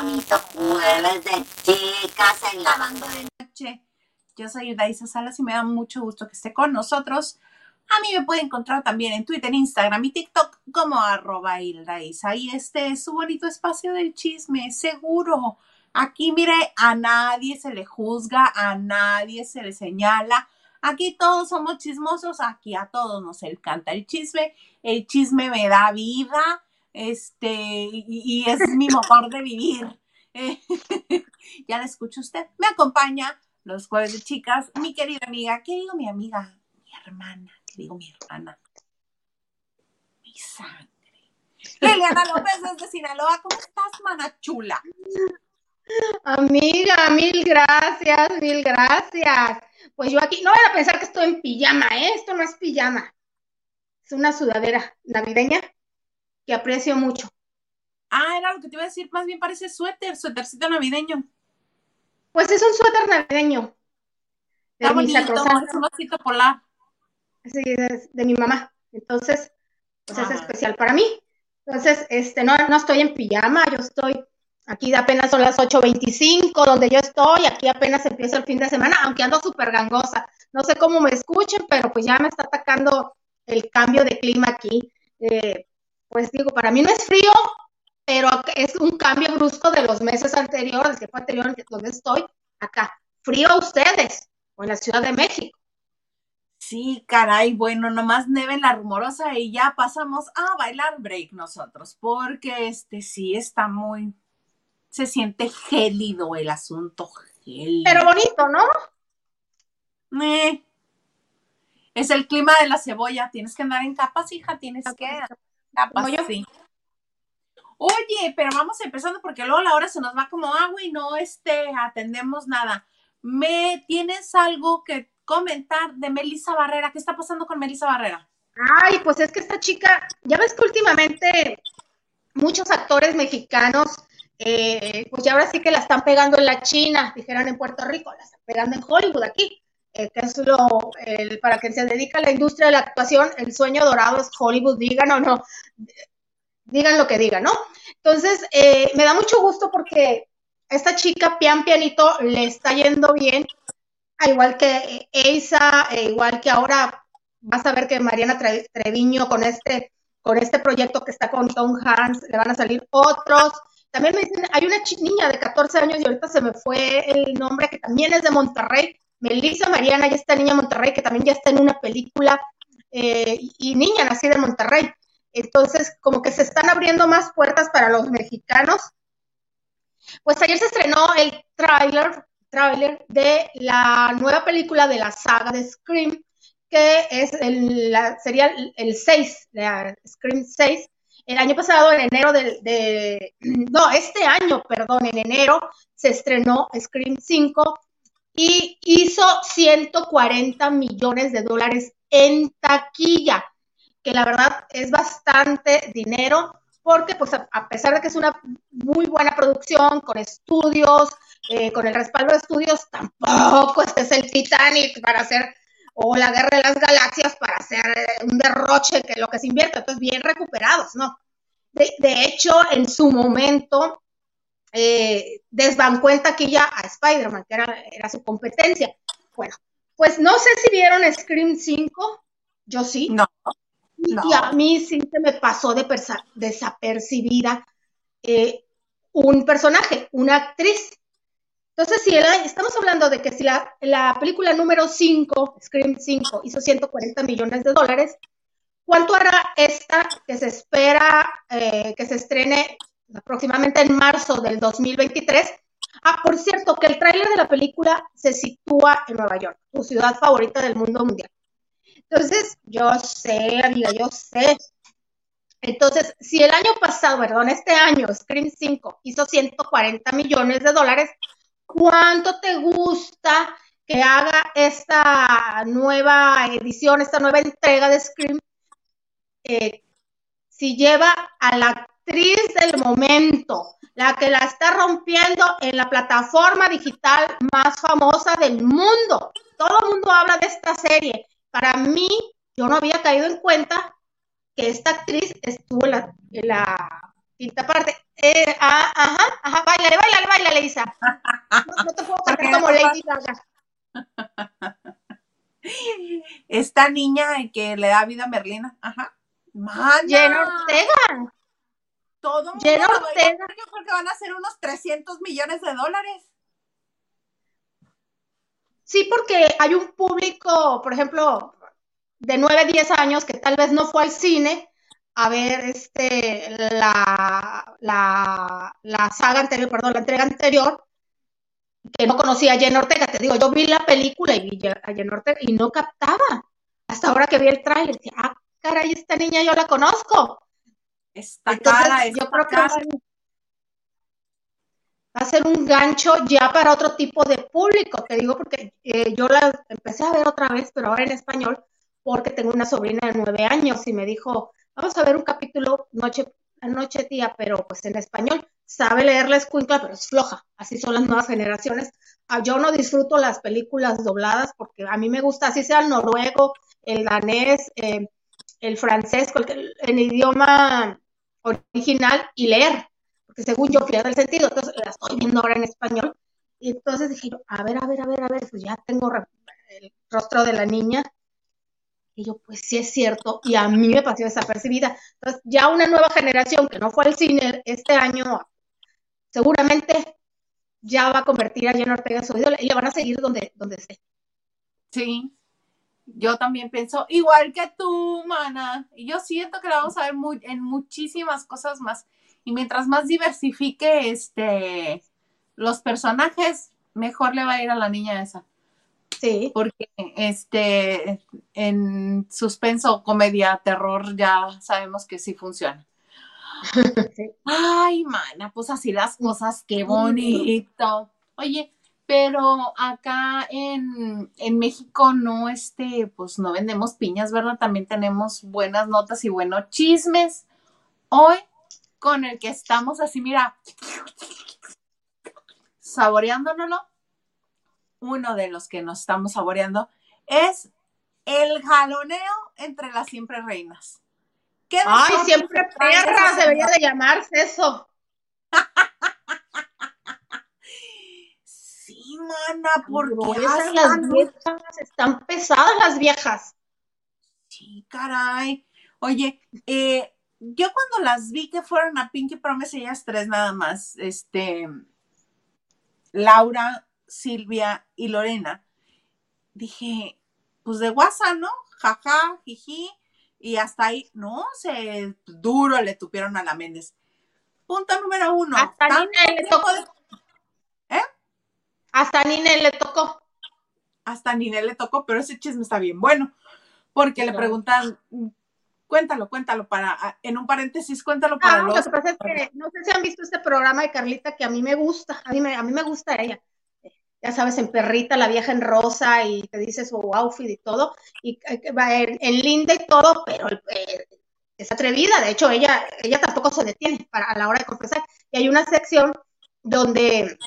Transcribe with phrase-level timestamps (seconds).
[0.00, 3.82] Bonito jueves de chicas en la banda de noche.
[4.36, 7.40] Yo soy Daisa Salas y me da mucho gusto que esté con nosotros.
[7.88, 12.36] A mí me puede encontrar también en Twitter, Instagram y TikTok como arroba Hildaisa.
[12.36, 15.58] Y este es su bonito espacio del chisme, seguro.
[15.92, 20.48] Aquí, mire, a nadie se le juzga, a nadie se le señala.
[20.80, 24.54] Aquí todos somos chismosos, aquí a todos nos encanta el chisme.
[24.84, 30.00] El chisme me da vida, este, y, es mi motor de vivir.
[31.68, 32.46] ya la escucha usted.
[32.58, 35.62] Me acompaña los jueves de chicas, mi querida amiga.
[35.62, 36.58] ¿Qué digo mi amiga?
[36.84, 38.58] Mi hermana digo mi hermana,
[40.24, 40.88] mi sangre.
[41.80, 44.82] Liliana López desde Sinaloa, ¿cómo estás, mana chula?
[46.24, 49.58] Amiga, mil gracias, mil gracias.
[49.94, 52.14] Pues yo aquí, no voy a pensar que estoy en pijama, ¿eh?
[52.16, 53.14] Esto no es pijama.
[54.04, 55.60] Es una sudadera navideña
[56.48, 57.28] que aprecio mucho.
[58.08, 61.22] Ah, era lo que te iba a decir, más bien parece suéter, suétercito navideño.
[62.32, 63.74] Pues es un suéter navideño.
[64.78, 66.62] Está bonito, es un vasito polar
[67.44, 68.72] sí, de, mi mamá.
[68.92, 69.52] Entonces,
[70.06, 71.04] pues es especial para mí.
[71.66, 74.24] Entonces, este, no, no estoy en pijama, yo estoy
[74.64, 78.96] aquí apenas son las 8.25 donde yo estoy, aquí apenas empieza el fin de semana,
[79.02, 80.26] aunque ando súper gangosa.
[80.54, 84.46] No sé cómo me escuchen, pero pues ya me está atacando el cambio de clima
[84.48, 84.90] aquí.
[85.20, 85.66] Eh,
[86.08, 87.32] pues digo, para mí no es frío,
[88.04, 92.24] pero es un cambio brusco de los meses anteriores, que fue anterior donde estoy,
[92.58, 92.98] acá.
[93.22, 95.58] Frío a ustedes, o en la Ciudad de México.
[96.56, 102.66] Sí, caray, bueno, nomás neve la rumorosa y ya pasamos a bailar break nosotros, porque
[102.66, 104.14] este sí está muy,
[104.88, 107.08] se siente gélido el asunto,
[107.44, 107.84] gélido.
[107.84, 110.24] Pero bonito, ¿no?
[110.24, 110.64] Eh,
[111.94, 115.06] es el clima de la cebolla, tienes que andar en capas, hija, tienes que
[115.74, 116.44] capas, sí.
[117.78, 121.16] Oye, pero vamos empezando porque luego la hora se nos va como agua y no
[121.16, 122.86] este, atendemos nada.
[123.22, 126.90] ¿Me tienes algo que comentar de Melissa Barrera.
[126.90, 128.26] ¿Qué está pasando con Melissa Barrera?
[128.82, 131.62] Ay, pues es que esta chica, ya ves que últimamente
[132.32, 134.02] muchos actores mexicanos,
[134.38, 137.84] eh, pues ya ahora sí que la están pegando en la China, dijeron en Puerto
[137.84, 139.62] Rico, la están pegando en Hollywood aquí,
[139.92, 140.56] que es lo,
[141.42, 144.78] para quien se dedica a la industria de la actuación, el sueño dorado es Hollywood,
[144.78, 145.42] digan o no,
[146.64, 147.52] digan lo que digan, ¿no?
[148.02, 150.28] Entonces, eh, me da mucho gusto porque
[150.68, 153.44] esta chica, pian pianito, le está yendo bien,
[154.26, 157.04] igual que Eisa, e igual que ahora
[157.40, 158.38] vas a ver que Mariana
[158.72, 162.86] Treviño con este, con este proyecto que está con Tom Hanks, le van a salir
[162.90, 163.52] otros.
[163.90, 167.34] También me dicen, hay una niña de 14 años y ahorita se me fue el
[167.34, 171.32] nombre, que también es de Monterrey, Melissa Mariana, y esta niña Monterrey, que también ya
[171.32, 172.40] está en una película,
[172.90, 174.90] eh, y niña nacida en Monterrey.
[175.32, 178.80] Entonces, como que se están abriendo más puertas para los mexicanos.
[180.22, 185.64] Pues ayer se estrenó el tráiler tráiler de la nueva película de la saga de
[185.64, 186.22] Scream,
[186.68, 190.88] que es el, sería el 6, la Scream 6.
[191.26, 195.60] El año pasado, en enero de, no, este año, perdón, en enero
[195.94, 197.78] se estrenó Scream 5
[198.38, 203.44] y hizo 140 millones de dólares en taquilla,
[204.00, 206.54] que la verdad es bastante dinero
[206.84, 208.40] porque pues a, pesar de que es una
[208.70, 211.10] muy buena producción con estudios,
[211.50, 215.52] eh, con el respaldo de estudios, tampoco este es el Titanic para hacer,
[215.94, 219.48] o la Guerra de las Galaxias para hacer eh, un derroche que lo que se
[219.48, 221.18] invierte, entonces bien recuperados, ¿no?
[221.72, 221.92] De,
[222.24, 224.00] hecho, en su momento,
[224.72, 228.94] eh, desbancó en taquilla a Spider-Man, que era, era su competencia.
[229.36, 229.54] Bueno,
[229.96, 232.24] pues no sé si vieron Scream 5,
[232.66, 233.08] yo sí.
[233.10, 233.26] No.
[233.96, 235.84] Y a mí sí se me pasó de
[236.36, 237.66] desapercibida
[238.22, 238.64] eh,
[239.12, 240.90] un personaje, una actriz.
[241.76, 247.22] Entonces, si estamos hablando de que si la, película número 5, Scream 5, hizo 140
[247.24, 248.16] millones de dólares,
[248.84, 252.78] ¿cuánto hará esta que se espera eh, que se estrene
[253.14, 255.52] aproximadamente en marzo del 2023?
[256.02, 259.82] Ah, por cierto, que el tráiler de la película se sitúa en Nueva York, tu
[259.82, 261.30] ciudad favorita del mundo mundial.
[262.10, 264.56] Entonces, yo sé, amiga, yo sé.
[265.60, 271.10] Entonces, si el año pasado, perdón, este año, Scream 5 hizo 140 millones de dólares,
[271.66, 278.38] ¿cuánto te gusta que haga esta nueva edición, esta nueva entrega de Scream?
[279.44, 279.82] Eh,
[280.48, 286.68] si lleva a la actriz del momento, la que la está rompiendo en la plataforma
[286.68, 289.32] digital más famosa del mundo.
[289.56, 292.08] Todo el mundo habla de esta serie para mí,
[292.56, 293.94] yo no había caído en cuenta
[294.56, 297.02] que esta actriz estuvo en la,
[297.36, 297.96] quinta parte.
[298.16, 300.84] Eh, ah, ajá, ajá, bailale, bailale, bailale, Isa.
[301.50, 303.44] No, no te puedo cantar como Lady Gaga.
[306.48, 309.14] Esta niña que le da vida a Merlina, ajá.
[309.52, 311.32] Mana, Jenna Ortega.
[312.28, 312.86] Todo Jenna.
[312.86, 313.46] Ortega.
[313.56, 316.24] Yo creo que van a ser unos 300 millones de dólares.
[318.84, 321.54] Sí, porque hay un público, por ejemplo,
[322.18, 324.68] de 9, 10 años que tal vez no fue al cine
[325.14, 330.84] a ver este la, la, la saga anterior, perdón, la entrega anterior,
[331.96, 333.06] que no conocía a Jenna Ortega.
[333.06, 336.44] Te digo, yo vi la película y vi a Jenna Ortega y no captaba.
[336.86, 340.47] Hasta ahora que vi el tráiler, dije, ah, caray, esta niña yo la conozco.
[341.18, 342.74] Esta Entonces, cara, yo creo que va a cara.
[342.74, 342.86] ser-
[345.16, 349.14] va a ser un gancho ya para otro tipo de público, te digo, porque eh,
[349.14, 351.64] yo la empecé a ver otra vez, pero ahora en español,
[352.02, 355.88] porque tengo una sobrina de nueve años y me dijo, vamos a ver un capítulo
[355.92, 356.26] noche,
[356.62, 358.46] noche tía, pero pues en español.
[358.70, 360.44] Sabe leer la escuincla, pero es floja.
[360.58, 361.90] Así son las nuevas generaciones.
[362.28, 365.88] Ah, Yo no disfruto las películas dobladas porque a mí me gusta, así sea el
[365.88, 368.06] noruego, el danés, eh,
[368.60, 371.00] el francés, cualquier, en idioma
[371.48, 372.86] original y leer,
[373.26, 376.16] porque según yo pierde el sentido, entonces la estoy viendo ahora en español.
[376.60, 379.12] Y entonces dije yo, a ver, a ver, a ver, a ver, pues ya tengo
[379.70, 381.02] el rostro de la niña.
[382.14, 384.96] Y yo, pues sí es cierto, y a mí me pasó desapercibida.
[385.20, 388.40] Entonces, ya una nueva generación que no fue al cine este año,
[389.30, 390.16] seguramente
[390.80, 393.18] ya va a convertir a Jenna Ortega en su ídola y le van a seguir
[393.20, 394.00] donde, donde esté.
[394.90, 395.37] Sí,
[396.14, 398.88] yo también pienso igual que tú, mana.
[398.96, 402.06] Y yo siento que la vamos a ver muy, en muchísimas cosas más.
[402.44, 405.02] Y mientras más diversifique este
[405.56, 408.44] los personajes, mejor le va a ir a la niña esa.
[409.20, 411.20] Sí, Porque este
[411.54, 415.84] en suspenso, comedia, terror, ya sabemos que sí funciona.
[417.16, 417.30] sí.
[417.44, 421.10] Ay, mana, pues así las cosas, qué bonito.
[421.34, 421.72] Oye,
[422.08, 427.58] pero acá en, en México no, este, pues no vendemos piñas, ¿verdad?
[427.58, 430.46] También tenemos buenas notas y buenos chismes.
[431.10, 431.36] Hoy,
[431.98, 433.58] con el que estamos así, mira,
[435.80, 436.80] saboreándonoslo,
[438.00, 439.90] uno de los que nos estamos saboreando
[440.26, 440.70] es
[441.26, 444.00] el jaloneo entre las siempre reinas.
[444.70, 447.86] ¿Qué Ay, siempre perras debería de llamarse eso.
[452.18, 456.56] Sí, mana, porque Gruesas las viejas, están pesadas las viejas.
[457.48, 458.66] Sí, caray.
[458.98, 463.96] Oye, eh, yo cuando las vi que fueron a Pinky Promise, ellas tres nada más,
[463.96, 464.68] este,
[466.12, 468.64] Laura, Silvia y Lorena,
[469.54, 470.18] dije,
[470.62, 471.48] pues de guasa, ¿no?
[471.78, 472.90] Jaja, jiji,
[473.38, 476.94] y hasta ahí, no, se duro le tupieron a la Méndez.
[477.66, 478.56] Punto número uno.
[478.56, 479.97] Hasta tanto tiempo de-
[482.00, 483.20] Hasta Nine le tocó.
[484.04, 486.32] hasta a Ninel le tocó, pero ese chisme está bien bueno,
[486.92, 487.98] porque le preguntan,
[488.86, 491.84] cuéntalo, cuéntalo para, ah, en un paréntesis, cuéntalo para Ah, lo los...
[491.84, 494.50] que pasa es que no sé si han visto este programa de Carlita que a
[494.50, 496.40] mí me gusta, a mí me, a mí me gusta ella.
[497.20, 500.94] Ya sabes, en perrita, la vieja en rosa y te dice su outfit y todo,
[501.22, 504.06] y eh, va en, en linda y todo, pero eh,
[504.56, 505.20] es atrevida.
[505.20, 508.02] De hecho, ella, ella tampoco se detiene para, a la hora de confesar.
[508.30, 509.12] Y hay una sección
[509.62, 510.38] donde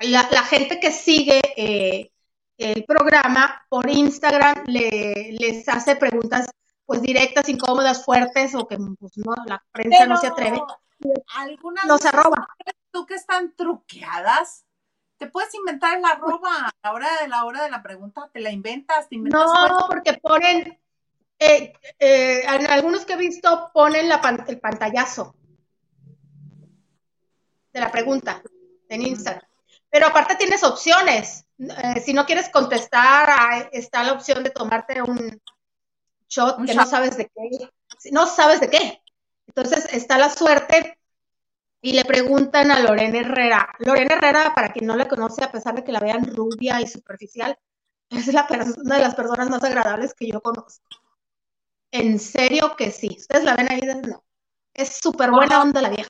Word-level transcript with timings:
la, 0.00 0.28
la 0.30 0.42
gente 0.42 0.78
que 0.80 0.90
sigue 0.92 1.40
eh, 1.56 2.10
el 2.56 2.84
programa 2.84 3.64
por 3.68 3.88
Instagram 3.88 4.64
le, 4.66 5.36
les 5.38 5.68
hace 5.68 5.96
preguntas 5.96 6.46
pues 6.84 7.02
directas, 7.02 7.48
incómodas, 7.48 8.04
fuertes 8.04 8.54
o 8.54 8.66
que 8.66 8.78
pues, 8.98 9.12
no, 9.18 9.34
la 9.46 9.62
prensa 9.72 10.06
no 10.06 10.16
se 10.16 10.28
atreve. 10.28 10.60
Algunas 11.36 11.84
Los 11.84 12.04
arroba. 12.06 12.48
tú 12.90 13.04
que 13.06 13.14
están 13.14 13.54
truqueadas, 13.54 14.64
te 15.18 15.26
puedes 15.28 15.52
inventar 15.54 15.98
el 15.98 16.04
arroba 16.04 16.50
a 16.66 16.70
la 16.82 16.92
hora 16.92 17.08
de 17.20 17.28
la 17.28 17.44
hora 17.44 17.62
de 17.62 17.70
la 17.70 17.82
pregunta, 17.82 18.30
te 18.32 18.40
la 18.40 18.50
inventas, 18.50 19.08
te 19.08 19.16
inventas 19.16 19.44
No, 19.68 19.86
porque 19.88 20.14
ponen, 20.14 20.80
eh, 21.38 21.72
eh, 21.98 22.42
en 22.46 22.66
algunos 22.68 23.04
que 23.04 23.12
he 23.12 23.16
visto 23.16 23.70
ponen 23.74 24.08
la 24.08 24.20
pan- 24.20 24.44
el 24.48 24.58
pantallazo 24.58 25.34
de 27.72 27.80
la 27.80 27.90
pregunta 27.92 28.42
en 28.88 29.02
Instagram. 29.02 29.47
Pero 29.90 30.06
aparte 30.06 30.36
tienes 30.36 30.62
opciones. 30.64 31.46
Eh, 31.58 32.00
si 32.00 32.12
no 32.12 32.26
quieres 32.26 32.48
contestar, 32.50 33.68
está 33.72 34.04
la 34.04 34.12
opción 34.12 34.42
de 34.44 34.50
tomarte 34.50 35.02
un 35.02 35.40
shot 36.28 36.58
Un 36.58 36.66
que 36.66 36.72
shot. 36.72 36.84
no 36.84 36.86
sabes 36.86 37.16
de 37.16 37.26
qué. 37.26 37.70
No 38.12 38.26
sabes 38.26 38.60
de 38.60 38.70
qué. 38.70 39.02
Entonces 39.46 39.86
está 39.92 40.18
la 40.18 40.30
suerte 40.30 40.98
y 41.80 41.92
le 41.92 42.04
preguntan 42.04 42.70
a 42.70 42.80
Lorena 42.80 43.18
Herrera. 43.18 43.74
Lorena 43.78 44.14
Herrera, 44.16 44.54
para 44.54 44.72
quien 44.72 44.86
no 44.86 44.96
la 44.96 45.08
conoce, 45.08 45.42
a 45.42 45.50
pesar 45.50 45.74
de 45.74 45.84
que 45.84 45.92
la 45.92 46.00
vean 46.00 46.24
rubia 46.34 46.80
y 46.80 46.86
superficial, 46.86 47.58
es 48.10 48.26
la 48.32 48.46
una 48.78 48.96
de 48.96 49.02
las 49.02 49.14
personas 49.14 49.48
más 49.48 49.62
agradables 49.64 50.14
que 50.14 50.28
yo 50.28 50.40
conozco. 50.40 50.84
En 51.90 52.18
serio 52.18 52.76
que 52.76 52.90
sí. 52.90 53.16
Ustedes 53.18 53.44
la 53.44 53.56
ven 53.56 53.70
ahí, 53.70 53.80
no. 54.06 54.24
Es 54.74 54.98
súper 54.98 55.30
buena 55.30 55.62
onda 55.62 55.80
la 55.82 55.88
vieja, 55.88 56.08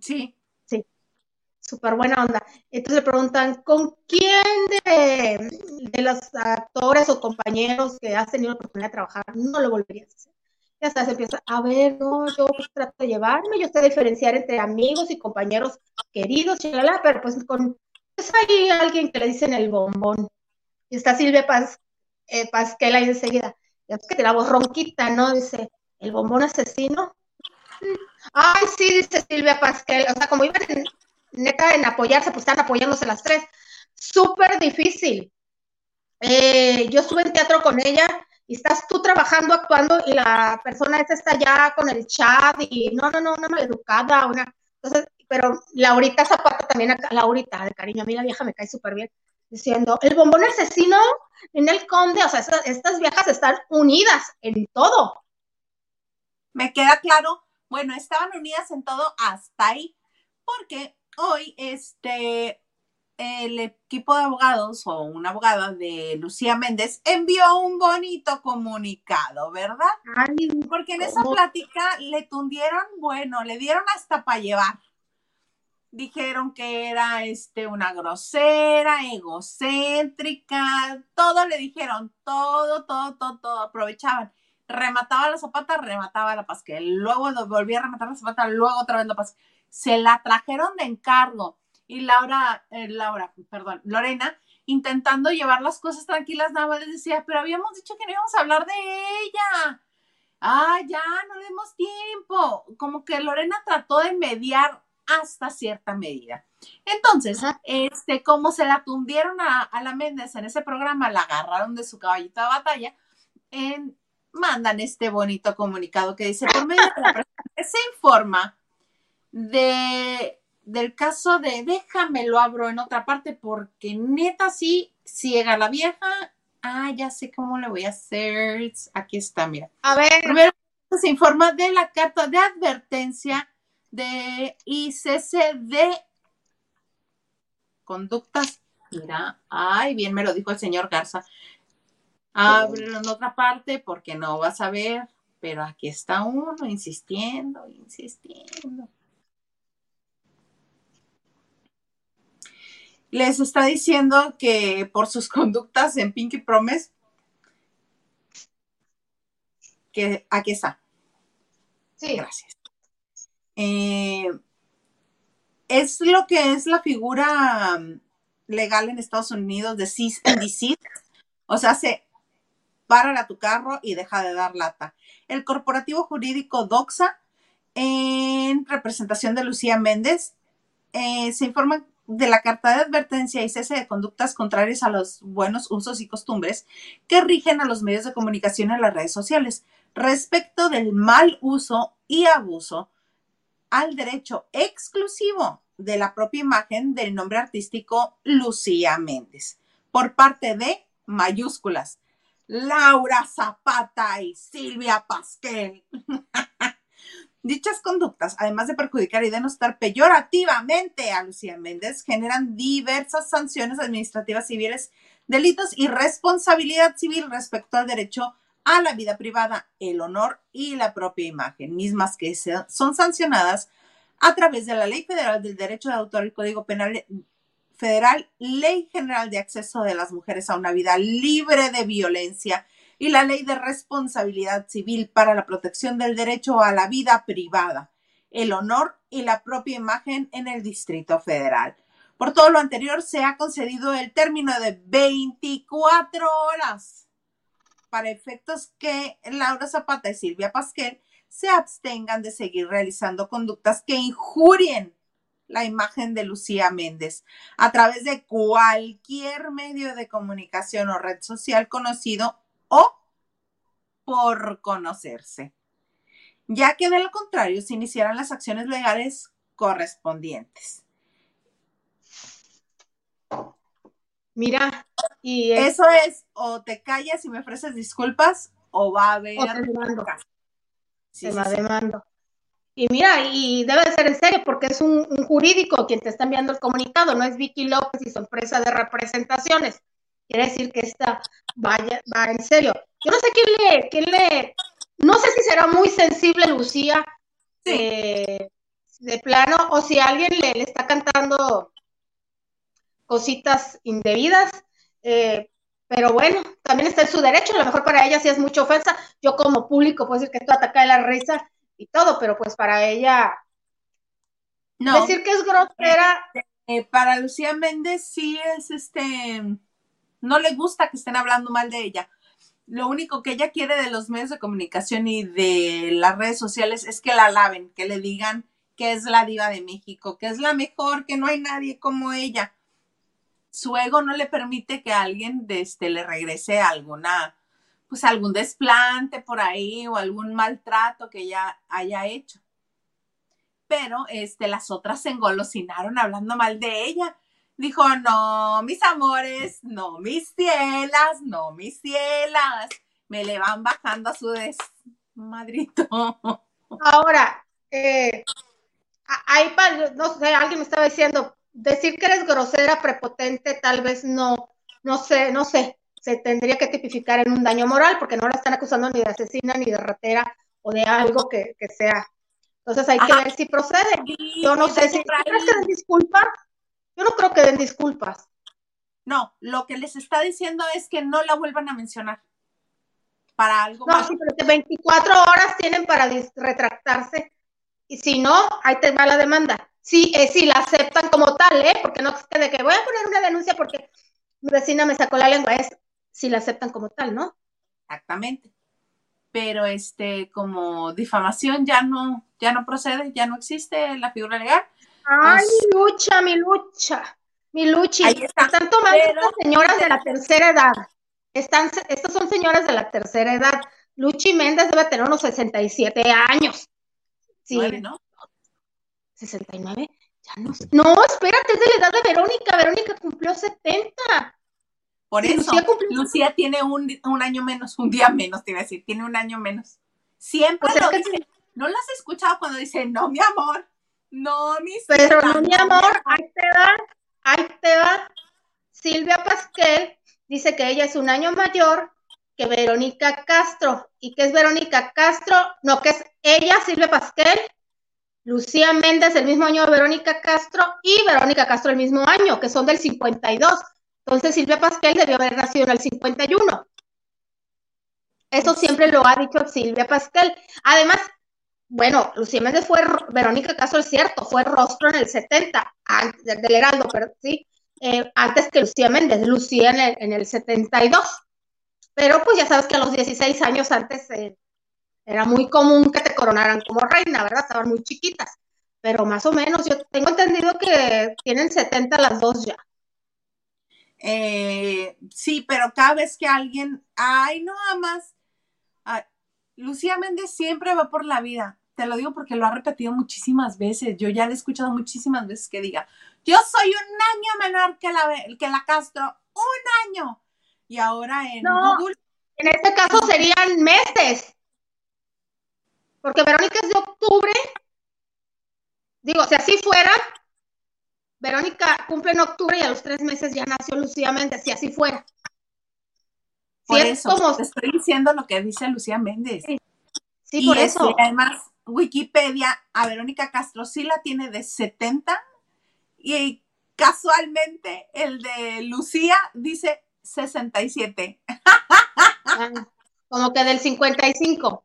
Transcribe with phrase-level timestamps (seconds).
[0.00, 0.36] Sí,
[1.66, 2.44] súper buena onda.
[2.70, 4.42] Entonces le preguntan, ¿con quién
[4.84, 5.48] de,
[5.92, 10.10] de los actores o compañeros que has tenido la oportunidad de trabajar no lo volverías
[10.10, 10.32] a hacer?
[10.80, 14.58] Ya sabes, empieza, a ver, no, yo pues, trato de llevarme, yo sé diferenciar entre
[14.58, 15.78] amigos y compañeros
[16.12, 17.78] queridos, chalala, pero pues con,
[18.14, 20.28] pues hay alguien que le dicen el bombón.
[20.90, 21.80] Y está Silvia Paz,
[22.28, 23.56] eh, Pasquel ahí enseguida.
[23.88, 25.32] Ya que te la voz ronquita, ¿no?
[25.32, 27.14] Dice, el bombón asesino.
[28.32, 30.06] Ay, sí, dice Silvia Pasquel.
[30.10, 30.56] O sea, como iban
[31.36, 33.44] neta en apoyarse, pues están apoyándose las tres.
[33.94, 35.32] Súper difícil.
[36.20, 38.06] Eh, yo estuve en teatro con ella
[38.46, 42.90] y estás tú trabajando, actuando y la persona esa está ya con el chat y
[42.94, 44.54] no, no, no, una maleducada, una.
[44.82, 48.94] Entonces, pero Laurita Zapata también, Laurita, de cariño, a mí la vieja me cae súper
[48.94, 49.10] bien,
[49.48, 50.98] diciendo, el bombón asesino
[51.52, 55.24] en el conde, o sea, estas viejas están unidas en todo.
[56.52, 59.96] Me queda claro, bueno, estaban unidas en todo hasta ahí,
[60.44, 62.64] porque hoy, este,
[63.16, 69.86] el equipo de abogados o una abogada de Lucía Méndez envió un bonito comunicado, ¿verdad?
[70.68, 74.80] Porque en esa plática le tundieron, bueno, le dieron hasta para llevar.
[75.92, 84.32] Dijeron que era este una grosera, egocéntrica, todo le dijeron, todo, todo, todo, todo, aprovechaban.
[84.66, 89.06] Remataba la zapata, remataba la pasquel, luego volvía a rematar la zapata, luego otra vez
[89.06, 89.44] la pasquel.
[89.74, 96.06] Se la trajeron de encargo y Laura, eh, Laura, perdón, Lorena, intentando llevar las cosas
[96.06, 99.82] tranquilas, nada más les decía, pero habíamos dicho que no íbamos a hablar de ella.
[100.40, 102.64] Ah, ya, no le demos tiempo.
[102.76, 106.46] Como que Lorena trató de mediar hasta cierta medida.
[106.84, 111.82] Entonces, este, como se la tundieron a, la Méndez en ese programa, la agarraron de
[111.82, 112.96] su caballito de batalla,
[113.50, 113.98] en,
[114.30, 117.24] mandan este bonito comunicado que dice, por medio de la
[117.64, 118.56] se informa
[119.34, 125.68] de del caso de déjame lo abro en otra parte porque neta sí ciega la
[125.68, 126.32] vieja.
[126.62, 128.72] Ah, ya sé cómo le voy a hacer.
[128.94, 129.68] Aquí está, mira.
[129.82, 130.22] A ver.
[130.22, 130.52] Primero
[130.98, 133.50] se informa de la carta de advertencia
[133.90, 135.90] de ICC de
[137.82, 138.60] conductas.
[138.92, 141.24] Mira, ay, bien me lo dijo el señor Garza.
[142.32, 145.08] Ábrelo en otra parte porque no vas a ver,
[145.40, 148.88] pero aquí está uno insistiendo, insistiendo.
[153.14, 156.90] Les está diciendo que por sus conductas en Pinky Promise,
[159.92, 160.80] que aquí está.
[161.94, 162.16] Sí.
[162.16, 162.58] Gracias.
[163.54, 164.26] Eh,
[165.68, 168.00] es lo que es la figura um,
[168.48, 170.82] legal en Estados Unidos de cease and desist.
[171.46, 172.02] O sea, se
[172.88, 174.96] para a tu carro y deja de dar lata.
[175.28, 177.16] El corporativo jurídico DOXA,
[177.76, 180.34] en representación de Lucía Méndez,
[180.92, 185.20] eh, se informa de la carta de advertencia y cese de conductas contrarias a los
[185.22, 186.66] buenos usos y costumbres
[187.08, 191.94] que rigen a los medios de comunicación en las redes sociales respecto del mal uso
[192.06, 192.90] y abuso
[193.70, 199.58] al derecho exclusivo de la propia imagen del nombre artístico Lucía Méndez
[199.90, 201.98] por parte de mayúsculas
[202.46, 205.84] Laura Zapata y Silvia Pasquel.
[207.44, 214.46] Dichas conductas, además de perjudicar y denostar peyorativamente a Lucía Méndez, generan diversas sanciones administrativas
[214.46, 214.92] civiles,
[215.26, 218.34] delitos y responsabilidad civil respecto al derecho
[218.64, 223.68] a la vida privada, el honor y la propia imagen, mismas que son sancionadas
[224.20, 227.04] a través de la Ley Federal del Derecho de Autor, el Código Penal
[227.76, 232.64] Federal, Ley General de Acceso de las Mujeres a una Vida Libre de Violencia
[233.04, 237.92] y la Ley de Responsabilidad Civil para la protección del derecho a la vida privada,
[238.30, 241.76] el honor y la propia imagen en el Distrito Federal.
[242.16, 247.06] Por todo lo anterior, se ha concedido el término de 24 horas
[247.90, 253.96] para efectos que Laura Zapata y Silvia Pasquel se abstengan de seguir realizando conductas que
[253.96, 254.96] injurien
[255.46, 257.22] la imagen de Lucía Méndez
[257.58, 262.40] a través de cualquier medio de comunicación o red social conocido
[262.74, 262.92] o
[264.04, 265.54] por conocerse,
[266.46, 270.84] ya que de lo contrario se iniciarán las acciones legales correspondientes.
[274.34, 274.86] Mira,
[275.22, 279.38] y eso es o te callas y me ofreces disculpas o va a haber
[281.12, 282.04] se va demando.
[282.74, 286.08] Y mira, y debe de ser en serio porque es un, un, jurídico quien te
[286.08, 289.80] está enviando el comunicado, no es Vicky López y su empresa de representaciones.
[290.28, 291.20] Quiere decir que esta
[291.54, 292.72] vaya, va en serio.
[293.04, 294.54] Yo no sé quién le, quién le,
[294.98, 297.04] no sé si será muy sensible Lucía
[297.64, 298.48] eh,
[299.00, 301.72] de plano o si alguien le, está cantando
[303.06, 304.50] cositas indebidas.
[305.02, 305.50] Eh,
[305.86, 308.62] pero bueno, también está en su derecho, a lo mejor para ella sí es mucha
[308.62, 308.96] ofensa.
[309.20, 312.56] Yo como público puedo decir que esto ataca de la risa y todo, pero pues
[312.56, 313.34] para ella
[314.78, 315.00] no.
[315.00, 316.24] decir que es grosera.
[316.66, 319.42] Eh, para Lucía Méndez sí es este
[320.24, 322.08] no le gusta que estén hablando mal de ella.
[322.66, 326.84] lo único que ella quiere de los medios de comunicación y de las redes sociales
[326.84, 330.38] es que la alaben, que le digan que es la diva de México, que es
[330.38, 332.54] la mejor, que no hay nadie como ella.
[333.50, 337.36] Su ego no le permite que alguien de este, le regrese alguna,
[337.86, 342.40] pues algún desplante por ahí o algún maltrato que ella haya hecho.
[343.68, 347.14] Pero este, las otras se engolosinaron hablando mal de ella
[347.56, 352.68] dijo, no, mis amores, no, mis cielas, no, mis cielas.
[353.08, 355.86] Me le van bajando a su desmadrito.
[356.80, 358.24] Ahora, eh,
[359.26, 359.54] hay,
[359.94, 364.50] no sé, alguien me estaba diciendo, decir que eres grosera, prepotente, tal vez no,
[364.82, 368.34] no sé, no sé, se tendría que tipificar en un daño moral, porque no la
[368.34, 372.06] están acusando ni de asesina, ni de ratera, o de algo que, sea.
[372.58, 374.02] Entonces hay que ver si procede.
[374.42, 376.20] Yo no sé si ¿crees que disculpa?
[376.96, 378.28] Yo no creo que den disculpas.
[379.04, 382.22] No, lo que les está diciendo es que no la vuelvan a mencionar
[383.36, 383.86] para algo.
[383.86, 387.32] No, sí, pero 24 horas tienen para retractarse
[387.88, 389.70] y si no, ahí te va la demanda.
[389.80, 391.74] Sí, eh, sí, la aceptan como tal, ¿eh?
[391.82, 393.90] Porque no es que de que voy a poner una denuncia porque
[394.40, 395.76] mi vecina me sacó la lengua, es
[396.10, 397.36] si la aceptan como tal, ¿no?
[397.82, 398.52] Exactamente.
[399.30, 404.62] Pero este, como difamación ya no, ya no procede, ya no existe la figura legal.
[405.04, 407.18] Ay, mi lucha, mi lucha,
[407.52, 408.10] mi lucha.
[408.10, 410.72] Están tomando estas señoras de la tercera edad.
[411.32, 413.60] Están, estas son señoras de la tercera edad.
[413.96, 416.68] Luchi Méndez debe tener unos 67 años.
[417.42, 417.58] Sí.
[417.80, 418.00] ¿no?
[419.14, 419.90] 69.
[420.22, 422.56] Ya no No, espérate, es de la edad de Verónica.
[422.56, 424.38] Verónica cumplió 70.
[425.08, 425.52] Por eso,
[425.90, 429.38] Lucía, tiene un, año menos, un día menos, te iba a decir, tiene un año
[429.38, 429.78] menos.
[430.18, 431.26] Siempre pues lo dice.
[431.54, 433.68] ¿No lo has escuchado cuando dice, no, mi amor?
[434.14, 436.70] No, mi Pero no, mi amor, ahí te va,
[437.24, 438.08] ahí te va.
[438.70, 439.98] Silvia Pasquel
[440.28, 441.90] dice que ella es un año mayor
[442.36, 443.90] que Verónica Castro.
[443.98, 445.36] ¿Y qué es Verónica Castro?
[445.64, 447.40] No, que es ella, Silvia Pasquel,
[448.22, 452.48] Lucía Méndez el mismo año de Verónica Castro y Verónica Castro el mismo año, que
[452.48, 453.52] son del 52.
[454.06, 456.68] Entonces Silvia Pasquel debió haber nacido en el 51.
[458.30, 460.32] Eso siempre lo ha dicho Silvia Pasquel.
[460.62, 461.00] Además,
[461.76, 466.54] bueno, Lucía Méndez fue, Verónica Caso es cierto, fue rostro en el 70, antes, del
[466.54, 467.48] Heraldo, pero sí,
[467.80, 471.04] eh, antes que Lucía Méndez, Lucía en el, en el 72.
[471.92, 474.36] Pero pues ya sabes que a los 16 años antes eh,
[475.04, 477.40] era muy común que te coronaran como reina, ¿verdad?
[477.40, 478.30] Estaban muy chiquitas.
[478.80, 482.56] Pero más o menos, yo tengo entendido que tienen 70 las dos ya.
[483.98, 488.14] Eh, sí, pero cada vez que alguien, ay, no amas,
[489.56, 491.58] Lucía Méndez siempre va por la vida.
[491.74, 493.96] Te lo digo porque lo ha repetido muchísimas veces.
[493.98, 495.88] Yo ya le he escuchado muchísimas veces que diga,
[496.24, 500.20] yo soy un año menor que la, que la Castro, un año.
[500.68, 501.96] Y ahora en Google.
[502.36, 504.34] En este caso serían meses.
[506.00, 507.32] Porque Verónica es de octubre.
[509.02, 509.90] Digo, si así fuera,
[511.18, 514.70] Verónica cumple en octubre y a los tres meses ya nació Lucía Méndez, si así
[514.70, 515.04] fuera.
[516.66, 519.44] Por eso, te estoy diciendo lo que dice Lucía Méndez.
[520.22, 520.94] Sí, por eso.
[520.98, 525.18] además, Wikipedia, a Verónica Castro sí la tiene de 70
[525.98, 526.42] y
[526.76, 531.20] casualmente el de Lucía dice 67.
[532.36, 532.50] Ah,
[533.08, 534.64] como que del 55.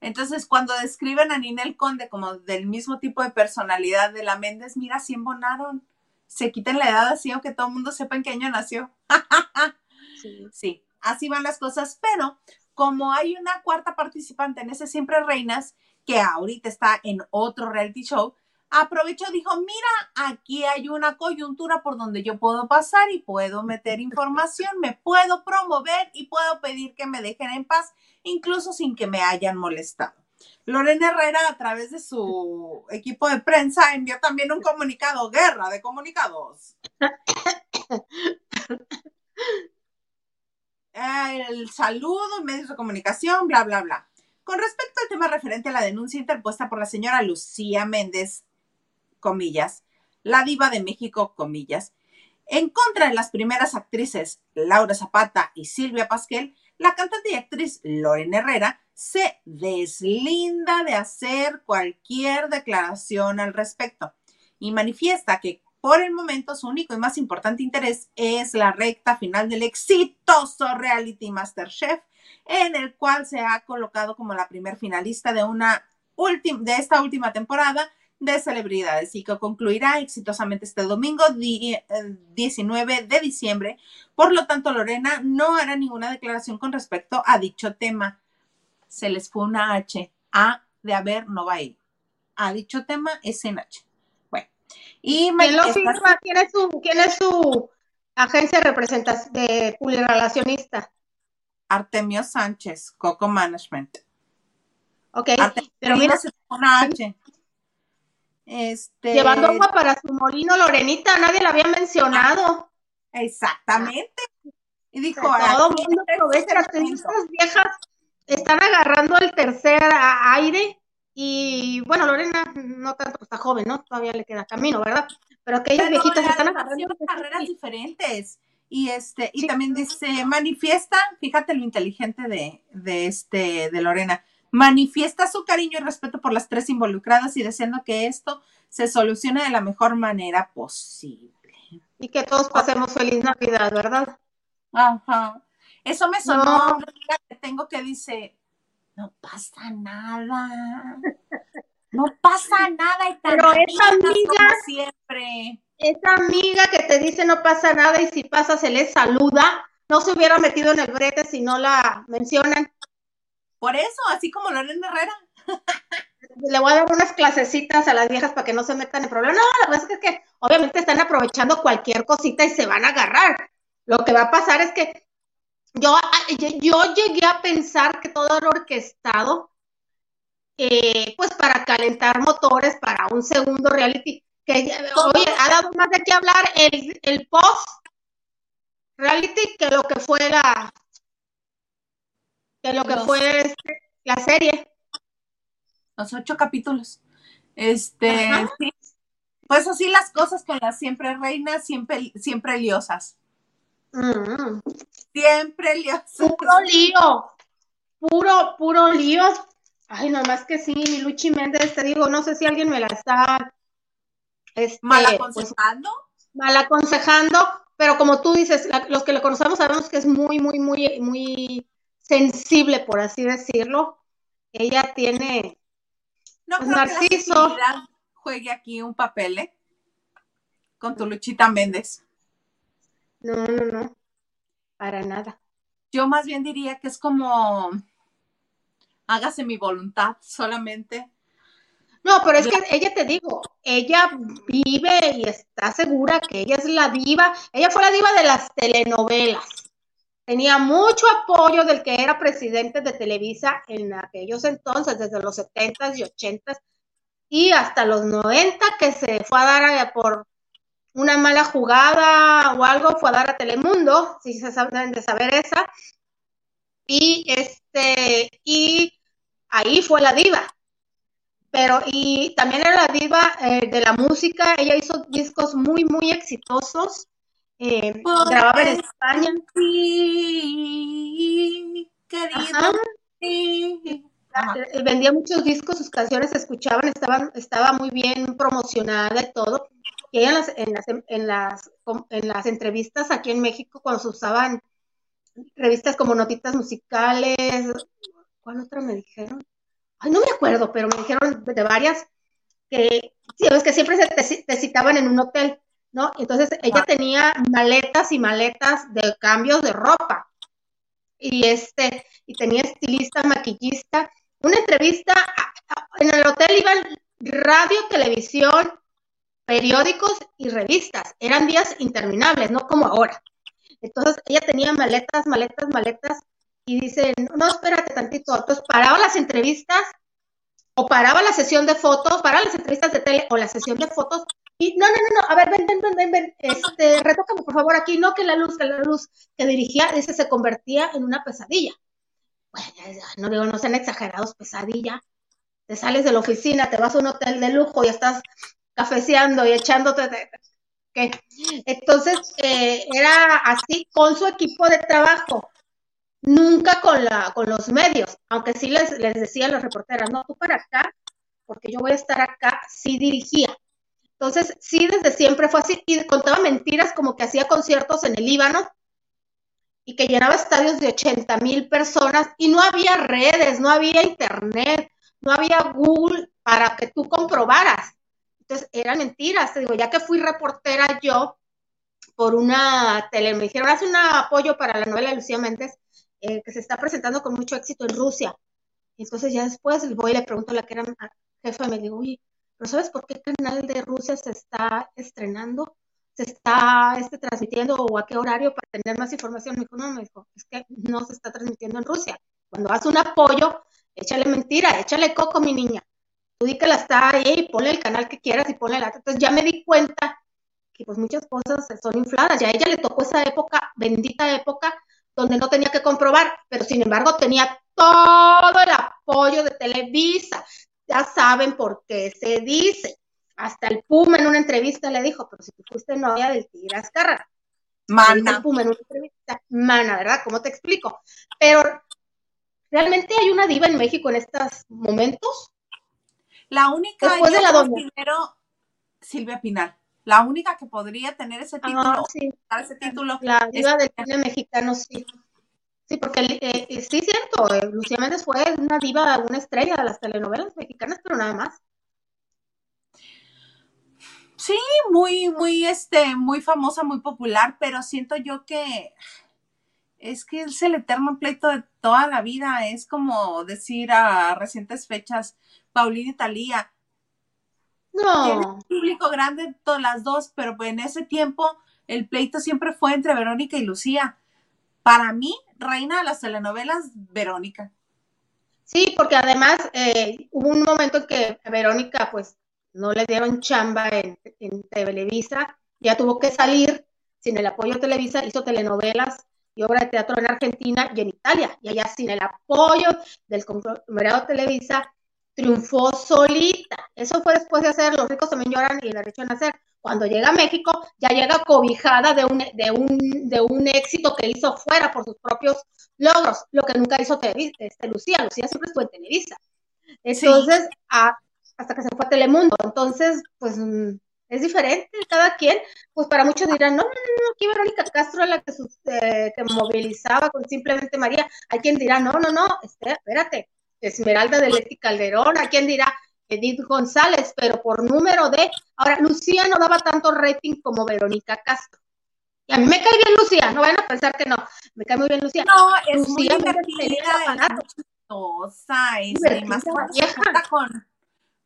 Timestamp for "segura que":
245.72-246.40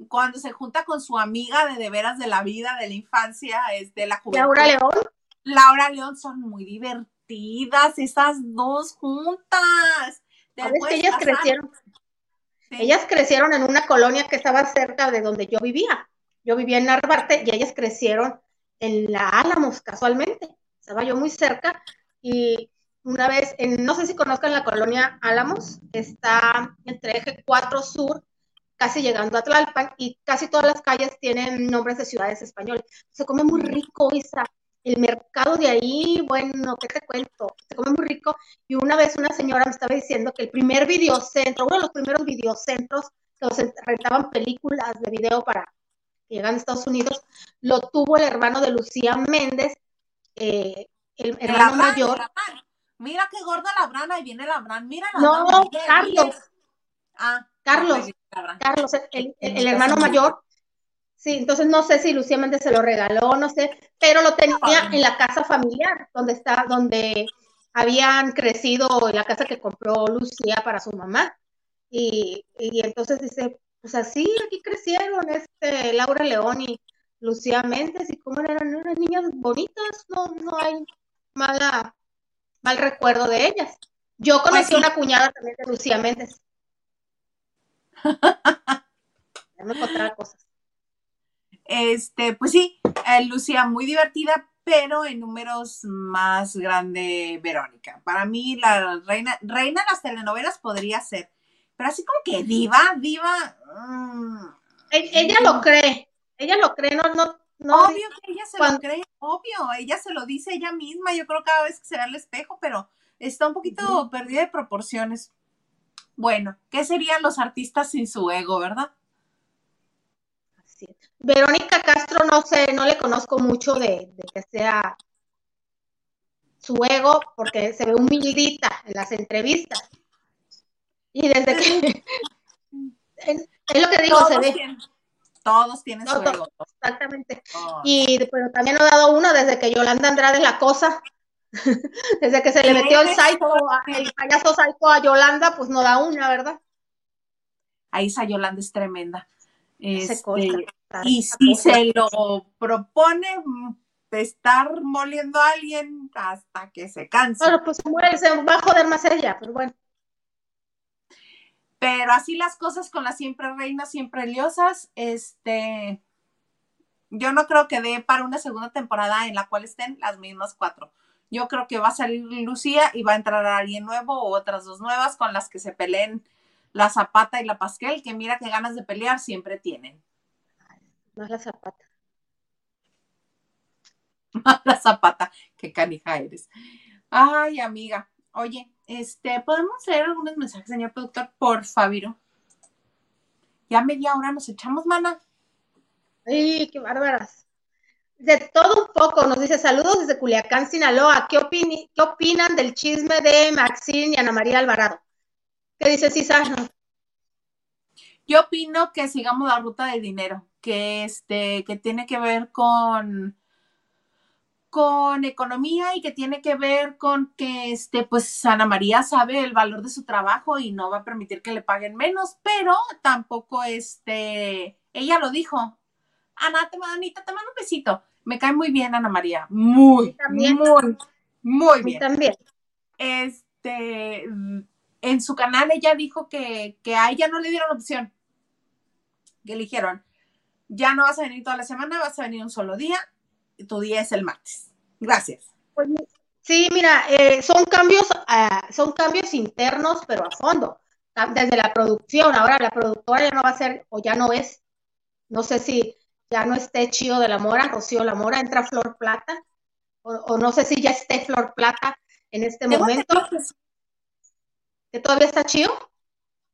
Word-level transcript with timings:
cuando 0.09 0.39
se 0.39 0.53
junta 0.53 0.85
con 0.85 1.01
su 1.01 1.19
amiga 1.19 1.67
de 1.67 1.77
de 1.77 1.91
veras 1.91 2.19
de 2.19 2.27
la 2.27 2.43
vida, 2.43 2.77
de 2.81 2.89
la 2.89 2.95
infancia, 2.95 3.61
es 3.75 3.95
de 3.95 4.07
la 4.07 4.19
juventud. 4.19 4.41
Laura 4.41 4.67
León. 4.67 4.93
Laura 5.45 5.91
León 5.91 6.17
son 6.17 6.41
muy 6.41 6.65
divertidas, 6.65 7.99
esas 7.99 8.39
dos 8.43 8.93
juntas. 8.95 10.23
Después, 10.57 10.87
que 10.89 10.95
ellas 10.97 11.15
crecieron. 11.19 11.71
Ellas 12.71 13.07
crecieron 13.09 13.53
en 13.55 13.63
una 13.63 13.87
colonia 13.87 14.27
que 14.29 14.37
estaba 14.37 14.65
cerca 14.67 15.11
de 15.11 15.21
donde 15.21 15.47
yo 15.47 15.59
vivía. 15.61 16.09
Yo 16.45 16.57
vivía 16.57 16.79
en 16.79 16.87
Narvarte 16.87 17.43
y 17.45 17.55
ellas 17.55 17.73
crecieron 17.75 18.41
en 18.81 19.11
la 19.11 19.29
Álamos 19.29 19.81
casualmente. 19.81 20.49
Estaba 20.81 21.05
yo 21.05 21.17
muy 21.17 21.31
cerca 21.31 21.83
y 22.21 22.71
una 23.03 23.29
vez, 23.29 23.55
en, 23.59 23.85
no 23.85 23.95
sé 23.95 24.07
si 24.07 24.15
conozcan 24.15 24.53
la 24.53 24.65
colonia 24.65 25.19
Álamos, 25.23 25.81
está 25.93 26.77
entre 26.85 27.19
eje 27.19 27.43
4 27.47 27.83
sur, 27.83 28.23
casi 28.77 29.03
llegando 29.03 29.39
a 29.39 29.43
Tlalpan 29.43 29.93
y 29.97 30.19
casi 30.25 30.49
todas 30.49 30.67
las 30.67 30.83
calles 30.83 31.19
tienen 31.21 31.67
nombres 31.67 31.99
de 31.99 32.05
ciudades 32.05 32.43
españolas. 32.43 32.85
Se 33.11 33.25
come 33.25 33.45
muy 33.45 33.63
rico, 33.63 34.11
Isa 34.13 34.45
el 34.85 34.99
mercado 34.99 35.57
de 35.57 35.69
ahí, 35.69 36.25
bueno, 36.27 36.77
¿qué 36.77 36.89
te 36.89 37.01
cuento? 37.01 37.55
Se 37.69 37.75
come 37.75 37.91
muy 37.91 38.07
rico. 38.07 38.37
Y 38.67 38.75
una 38.75 38.97
vez 38.97 39.17
una 39.17 39.31
señora 39.31 39.65
me 39.65 39.71
estaba 39.71 39.95
diciendo 39.95 40.33
que 40.33 40.45
el 40.45 40.51
primer 40.51 40.87
videocentro, 40.87 41.67
uno 41.67 41.77
de 41.77 41.83
los 41.83 41.91
primeros 41.91 42.25
videocentros 42.25 43.09
que 43.39 43.47
los 43.47 43.59
rentaban 43.85 44.31
películas 44.31 45.01
de 45.01 45.11
video 45.11 45.43
para 45.43 45.65
que 46.29 46.37
llegan 46.37 46.55
a 46.55 46.57
Estados 46.59 46.87
Unidos, 46.87 47.23
lo 47.61 47.81
tuvo 47.81 48.17
el 48.17 48.25
hermano 48.25 48.61
de 48.61 48.71
Lucía 48.71 49.17
Méndez, 49.17 49.75
eh, 50.37 50.87
el 51.17 51.37
hermano 51.41 51.77
mayor. 51.77 52.21
Mira 52.99 53.29
qué 53.31 53.43
gorda 53.45 53.71
la 53.79 53.87
brana, 53.87 54.19
y 54.19 54.25
viene 54.25 54.47
la 54.47 54.61
brana, 54.61 54.85
mira 54.85 55.09
la 55.15 55.21
No, 55.21 55.71
Carlos. 55.87 56.37
Ah, 57.15 57.47
Carlos. 57.63 58.11
Carlos, 58.59 58.93
el, 59.13 59.35
el 59.41 59.67
hermano 59.67 59.97
mayor 59.97 60.43
Sí, 61.19 61.35
entonces 61.35 61.67
no 61.67 61.83
sé 61.83 61.99
si 61.99 62.13
Lucía 62.13 62.39
Méndez 62.39 62.63
se 62.63 62.71
lo 62.71 62.81
regaló, 62.81 63.35
no 63.37 63.49
sé, 63.49 63.73
pero 63.99 64.23
lo 64.23 64.35
tenía 64.37 64.89
en 64.93 65.01
la 65.01 65.17
casa 65.17 65.43
familiar, 65.43 66.09
donde 66.15 66.33
está, 66.33 66.65
donde 66.69 67.27
habían 67.73 68.31
crecido 68.31 68.89
en 69.09 69.17
la 69.17 69.25
casa 69.25 69.45
que 69.45 69.61
compró 69.61 70.07
Lucía 70.07 70.63
para 70.65 70.79
su 70.79 70.93
mamá. 70.93 71.37
Y, 71.91 72.45
entonces 72.59 73.19
dice, 73.21 73.61
pues 73.81 73.97
así, 73.97 74.33
aquí 74.47 74.63
crecieron 74.63 75.29
este 75.29 75.93
Laura 75.93 76.25
León 76.25 76.61
y 76.61 76.81
Lucía 77.19 77.65
Méndez, 77.65 78.09
y 78.11 78.19
como 78.19 78.41
eran 78.41 78.77
unas 78.77 78.97
niñas 78.97 79.25
bonitas, 79.35 80.05
no, 80.09 80.29
no 80.41 80.57
hay 80.57 80.85
mala, 81.35 81.97
mal 82.63 82.79
recuerdo 82.79 83.27
de 83.27 83.49
ellas. 83.49 83.77
Yo 84.19 84.41
conocí 84.45 84.73
una 84.75 84.95
cuñada 84.95 85.33
también 85.33 85.57
de 85.59 85.67
Lucía 85.67 85.99
Méndez. 85.99 86.41
ya 89.57 89.65
me 89.65 89.83
otra 89.83 90.15
cosas. 90.15 90.48
Este, 91.69 92.35
pues 92.35 92.53
sí, 92.53 92.81
eh, 92.83 93.27
Lucía 93.27 93.67
muy 93.67 93.85
divertida, 93.85 94.49
pero 94.65 95.05
en 95.05 95.21
números 95.21 95.85
más 95.85 96.57
grande 96.57 97.39
Verónica. 97.43 98.01
Para 98.05 98.25
mí 98.25 98.57
la 98.57 99.01
reina, 99.05 99.39
reina 99.43 99.83
de 99.83 99.87
las 99.91 100.01
telenovelas 100.01 100.59
podría 100.59 100.99
ser, 101.03 101.31
pero 101.77 101.91
así 101.91 102.07
como 102.07 102.21
que 102.25 102.43
diva, 102.43 102.79
diva. 102.97 103.57
Mm, 103.77 104.47
ella 104.91 105.37
lo 105.45 105.61
cree, 105.61 106.09
ella 106.39 106.57
lo 106.57 106.75
cree, 106.75 106.97
no, 106.97 107.15
no, 107.15 107.39
no. 107.59 107.85
Obvio 107.85 108.09
que 108.23 108.33
ella 108.33 108.47
se 108.47 108.59
lo 108.59 108.79
cree, 108.79 109.03
obvio, 109.19 109.69
ella 109.79 109.99
se 109.99 110.15
lo 110.15 110.25
dice 110.25 110.55
ella 110.55 110.73
misma, 110.73 111.13
yo 111.13 111.27
creo 111.27 111.45
cada 111.45 111.65
vez 111.65 111.81
que 111.81 111.87
se 111.87 111.97
ve 111.97 112.03
al 112.03 112.15
espejo, 112.15 112.59
pero 112.63 112.89
está 113.19 113.47
un 113.47 113.53
poquito 113.53 114.09
perdida 114.11 114.41
de 114.41 114.47
proporciones. 114.49 115.35
Bueno, 116.17 116.57
¿qué 116.71 116.83
serían 116.87 117.21
los 117.21 117.39
artistas 117.39 117.91
sin 117.91 118.09
su 118.09 118.31
ego, 118.31 118.59
verdad? 118.59 118.93
Verónica 121.19 121.81
Castro 121.83 122.25
no 122.25 122.43
sé, 122.43 122.73
no 122.73 122.85
le 122.85 122.97
conozco 122.99 123.39
mucho 123.39 123.75
de, 123.75 124.13
que 124.33 124.43
sea 124.43 124.97
su 126.59 126.77
ego, 126.89 127.21
porque 127.37 127.73
se 127.73 127.87
ve 127.87 127.95
humildita 127.95 128.83
en 128.85 128.95
las 128.95 129.13
entrevistas. 129.13 129.89
Y 131.13 131.29
desde 131.29 131.57
que 131.57 132.05
es, 133.17 133.49
lo 133.81 133.89
que 133.91 134.03
digo, 134.03 134.25
se 134.27 134.39
ve. 134.39 134.77
Todos 135.43 135.83
tienen 135.83 136.07
su 136.07 136.15
Todo, 136.15 136.35
ego. 136.35 136.49
Exactamente. 136.81 137.43
Oh. 137.55 137.81
Y 137.85 138.19
pero 138.31 138.51
también 138.51 138.77
ha 138.81 138.85
dado 138.85 139.17
una 139.17 139.33
desde 139.33 139.59
que 139.59 139.73
Yolanda 139.73 140.09
Andrade 140.09 140.41
la 140.41 140.59
cosa. 140.59 141.01
desde 142.21 142.43
que 142.43 142.53
se 142.53 142.63
le 142.63 142.75
metió 142.75 143.01
el 143.01 143.09
psycho, 143.09 143.55
el 143.87 144.13
payaso 144.13 144.55
psycho 144.55 144.87
a 144.87 145.01
Yolanda, 145.01 145.57
pues 145.57 145.71
no 145.71 145.83
da 145.83 145.99
una, 145.99 146.29
¿verdad? 146.29 146.61
Ahí 147.91 148.09
esa 148.09 148.25
Yolanda 148.25 148.61
es 148.61 148.71
tremenda. 148.71 149.29
Este, 149.79 150.15
y 151.05 151.23
si 151.23 151.55
se 151.55 151.93
lo 151.95 152.47
propone 152.59 153.29
estar 154.11 154.83
moliendo 154.83 155.41
a 155.41 155.51
alguien 155.51 156.11
hasta 156.15 156.71
que 156.71 156.89
se 156.89 157.09
canse. 157.09 157.45
Bueno, 157.45 157.63
pues 157.65 157.77
se 157.77 157.89
muere, 157.89 158.17
se 158.17 158.43
va 158.43 158.55
a 158.55 158.63
joder 158.63 158.87
más 158.89 159.05
ella, 159.05 159.37
pero 159.39 159.53
bueno. 159.53 159.75
Pero 161.79 162.13
así 162.13 162.37
las 162.37 162.57
cosas 162.57 162.91
con 162.91 163.05
las 163.05 163.17
siempre 163.17 163.53
reinas, 163.55 163.91
siempre 163.91 164.27
liosas, 164.27 164.91
este, 164.97 166.03
yo 167.11 167.33
no 167.33 167.47
creo 167.47 167.69
que 167.69 167.81
dé 167.81 168.01
para 168.01 168.25
una 168.25 168.39
segunda 168.39 168.71
temporada 168.71 169.27
en 169.29 169.35
la 169.35 169.47
cual 169.49 169.65
estén 169.65 169.97
las 170.01 170.19
mismas 170.19 170.55
cuatro. 170.55 170.93
Yo 171.31 171.47
creo 171.47 171.69
que 171.69 171.79
va 171.79 171.89
a 171.89 171.95
salir 171.95 172.25
Lucía 172.43 172.91
y 172.95 173.03
va 173.03 173.13
a 173.13 173.17
entrar 173.17 173.47
alguien 173.47 173.85
nuevo 173.85 174.21
o 174.21 174.35
otras 174.35 174.65
dos 174.65 174.81
nuevas 174.81 175.17
con 175.17 175.33
las 175.33 175.49
que 175.49 175.59
se 175.59 175.73
peleen 175.73 176.25
la 176.73 176.91
Zapata 176.91 177.41
y 177.41 177.45
la 177.45 177.59
Pasquel, 177.59 178.03
que 178.03 178.15
mira 178.15 178.39
que 178.39 178.49
ganas 178.51 178.75
de 178.75 178.83
pelear 178.85 179.19
siempre 179.19 179.59
tienen. 179.59 180.03
Más 181.17 181.29
la 181.31 181.39
zapata. 181.39 181.85
la 184.65 184.77
Zapata, 184.81 185.31
qué 185.57 185.73
canija 185.73 186.17
eres. 186.17 186.49
Ay, 187.11 187.61
amiga. 187.61 188.09
Oye, 188.33 188.71
este, 188.87 189.41
¿podemos 189.41 189.87
leer 189.87 190.05
algunos 190.05 190.37
mensajes, 190.37 190.69
señor 190.69 190.93
productor? 190.93 191.33
Por 191.39 191.65
favor. 191.65 192.17
Ya 193.71 193.83
media 193.83 194.15
hora 194.15 194.33
nos 194.33 194.49
echamos, 194.49 194.87
mana. 194.87 195.19
Ay, 196.27 196.69
qué 196.71 196.79
bárbaras. 196.79 197.47
De 198.19 198.51
todo 198.53 198.87
un 198.87 198.93
poco, 198.93 199.27
nos 199.27 199.41
dice 199.41 199.59
saludos 199.59 200.01
desde 200.01 200.19
Culiacán, 200.19 200.71
Sinaloa. 200.71 201.27
¿Qué, 201.29 201.39
opini- 201.39 201.91
qué 201.95 202.03
opinan 202.03 202.57
del 202.57 202.75
chisme 202.75 203.21
de 203.21 203.53
Maxine 203.53 204.17
y 204.17 204.21
Ana 204.21 204.33
María 204.33 204.59
Alvarado? 204.59 205.01
¿Qué 205.79 205.91
dice 205.91 206.11
Cisa? 206.11 206.43
Yo 208.27 208.41
opino 208.41 208.93
que 208.93 209.09
sigamos 209.09 209.49
la 209.49 209.61
ruta 209.61 209.87
del 209.87 210.03
dinero, 210.03 210.47
que 210.61 211.05
este, 211.05 211.65
que 211.65 211.77
tiene 211.77 212.07
que 212.07 212.19
ver 212.19 212.51
con 212.53 213.37
con 214.71 215.25
economía 215.25 215.97
y 215.97 216.03
que 216.03 216.11
tiene 216.13 216.43
que 216.43 216.55
ver 216.55 216.99
con 216.99 217.33
que 217.37 217.73
este 217.73 218.05
pues 218.05 218.45
Ana 218.45 218.67
María 218.67 219.03
sabe 219.03 219.41
el 219.41 219.55
valor 219.55 219.83
de 219.83 219.89
su 219.89 220.05
trabajo 220.05 220.59
y 220.59 220.73
no 220.73 220.91
va 220.91 220.99
a 220.99 221.05
permitir 221.05 221.41
que 221.41 221.53
le 221.53 221.63
paguen 221.63 221.97
menos, 221.97 222.37
pero 222.43 222.75
tampoco 223.03 223.63
este 223.65 224.79
ella 224.93 225.19
lo 225.19 225.31
dijo. 225.31 225.79
Ana, 226.37 226.69
te 226.71 226.79
Anita, 226.81 227.25
te 227.25 227.33
mando 227.33 227.51
un 227.51 227.55
besito. 227.57 228.03
Me 228.25 228.39
cae 228.39 228.53
muy 228.53 228.71
bien 228.71 228.95
Ana 228.95 229.09
María, 229.09 229.47
muy, 229.49 230.13
También. 230.15 230.57
muy, 230.57 230.97
muy 231.43 231.83
bien. 231.83 231.99
también. 231.99 232.35
Este, 232.99 234.25
en 235.01 235.21
su 235.21 235.35
canal 235.35 235.71
ella 235.73 235.95
dijo 235.95 236.29
que, 236.29 236.79
que 236.83 236.97
a 236.97 237.11
ella 237.11 237.29
no 237.29 237.41
le 237.41 237.51
dieron 237.51 237.71
opción. 237.71 238.13
Que 239.45 239.55
le 239.55 239.61
dijeron, 239.61 240.05
ya 240.69 240.95
no 240.95 241.05
vas 241.05 241.19
a 241.19 241.23
venir 241.23 241.43
toda 241.43 241.57
la 241.57 241.63
semana, 241.63 241.99
vas 241.99 242.19
a 242.19 242.23
venir 242.23 242.43
un 242.43 242.51
solo 242.51 242.77
día, 242.77 242.99
y 243.57 243.65
tu 243.65 243.81
día 243.81 244.01
es 244.01 244.13
el 244.13 244.25
martes. 244.25 244.71
Gracias. 245.01 245.47
Pues, 245.75 245.89
sí, 246.43 246.69
mira, 246.73 247.05
eh, 247.09 247.43
son 247.43 247.65
cambios, 247.65 248.07
ah, 248.27 248.67
son 248.71 248.93
cambios 248.93 249.33
internos, 249.35 250.03
pero 250.07 250.27
a 250.27 250.31
fondo. 250.31 250.81
Desde 251.35 251.57
la 251.57 251.73
producción, 251.73 252.33
ahora 252.35 252.59
la 252.61 252.71
productora 252.71 253.25
ya 253.25 253.31
no 253.31 253.43
va 253.43 253.49
a 253.49 253.59
ser, 253.59 253.85
o 253.89 254.01
ya 254.01 254.15
no 254.15 254.33
es, 254.33 254.63
no 255.29 255.43
sé 255.43 255.59
si 255.59 255.97
ya 256.31 256.47
no 256.47 256.55
esté 256.55 256.91
Chío 256.91 257.19
de 257.19 257.27
la 257.27 257.39
Mora, 257.39 257.69
Rocío 257.69 258.05
La 258.05 258.15
Mora, 258.15 258.39
entra 258.39 258.65
Flor 258.65 258.97
Plata, 258.99 259.43
o, 260.03 260.13
o 260.13 260.39
no 260.39 260.53
sé 260.53 260.65
si 260.65 260.81
ya 260.81 260.91
esté 260.91 261.25
Flor 261.25 261.55
Plata 261.57 261.99
en 262.31 262.45
este 262.45 262.69
momento, 262.69 263.01
entendido 263.01 263.29
que 263.31 263.41
sí. 263.41 263.55
Que 264.93 265.01
todavía 265.01 265.27
está 265.27 265.45
Chío. 265.45 265.71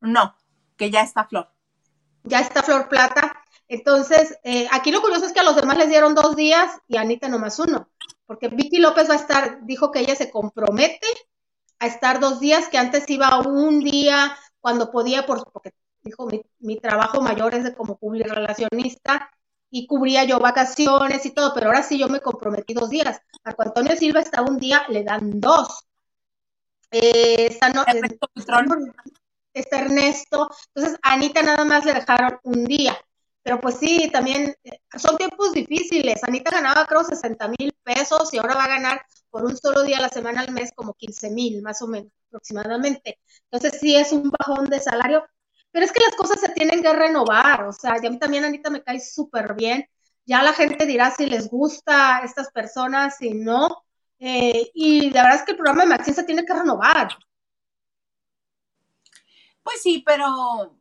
No, 0.01 0.37
que 0.77 0.91
ya 0.91 1.03
está 1.03 1.25
Flor. 1.27 1.51
ya 2.25 2.41
está 2.41 2.63
Flor 2.63 2.89
Plata. 2.89 3.33
Entonces, 3.69 4.39
eh, 4.45 4.69
aquí 4.73 4.91
lo 4.93 5.01
curioso 5.01 5.27
es 5.27 5.33
que 5.33 5.41
a 5.41 5.45
los 5.45 5.57
demás 5.57 5.79
les 5.79 5.89
dieron 5.89 6.15
dos 6.15 6.37
días 6.37 6.71
y 6.87 6.97
a 6.97 7.01
Anita 7.03 7.29
nomás 7.29 7.59
uno, 7.59 7.89
porque 8.27 8.49
Vicky 8.49 8.79
López 8.79 9.09
va 9.09 9.15
a 9.15 9.17
estar, 9.17 9.65
dijo 9.65 9.91
que 9.91 10.01
ella 10.01 10.15
se 10.15 10.31
compromete 10.31 11.07
a 11.79 11.87
estar 11.87 12.21
dos 12.21 12.41
días, 12.41 12.69
que 12.69 12.79
antes 12.79 13.09
iba 13.11 13.39
un 13.41 13.81
día 13.81 14.37
cuando 14.61 14.91
podía, 14.91 15.27
por, 15.27 15.51
porque 15.53 15.73
dijo 16.03 16.27
mi, 16.27 16.43
mi 16.59 16.79
trabajo 16.79 17.21
mayor 17.21 17.55
es 17.55 17.65
de 17.65 17.75
como 17.75 17.97
publirelacionista 17.99 19.31
y 19.71 19.87
cubría 19.87 20.25
yo 20.25 20.39
vacaciones 20.39 21.27
y 21.27 21.33
todo, 21.33 21.53
pero 21.55 21.67
ahora 21.67 21.83
sí 21.83 21.99
yo 21.99 22.09
me 22.09 22.21
comprometí 22.21 22.75
dos 22.75 22.91
días. 22.91 23.21
Marco 23.45 23.63
Antonio 23.63 23.97
Silva 23.97 24.21
está 24.21 24.43
un 24.43 24.59
día, 24.59 24.85
le 24.89 25.05
dan 25.05 25.41
dos. 25.41 25.85
Eh, 26.95 27.47
esta 27.51 27.71
no, 27.71 27.85
Ernesto 27.87 28.29
está 29.53 29.81
Ernesto. 29.81 30.49
Entonces, 30.75 30.99
a 31.03 31.13
Anita 31.15 31.43
nada 31.43 31.65
más 31.65 31.85
le 31.85 31.95
dejaron 31.95 32.39
un 32.45 32.65
día. 32.65 32.97
Pero 33.43 33.61
pues 33.61 33.77
sí, 33.79 34.09
también 34.13 34.55
eh, 34.65 34.81
son 34.97 35.17
tiempos 35.17 35.53
difíciles. 35.53 36.23
Anita 36.25 36.51
ganaba 36.53 36.87
creo 36.87 37.05
60 37.05 37.49
mil 37.59 37.73
pesos 37.83 38.33
y 38.33 38.39
ahora 38.39 38.55
va 38.55 38.65
a 38.65 38.69
ganar 38.69 39.07
por 39.31 39.45
un 39.45 39.57
solo 39.57 39.83
día 39.83 39.99
a 39.99 40.03
la 40.03 40.09
semana 40.09 40.41
al 40.41 40.53
mes 40.53 40.71
como 40.75 40.95
15 40.95 41.31
mil, 41.31 41.63
más 41.63 41.83
o 41.83 41.89
menos, 41.89 42.13
aproximadamente. 42.29 43.19
Entonces 43.51 43.81
sí 43.81 43.97
es 43.97 44.13
un 44.13 44.31
bajón 44.31 44.71
de 44.71 44.81
salario. 44.81 45.25
Pero 45.73 45.87
es 45.87 45.93
que 45.93 46.05
las 46.05 46.15
cosas 46.15 46.41
se 46.41 46.51
tienen 46.53 46.81
que 46.83 46.93
renovar. 46.93 47.65
O 47.65 47.73
sea, 47.73 47.97
y 48.01 48.07
a 48.07 48.11
mí 48.11 48.19
también 48.21 48.45
Anita 48.45 48.71
me 48.71 48.83
cae 48.83 49.01
súper 49.01 49.55
bien. 49.55 49.89
Ya 50.27 50.43
la 50.43 50.53
gente 50.53 50.87
dirá 50.87 51.11
si 51.11 51.27
les 51.27 51.49
gusta 51.49 52.19
a 52.19 52.25
estas 52.25 52.51
personas, 52.53 53.17
si 53.19 53.31
no. 53.35 53.84
Eh, 54.27 54.71
y 54.73 55.11
la 55.11 55.23
verdad 55.25 55.41
es 55.41 55.45
que 55.45 55.51
el 55.51 55.59
programa 55.59 55.83
de 55.83 55.89
Maxine 55.91 56.15
se 56.17 56.25
tiene 56.25 56.47
que 56.47 56.55
renovar. 56.55 57.09
Pues 59.63 59.83
sí, 59.83 60.03
pero 60.07 60.75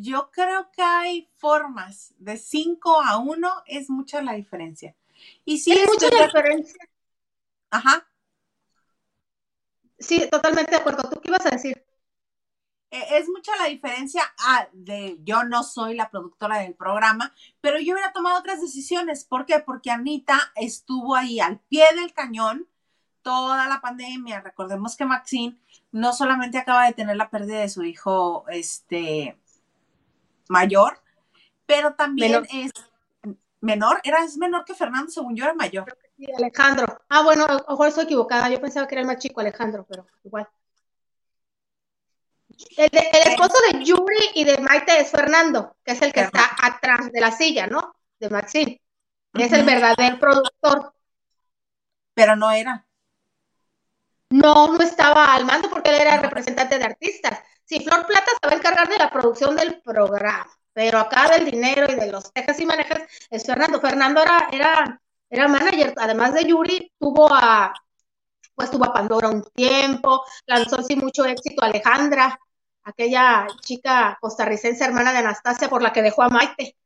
yo 0.00 0.30
creo 0.30 0.70
que 0.70 0.80
hay 0.82 1.28
formas. 1.34 2.14
De 2.16 2.38
5 2.38 3.02
a 3.02 3.18
1 3.18 3.62
es 3.66 3.90
mucha 3.90 4.22
la 4.22 4.32
diferencia. 4.32 4.94
Y 5.44 5.58
sí, 5.58 5.72
Hay 5.72 5.84
mucha 5.86 6.08
de- 6.08 6.24
diferencia. 6.24 6.88
Ajá. 7.70 8.08
Sí, 9.98 10.26
totalmente 10.30 10.70
de 10.70 10.76
acuerdo. 10.78 11.10
¿Tú 11.10 11.20
qué 11.20 11.28
ibas 11.28 11.44
a 11.44 11.50
decir? 11.50 11.84
Eh, 12.92 13.06
es 13.12 13.28
mucha 13.30 13.56
la 13.56 13.68
diferencia 13.68 14.22
ah, 14.38 14.68
de 14.72 15.18
yo 15.24 15.44
no 15.44 15.62
soy 15.62 15.94
la 15.94 16.10
productora 16.10 16.58
del 16.58 16.74
programa, 16.74 17.32
pero 17.62 17.80
yo 17.80 17.94
hubiera 17.94 18.12
tomado 18.12 18.38
otras 18.38 18.60
decisiones. 18.60 19.24
¿Por 19.24 19.46
qué? 19.46 19.60
Porque 19.60 19.90
Anita 19.90 20.38
estuvo 20.56 21.16
ahí 21.16 21.40
al 21.40 21.58
pie 21.58 21.86
del 21.98 22.12
cañón 22.12 22.68
toda 23.22 23.66
la 23.66 23.80
pandemia. 23.80 24.42
Recordemos 24.42 24.94
que 24.94 25.06
Maxine 25.06 25.56
no 25.90 26.12
solamente 26.12 26.58
acaba 26.58 26.84
de 26.84 26.92
tener 26.92 27.16
la 27.16 27.30
pérdida 27.30 27.60
de 27.60 27.70
su 27.70 27.82
hijo 27.82 28.44
este 28.48 29.38
mayor, 30.48 31.00
pero 31.64 31.94
también 31.94 32.32
Menor. 32.32 32.48
es 32.52 32.72
menor, 33.62 34.00
era 34.04 34.22
es 34.22 34.36
menor 34.36 34.66
que 34.66 34.74
Fernando, 34.74 35.10
según 35.10 35.34
yo 35.34 35.44
era 35.44 35.54
mayor. 35.54 35.96
Sí, 36.18 36.26
Alejandro. 36.36 37.00
Ah, 37.08 37.22
bueno, 37.22 37.46
mejor 37.66 37.88
estoy 37.88 38.04
equivocada. 38.04 38.50
Yo 38.50 38.60
pensaba 38.60 38.86
que 38.86 38.96
era 38.96 39.00
el 39.00 39.06
más 39.06 39.16
chico, 39.16 39.40
Alejandro, 39.40 39.86
pero 39.88 40.06
igual. 40.24 40.46
El, 42.76 42.88
de- 42.90 43.10
el 43.12 43.32
esposo 43.32 43.54
de 43.72 43.84
Yuri 43.84 44.30
y 44.34 44.44
de 44.44 44.58
Maite 44.58 45.00
es 45.00 45.10
Fernando, 45.10 45.76
que 45.84 45.92
es 45.92 46.02
el 46.02 46.12
que 46.12 46.20
está 46.20 46.50
atrás 46.62 47.10
de 47.12 47.20
la 47.20 47.30
silla, 47.30 47.66
¿no? 47.66 47.94
De 48.18 48.30
Maxine. 48.30 48.80
Es 49.34 49.52
el 49.52 49.64
verdadero 49.64 50.18
productor. 50.18 50.94
Pero 52.14 52.36
no 52.36 52.50
era. 52.52 52.86
No, 54.30 54.66
no 54.68 54.80
estaba 54.82 55.34
al 55.34 55.44
mando 55.44 55.68
porque 55.68 55.90
él 55.90 56.00
era 56.00 56.18
representante 56.18 56.78
de 56.78 56.84
artistas. 56.84 57.38
Sí, 57.64 57.80
Flor 57.80 58.06
Plata 58.06 58.30
se 58.40 58.46
va 58.48 58.54
a 58.54 58.56
encargar 58.56 58.88
de 58.88 58.98
la 58.98 59.10
producción 59.10 59.54
del 59.56 59.80
programa, 59.82 60.46
pero 60.72 60.98
acá 60.98 61.28
del 61.28 61.44
dinero 61.50 61.86
y 61.90 61.94
de 61.94 62.10
los 62.10 62.32
tejas 62.32 62.58
y 62.60 62.66
manejas 62.66 63.02
es 63.30 63.44
Fernando. 63.44 63.80
Fernando 63.80 64.22
era, 64.22 64.48
era, 64.50 65.02
era 65.28 65.48
manager, 65.48 65.94
además 65.98 66.32
de 66.34 66.44
Yuri, 66.44 66.92
tuvo 66.98 67.28
a, 67.32 67.74
pues 68.54 68.70
tuvo 68.70 68.84
a 68.86 68.92
Pandora 68.92 69.28
un 69.28 69.44
tiempo, 69.54 70.24
lanzó 70.46 70.82
sin 70.82 71.00
mucho 71.00 71.24
éxito 71.24 71.62
a 71.62 71.66
Alejandra, 71.66 72.38
aquella 72.84 73.46
chica 73.60 74.18
costarricense 74.20 74.84
hermana 74.84 75.12
de 75.12 75.18
Anastasia 75.18 75.68
por 75.68 75.82
la 75.82 75.92
que 75.92 76.02
dejó 76.02 76.22
a 76.22 76.28
Maite 76.28 76.76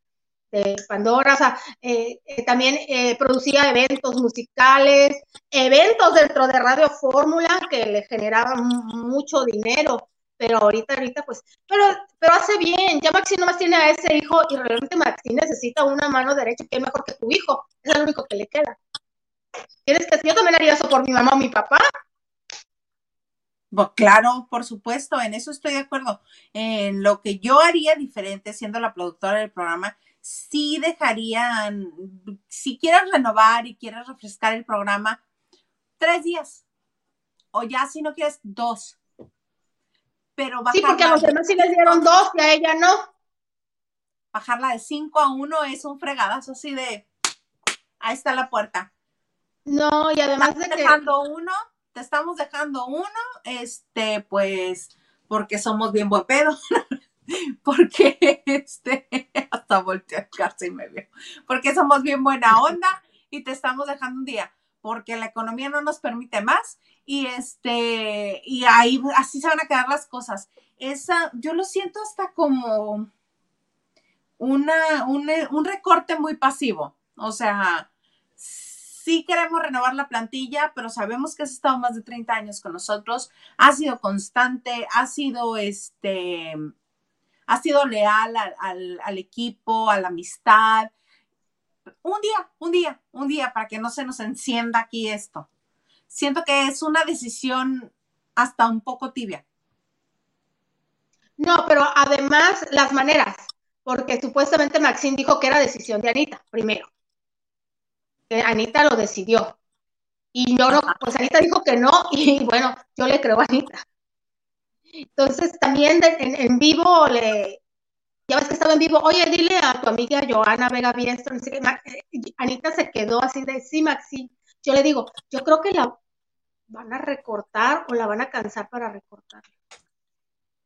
de 0.51 0.77
Pandora, 0.89 1.35
o 1.35 1.37
sea, 1.37 1.59
eh, 1.83 2.21
eh, 2.25 2.45
también 2.45 2.79
eh, 2.89 3.17
producía 3.19 3.71
eventos 3.71 4.14
musicales, 4.17 5.17
eventos 5.51 6.14
dentro 6.14 6.47
de 6.47 6.59
Radio 6.59 6.89
Fórmula 6.89 7.49
que 7.71 7.85
le 7.87 8.03
generaban 8.05 8.67
mucho 8.69 9.45
dinero, 9.45 10.09
pero 10.37 10.59
ahorita, 10.59 10.95
ahorita, 10.95 11.23
pues, 11.25 11.43
pero, 11.67 11.85
pero 12.19 12.35
hace 12.35 12.59
bien, 12.59 13.01
ya 13.01 13.11
Maxi 13.11 13.37
nomás 13.37 13.59
tiene 13.59 13.77
a 13.77 13.91
ese 13.91 14.17
hijo 14.17 14.43
y 14.51 14.57
realmente 14.57 14.97
Maxi 14.97 15.35
necesita 15.35 15.85
una 15.85 16.09
mano 16.09 16.35
derecha 16.35 16.64
que 16.71 16.77
es 16.77 16.83
mejor 16.83 17.05
que 17.05 17.14
tu 17.14 17.27
hijo, 17.31 17.67
es 17.83 17.97
lo 17.97 18.03
único 18.05 18.25
que 18.25 18.37
le 18.37 18.47
queda. 18.47 18.79
Tienes 19.85 20.07
que, 20.07 20.29
yo 20.29 20.35
también 20.35 20.55
haría 20.55 20.75
eso 20.75 20.89
por 20.89 21.07
mi 21.07 21.13
mamá 21.13 21.33
o 21.33 21.37
mi 21.37 21.49
papá. 21.49 21.79
Claro, 23.95 24.47
por 24.51 24.65
supuesto, 24.65 25.21
en 25.21 25.35
eso 25.35 25.51
estoy 25.51 25.75
de 25.75 25.81
acuerdo. 25.81 26.21
En 26.53 27.03
lo 27.03 27.21
que 27.21 27.39
yo 27.39 27.61
haría 27.61 27.95
diferente 27.95 28.53
siendo 28.53 28.81
la 28.81 28.95
productora 28.95 29.41
del 29.41 29.51
programa 29.51 29.99
sí 30.21 30.79
dejarían, 30.81 31.93
si 32.49 32.79
quieres 32.79 33.03
renovar 33.13 33.67
y 33.67 33.77
quieres 33.77 34.07
refrescar 34.07 34.55
el 34.55 34.65
programa, 34.65 35.23
tres 35.99 36.25
días. 36.25 36.67
O 37.51 37.63
ya 37.63 37.87
si 37.87 38.03
no 38.03 38.15
quieres, 38.15 38.41
dos. 38.43 38.99
Pero 40.35 40.63
Sí, 40.73 40.83
porque 40.85 41.05
a 41.05 41.11
los 41.11 41.23
demás 41.23 41.47
sí 41.47 41.55
les 41.55 41.71
dieron 41.71 42.03
dos 42.03 42.31
y 42.35 42.41
a 42.41 42.53
ella 42.53 42.75
no. 42.75 42.89
Bajarla 44.33 44.71
de 44.71 44.79
cinco 44.79 45.21
a 45.21 45.33
uno 45.33 45.65
es 45.65 45.85
un 45.85 45.99
fregadazo 45.99 46.53
así 46.53 46.75
de, 46.75 47.09
ahí 48.01 48.15
está 48.15 48.35
la 48.35 48.51
puerta. 48.51 48.93
No, 49.67 50.12
y 50.12 50.21
además 50.21 50.55
de 50.57 50.69
dejando 50.69 51.23
uno, 51.23 51.53
te 51.93 52.01
estamos 52.01 52.37
dejando 52.37 52.87
uno, 52.87 53.07
este, 53.45 54.21
pues, 54.29 54.97
porque 55.29 55.59
somos 55.59 55.93
bien 55.93 56.09
buen 56.09 56.25
pedo. 56.25 56.57
porque 57.62 58.43
este, 58.47 59.09
hasta 59.51 59.81
voltear 59.81 60.29
casi 60.31 60.71
me 60.71 60.89
veo, 60.89 61.09
porque 61.47 61.75
somos 61.75 62.03
bien 62.03 62.23
buena 62.23 62.61
onda 62.61 63.03
y 63.31 63.43
te 63.43 63.51
estamos 63.51 63.87
dejando 63.87 64.21
un 64.21 64.25
día, 64.25 64.53
porque 64.81 65.17
la 65.17 65.27
economía 65.27 65.69
no 65.69 65.81
nos 65.81 65.99
permite 65.99 66.41
más 66.43 66.79
y 67.05 67.27
este, 67.27 68.43
y 68.45 68.64
ahí 68.64 69.03
así 69.17 69.41
se 69.41 69.49
van 69.49 69.61
a 69.61 69.67
quedar 69.67 69.89
las 69.89 70.07
cosas. 70.07 70.51
Esa, 70.79 71.31
yo 71.35 71.55
lo 71.55 71.64
siento 71.64 72.01
hasta 72.03 72.33
como 72.33 73.11
una, 74.39 75.07
un, 75.09 75.29
un 75.51 75.64
recorte 75.64 76.19
muy 76.19 76.37
pasivo, 76.37 76.97
o 77.17 77.33
sea, 77.33 77.91
sí 79.07 79.25
queremos 79.25 79.63
renovar 79.63 79.95
la 79.95 80.09
plantilla, 80.09 80.73
pero 80.75 80.89
sabemos 80.89 81.37
que 81.37 81.45
has 81.45 81.53
estado 81.53 81.79
más 81.79 81.95
de 81.95 82.03
30 82.03 82.33
años 82.35 82.61
con 82.61 82.73
nosotros, 82.73 83.31
ha 83.57 83.71
sido 83.73 84.01
constante, 84.01 84.89
ha 84.93 85.07
sido 85.07 85.57
este, 85.57 86.53
ha 87.47 87.63
sido 87.63 87.85
leal 87.85 88.35
al, 88.59 89.19
equipo, 89.19 89.89
a 89.91 90.01
la 90.01 90.09
amistad. 90.09 90.91
Un 92.03 92.21
día, 92.21 92.51
un 92.59 92.73
día, 92.73 93.01
un 93.13 93.29
día, 93.29 93.53
para 93.53 93.69
que 93.69 93.79
no 93.79 93.91
se 93.91 94.05
nos 94.05 94.19
encienda 94.19 94.81
aquí 94.81 95.09
esto. 95.09 95.49
Siento 96.09 96.43
que 96.45 96.67
es 96.67 96.83
una 96.83 97.05
decisión 97.05 97.93
hasta 98.35 98.67
un 98.67 98.81
poco 98.81 99.13
tibia. 99.13 99.47
No, 101.37 101.65
pero 101.69 101.85
además 101.95 102.67
las 102.73 102.93
maneras, 102.93 103.37
porque 103.85 104.21
supuestamente 104.21 104.81
Maxine 104.81 105.17
dijo 105.17 105.39
que 105.39 105.47
era 105.47 105.61
decisión 105.61 106.01
de 106.01 106.11
Anita, 106.11 106.43
primero. 106.51 106.89
Que 108.29 108.41
Anita 108.43 108.85
lo 108.85 108.97
decidió. 108.97 109.59
Y 110.33 110.57
yo 110.57 110.70
no, 110.70 110.81
pues 111.01 111.16
Anita 111.16 111.41
dijo 111.41 111.62
que 111.62 111.77
no, 111.77 111.91
y 112.12 112.45
bueno, 112.45 112.74
yo 112.97 113.07
le 113.07 113.20
creo 113.20 113.41
a 113.41 113.47
Anita. 113.49 113.83
Entonces 114.85 115.59
también 115.59 116.01
en, 116.03 116.59
vivo 116.59 117.07
le, 117.09 117.62
ya 118.29 118.37
ves 118.37 118.49
que 118.49 118.55
estaba 118.55 118.72
en 118.72 118.79
vivo, 118.79 118.99
oye, 118.99 119.24
dile 119.31 119.59
a 119.62 119.81
tu 119.81 119.89
amiga 119.89 120.22
Joana 120.29 120.68
Vega 120.68 120.93
Biestro, 120.93 121.37
eh, 121.37 121.61
Anita 122.39 122.72
se 122.72 122.91
quedó 122.91 123.22
así 123.22 123.45
de, 123.45 123.61
sí, 123.61 123.83
Maxi, 123.83 124.31
yo 124.62 124.72
le 124.72 124.83
digo, 124.83 125.07
yo 125.31 125.45
creo 125.45 125.61
que 125.61 125.72
la 125.72 125.99
van 126.68 126.93
a 126.93 126.99
recortar 126.99 127.87
o 127.89 127.95
la 127.95 128.07
van 128.07 128.20
a 128.20 128.31
cansar 128.31 128.68
para 128.68 128.91
recortar. 128.91 129.43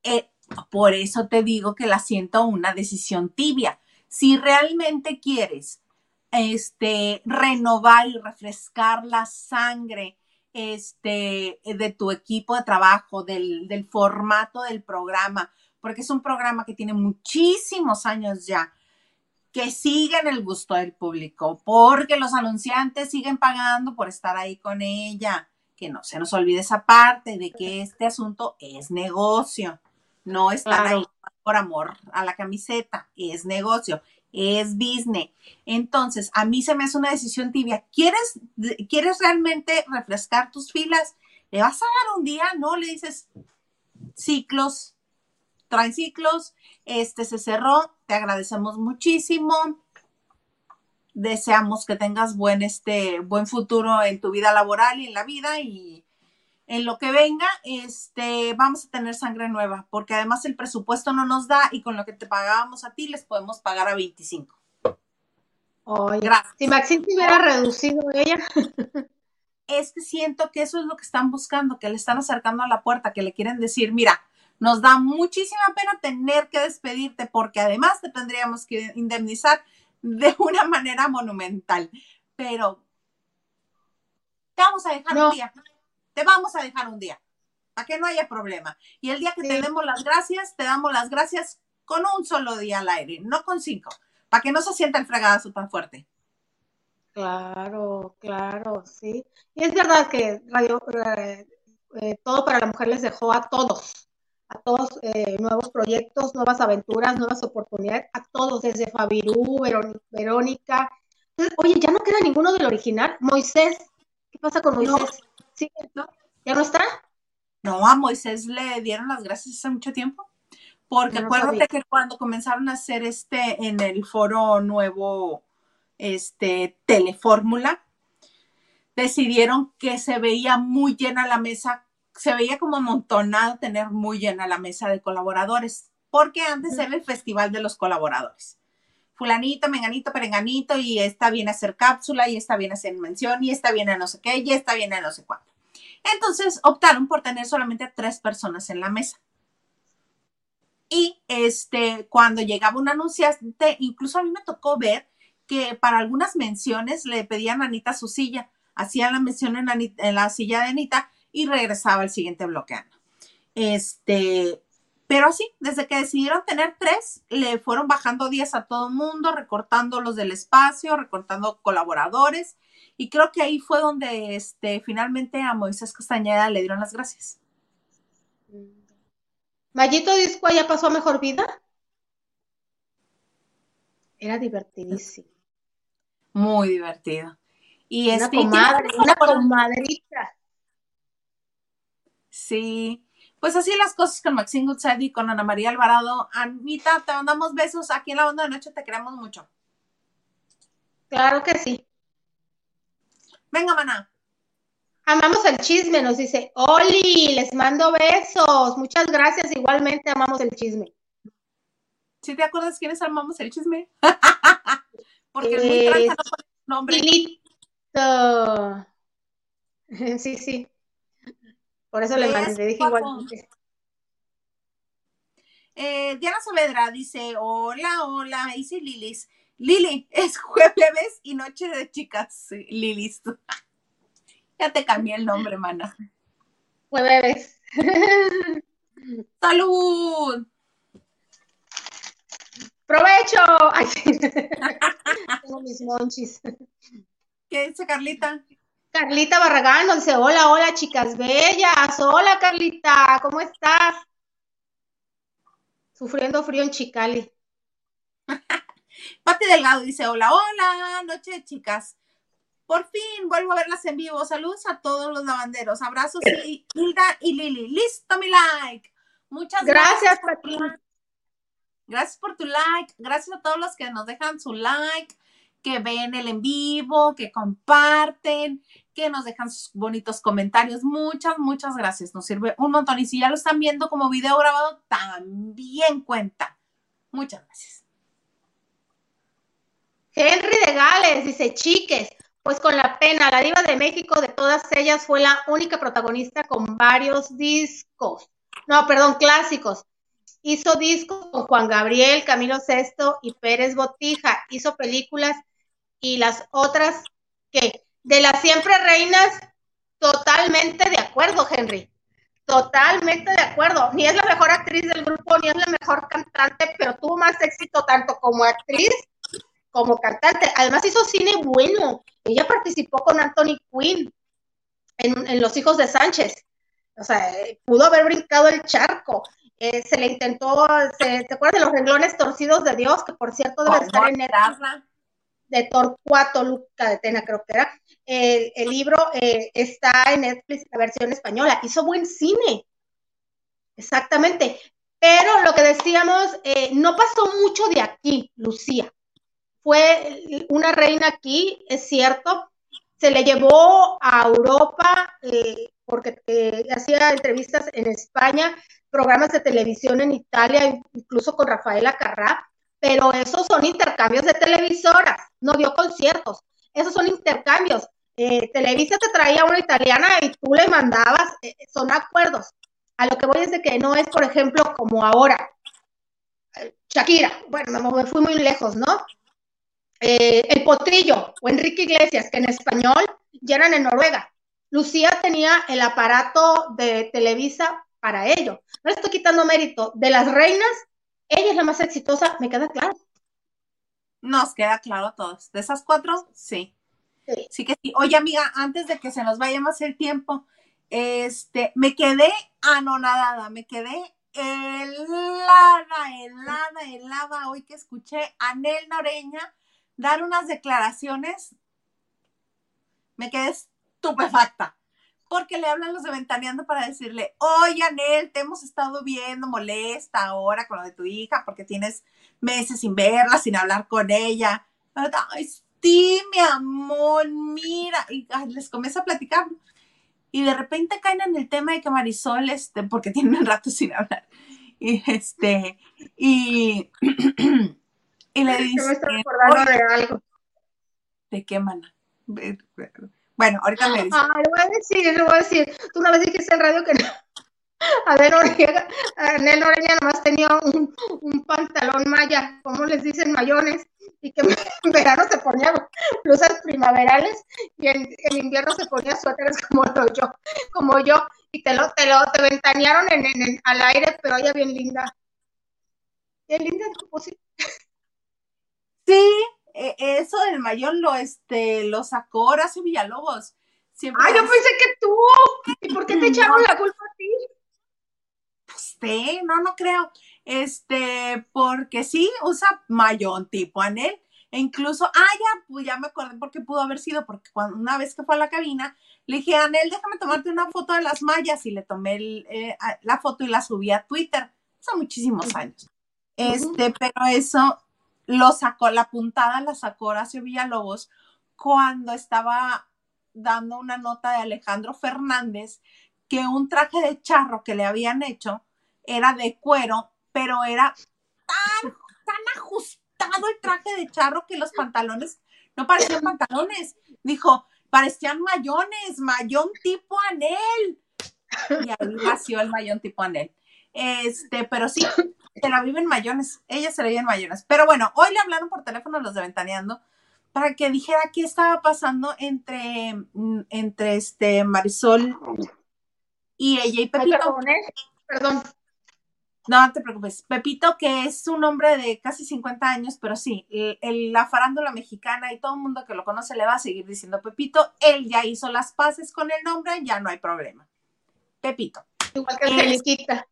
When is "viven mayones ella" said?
525.82-526.90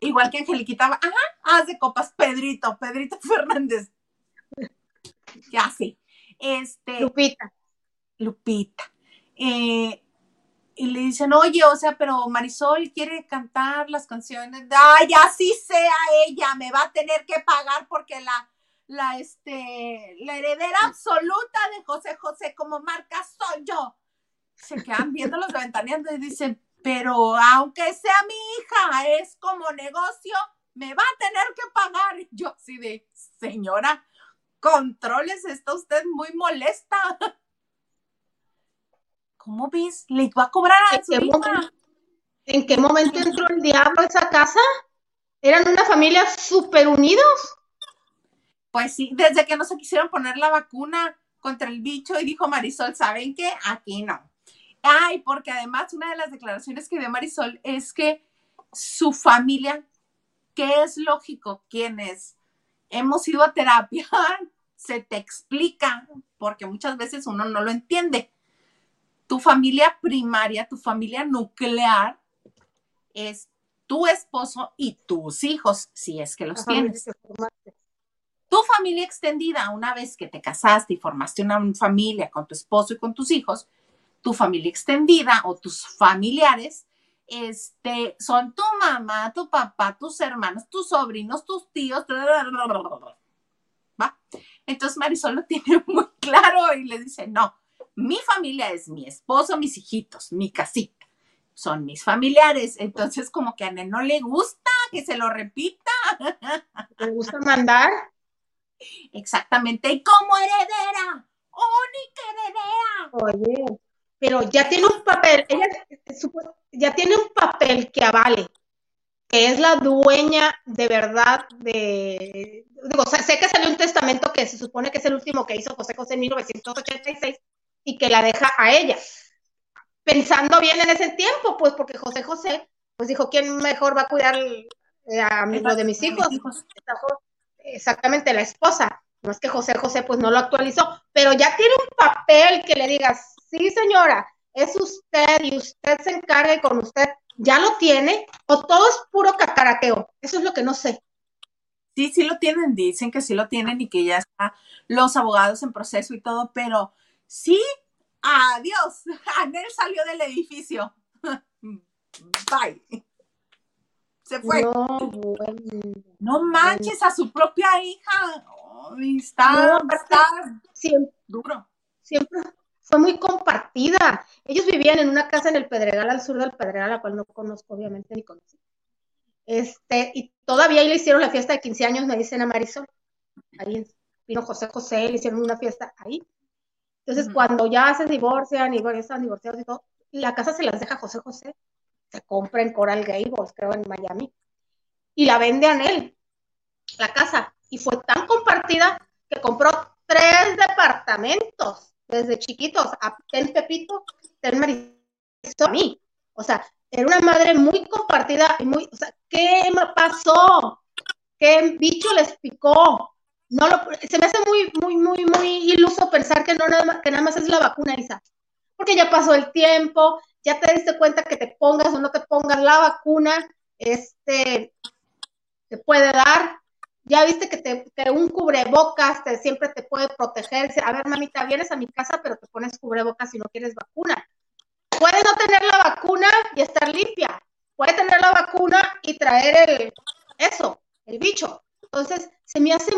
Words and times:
Igual 0.00 0.30
que 0.30 0.38
Angeliquita. 0.38 0.86
Ajá, 0.86 1.12
haz 1.42 1.66
de 1.66 1.78
copas, 1.78 2.12
Pedrito, 2.16 2.76
Pedrito 2.78 3.18
Fernández. 3.22 3.90
Ya 5.50 5.70
sí. 5.70 5.98
Este. 6.38 7.00
Lupita. 7.00 7.52
Lupita. 8.18 8.84
Eh, 9.36 10.02
y 10.74 10.86
le 10.86 11.00
dicen, 11.00 11.32
oye, 11.32 11.64
o 11.64 11.74
sea, 11.74 11.98
pero 11.98 12.28
Marisol 12.28 12.92
quiere 12.92 13.26
cantar 13.26 13.90
las 13.90 14.06
canciones. 14.06 14.64
Ay, 14.70 15.08
así 15.24 15.52
sea 15.54 15.92
ella, 16.26 16.54
me 16.54 16.70
va 16.70 16.82
a 16.82 16.92
tener 16.92 17.26
que 17.26 17.40
pagar 17.44 17.88
porque 17.88 18.20
la, 18.20 18.48
la, 18.86 19.18
este, 19.18 20.16
la 20.20 20.36
heredera 20.36 20.78
absoluta 20.84 21.58
de 21.76 21.84
José 21.84 22.16
José 22.16 22.54
como 22.56 22.80
marca 22.80 23.16
soy 23.24 23.64
yo. 23.64 23.96
Se 24.54 24.82
quedan 24.82 25.12
viendo 25.12 25.36
los 25.36 25.52
ventaneando 25.52 26.14
y 26.14 26.18
dicen, 26.18 26.62
pero 26.82 27.36
aunque 27.36 27.92
sea 27.94 28.22
mi 28.26 28.34
hija, 28.34 29.08
es 29.20 29.36
como 29.36 29.70
negocio, 29.72 30.34
me 30.74 30.94
va 30.94 31.02
a 31.02 31.18
tener 31.18 31.46
que 31.54 31.62
pagar. 31.72 32.16
Yo 32.30 32.54
así 32.54 32.78
de, 32.78 33.08
señora, 33.38 34.04
controles, 34.60 35.44
está 35.44 35.74
usted 35.74 36.02
muy 36.14 36.32
molesta. 36.34 36.96
¿Cómo 39.36 39.68
ves? 39.70 40.04
¿Le 40.08 40.30
va 40.36 40.44
a 40.44 40.50
cobrar 40.50 40.78
a 40.92 41.02
su 41.02 41.12
hija? 41.14 41.72
¿En 42.44 42.66
qué 42.66 42.76
momento 42.76 43.18
entró 43.18 43.46
el 43.48 43.60
diablo 43.60 44.00
a 44.00 44.04
esa 44.04 44.28
casa? 44.30 44.60
¿Eran 45.40 45.68
una 45.68 45.84
familia 45.84 46.26
súper 46.26 46.88
unidos? 46.88 47.56
Pues 48.70 48.94
sí, 48.94 49.10
desde 49.14 49.46
que 49.46 49.56
no 49.56 49.64
se 49.64 49.76
quisieron 49.76 50.08
poner 50.08 50.36
la 50.36 50.50
vacuna 50.50 51.18
contra 51.40 51.68
el 51.68 51.80
bicho 51.80 52.18
y 52.18 52.24
dijo 52.24 52.48
Marisol, 52.48 52.94
¿saben 52.94 53.34
qué? 53.34 53.50
Aquí 53.64 54.02
no. 54.02 54.27
Ay, 54.82 55.20
porque 55.20 55.50
además 55.50 55.92
una 55.92 56.10
de 56.10 56.16
las 56.16 56.30
declaraciones 56.30 56.88
que 56.88 56.98
dio 56.98 57.10
Marisol 57.10 57.60
es 57.62 57.92
que 57.92 58.24
su 58.72 59.12
familia, 59.12 59.86
que 60.54 60.82
es 60.82 60.96
lógico, 60.96 61.64
quienes 61.68 62.36
hemos 62.90 63.26
ido 63.28 63.42
a 63.42 63.52
terapia, 63.52 64.06
se 64.76 65.00
te 65.00 65.16
explica, 65.16 66.08
porque 66.38 66.66
muchas 66.66 66.96
veces 66.96 67.26
uno 67.26 67.44
no 67.44 67.62
lo 67.62 67.70
entiende. 67.70 68.30
Tu 69.26 69.38
familia 69.40 69.98
primaria, 70.00 70.68
tu 70.68 70.76
familia 70.76 71.24
nuclear 71.24 72.18
es 73.12 73.48
tu 73.86 74.06
esposo 74.06 74.72
y 74.76 74.98
tus 75.06 75.44
hijos, 75.44 75.90
si 75.92 76.20
es 76.20 76.36
que 76.36 76.46
los 76.46 76.64
tienes. 76.64 77.10
Tu 78.48 78.56
familia 78.76 79.04
extendida, 79.04 79.68
una 79.70 79.92
vez 79.92 80.16
que 80.16 80.28
te 80.28 80.40
casaste 80.40 80.94
y 80.94 80.96
formaste 80.96 81.42
una 81.42 81.60
familia 81.74 82.30
con 82.30 82.46
tu 82.46 82.54
esposo 82.54 82.94
y 82.94 82.98
con 82.98 83.12
tus 83.12 83.30
hijos, 83.30 83.68
tu 84.20 84.34
familia 84.34 84.70
extendida 84.70 85.42
o 85.44 85.56
tus 85.56 85.86
familiares 85.86 86.86
este, 87.28 88.16
son 88.18 88.54
tu 88.54 88.62
mamá, 88.80 89.32
tu 89.34 89.50
papá, 89.50 89.96
tus 89.98 90.20
hermanos, 90.20 90.68
tus 90.70 90.88
sobrinos, 90.88 91.44
tus 91.44 91.70
tíos. 91.72 92.06
¿Va? 94.00 94.18
Entonces 94.66 94.96
Marisol 94.96 95.34
lo 95.36 95.44
tiene 95.48 95.84
muy 95.86 96.06
claro 96.20 96.74
y 96.74 96.84
le 96.84 96.98
dice, 96.98 97.28
no, 97.28 97.54
mi 97.94 98.16
familia 98.16 98.70
es 98.70 98.88
mi 98.88 99.06
esposo, 99.06 99.58
mis 99.58 99.76
hijitos, 99.76 100.32
mi 100.32 100.50
casita. 100.50 101.06
Son 101.52 101.84
mis 101.84 102.04
familiares. 102.04 102.76
Entonces, 102.78 103.30
como 103.30 103.56
que 103.56 103.64
a 103.64 103.68
Anel 103.68 103.90
no 103.90 104.00
le 104.00 104.20
gusta 104.20 104.70
que 104.92 105.04
se 105.04 105.16
lo 105.16 105.28
repita. 105.28 105.90
¿Le 106.98 107.10
gusta 107.10 107.40
mandar? 107.40 107.90
Exactamente. 109.12 109.92
Y 109.92 110.04
como 110.04 110.36
heredera, 110.36 111.26
única 111.50 112.22
heredera. 112.30 113.10
Oye, 113.10 113.80
pero 114.18 114.42
ya 114.42 114.68
tiene 114.68 114.86
un 114.86 115.02
papel, 115.04 115.44
ella 115.48 115.66
ya 116.72 116.94
tiene 116.94 117.16
un 117.16 117.28
papel 117.34 117.90
que 117.90 118.04
avale, 118.04 118.46
que 119.28 119.46
es 119.46 119.58
la 119.58 119.76
dueña 119.76 120.54
de 120.64 120.88
verdad 120.88 121.46
de, 121.56 122.66
digo, 122.84 123.04
sé 123.06 123.38
que 123.38 123.48
salió 123.48 123.68
un 123.68 123.76
testamento 123.76 124.32
que 124.32 124.46
se 124.46 124.58
supone 124.58 124.90
que 124.90 124.98
es 124.98 125.04
el 125.04 125.14
último 125.14 125.46
que 125.46 125.56
hizo 125.56 125.74
José 125.74 125.94
José 125.94 126.14
en 126.14 126.20
1986, 126.20 127.36
y 127.88 127.96
que 127.96 128.08
la 128.10 128.22
deja 128.22 128.52
a 128.58 128.72
ella. 128.72 128.96
Pensando 130.04 130.60
bien 130.60 130.78
en 130.80 130.90
ese 130.90 131.10
tiempo, 131.10 131.56
pues 131.56 131.72
porque 131.72 131.96
José 131.96 132.22
José, 132.22 132.68
pues 132.96 133.08
dijo, 133.08 133.30
¿quién 133.30 133.56
mejor 133.58 133.96
va 133.96 134.02
a 134.02 134.08
cuidar 134.08 134.36
eh, 134.36 135.20
a 135.20 135.46
lo 135.46 135.74
de 135.74 135.84
mis 135.84 136.02
hijos? 136.02 136.26
Exactamente, 137.58 138.32
la 138.32 138.42
esposa. 138.42 139.02
No 139.22 139.32
es 139.32 139.40
que 139.40 139.48
José 139.48 139.76
José 139.76 140.02
pues 140.02 140.18
no 140.18 140.30
lo 140.30 140.38
actualizó, 140.38 141.02
pero 141.12 141.32
ya 141.32 141.56
tiene 141.56 141.74
un 141.74 141.88
papel 141.96 142.62
que 142.64 142.74
le 142.74 142.86
digas, 142.86 143.34
sí 143.50 143.70
señora, 143.70 144.26
es 144.54 144.76
usted 144.76 145.42
y 145.42 145.56
usted 145.56 145.98
se 146.02 146.10
encargue 146.10 146.60
con 146.60 146.78
usted, 146.78 147.08
ya 147.36 147.58
lo 147.58 147.76
tiene, 147.78 148.26
o 148.46 148.64
todo 148.66 148.88
es 148.88 148.96
puro 149.10 149.34
cacarateo. 149.36 150.08
Eso 150.20 150.38
es 150.38 150.44
lo 150.44 150.52
que 150.52 150.62
no 150.62 150.74
sé. 150.74 151.02
Sí, 151.94 152.12
sí 152.12 152.22
lo 152.24 152.38
tienen, 152.38 152.74
dicen 152.74 153.10
que 153.10 153.20
sí 153.20 153.34
lo 153.34 153.48
tienen 153.48 153.80
y 153.80 153.88
que 153.88 154.04
ya 154.04 154.18
están 154.18 154.52
los 154.86 155.16
abogados 155.16 155.62
en 155.62 155.72
proceso 155.72 156.14
y 156.14 156.20
todo, 156.20 156.52
pero 156.54 156.92
Sí, 157.28 157.62
adiós. 158.22 159.04
Anel 159.42 159.70
salió 159.70 160.02
del 160.06 160.22
edificio. 160.22 160.92
Bye. 161.62 162.82
Se 164.22 164.40
fue. 164.40 164.62
No, 164.62 166.42
manches 166.42 167.02
a 167.02 167.10
su 167.10 167.30
propia 167.30 167.82
hija. 167.82 168.44
está, 169.00 169.78
siempre, 170.72 171.14
duro. 171.26 171.68
Siempre 172.02 172.40
fue 172.88 172.98
muy 172.98 173.18
compartida. 173.18 174.24
Ellos 174.44 174.66
vivían 174.66 174.98
en 174.98 175.10
una 175.10 175.28
casa 175.28 175.50
en 175.50 175.56
el 175.56 175.68
Pedregal, 175.68 176.08
al 176.08 176.22
sur 176.22 176.38
del 176.38 176.52
Pedregal, 176.52 176.90
la 176.90 177.00
cual 177.00 177.16
no 177.16 177.24
conozco, 177.26 177.74
obviamente, 177.74 178.14
ni 178.14 178.22
conocí. 178.22 178.58
Este, 179.46 180.10
y 180.14 180.32
todavía 180.44 180.80
ahí 180.80 180.88
le 180.88 180.96
hicieron 180.96 181.20
la 181.20 181.30
fiesta 181.30 181.52
de 181.52 181.60
15 181.60 181.84
años, 181.84 182.06
me 182.06 182.16
dicen 182.16 182.40
a 182.42 182.46
Marisol. 182.46 182.86
Ahí 183.58 183.86
vino 184.26 184.42
José 184.42 184.68
José, 184.68 185.08
le 185.08 185.16
hicieron 185.16 185.42
una 185.42 185.58
fiesta 185.58 185.92
ahí. 185.98 186.26
Entonces, 187.04 187.32
cuando 187.32 187.66
ya 187.66 187.94
se 187.94 188.06
divorcian 188.06 188.72
y 188.74 188.80
bueno, 188.80 188.98
están 188.98 189.22
divorciados 189.22 189.60
y 189.60 189.64
todo, 189.64 189.84
la 190.10 190.34
casa 190.34 190.52
se 190.52 190.62
las 190.62 190.80
deja 190.80 190.96
José 190.96 191.18
José. 191.20 191.56
Se 192.08 192.22
compra 192.22 192.62
en 192.62 192.72
Coral 192.72 193.04
Gables, 193.04 193.52
creo, 193.54 193.72
en 193.74 193.84
Miami. 193.86 194.32
Y 195.14 195.26
la 195.26 195.38
vende 195.38 195.66
a 195.66 195.74
él, 195.90 196.16
la 196.98 197.12
casa. 197.12 197.54
Y 197.70 197.78
fue 197.78 197.98
tan 198.06 198.26
compartida 198.26 198.98
que 199.28 199.40
compró 199.40 199.70
tres 200.06 200.56
departamentos 200.56 201.94
desde 202.08 202.38
chiquitos. 202.38 202.86
A 203.00 203.16
el 203.32 203.52
Pepito, 203.52 204.04
ten 204.40 204.58
Marisol, 204.58 204.94
a 205.66 205.68
mí. 205.70 206.00
O 206.34 206.42
sea, 206.42 206.64
era 206.90 207.06
una 207.06 207.20
madre 207.20 207.54
muy 207.54 207.86
compartida 207.86 208.56
y 208.58 208.64
muy, 208.64 208.88
o 208.90 208.96
sea, 208.96 209.14
¿qué 209.28 209.70
pasó? 209.94 210.82
¿Qué 211.38 211.76
bicho 211.78 212.12
les 212.14 212.36
picó? 212.38 213.14
no 213.50 213.68
lo, 213.68 213.80
se 214.08 214.18
me 214.18 214.26
hace 214.26 214.38
muy, 214.46 214.70
muy, 214.80 214.96
muy, 214.96 215.24
muy 215.24 215.72
iluso 215.72 216.10
pensar 216.10 216.44
que, 216.44 216.54
no 216.54 216.66
nada 216.68 216.84
más, 216.84 217.00
que 217.02 217.10
nada 217.10 217.22
más 217.22 217.36
es 217.36 217.48
la 217.48 217.58
vacuna, 217.58 217.94
Isa. 217.96 218.22
Porque 218.76 218.94
ya 218.94 219.10
pasó 219.10 219.34
el 219.34 219.50
tiempo, 219.52 220.20
ya 220.44 220.60
te 220.60 220.74
diste 220.74 220.98
cuenta 220.98 221.22
que 221.24 221.36
te 221.36 221.56
pongas 221.58 221.88
o 221.88 221.98
no 221.98 222.10
te 222.10 222.20
pongas 222.20 222.62
la 222.62 222.78
vacuna, 222.78 223.32
este, 223.78 224.72
te 225.68 225.78
puede 225.78 226.12
dar. 226.12 226.60
Ya 227.08 227.24
viste 227.24 227.48
que, 227.48 227.56
te, 227.56 227.90
que 227.96 228.10
un 228.10 228.28
cubrebocas 228.28 229.24
te, 229.24 229.38
siempre 229.38 229.70
te 229.70 229.82
puede 229.82 230.08
proteger. 230.08 230.72
A 230.84 230.92
ver, 230.92 231.06
mamita, 231.06 231.44
vienes 231.44 231.70
a 231.72 231.76
mi 231.76 231.86
casa, 231.86 232.20
pero 232.22 232.36
te 232.36 232.46
pones 232.48 232.78
cubrebocas 232.78 233.30
si 233.30 233.38
no 233.38 233.46
quieres 233.50 233.74
vacuna. 233.74 234.28
Puede 234.90 235.22
no 235.22 235.34
tener 235.34 235.62
la 235.64 235.78
vacuna 235.78 236.28
y 236.54 236.60
estar 236.60 236.94
limpia. 236.94 237.42
Puede 237.76 237.94
tener 237.94 238.20
la 238.20 238.32
vacuna 238.32 238.80
y 239.02 239.16
traer 239.16 239.70
el, 239.70 239.92
eso, 240.36 240.80
el 241.06 241.18
bicho. 241.18 241.62
Entonces, 241.82 242.28
se 242.44 242.60
me 242.60 242.72
hace 242.72 242.92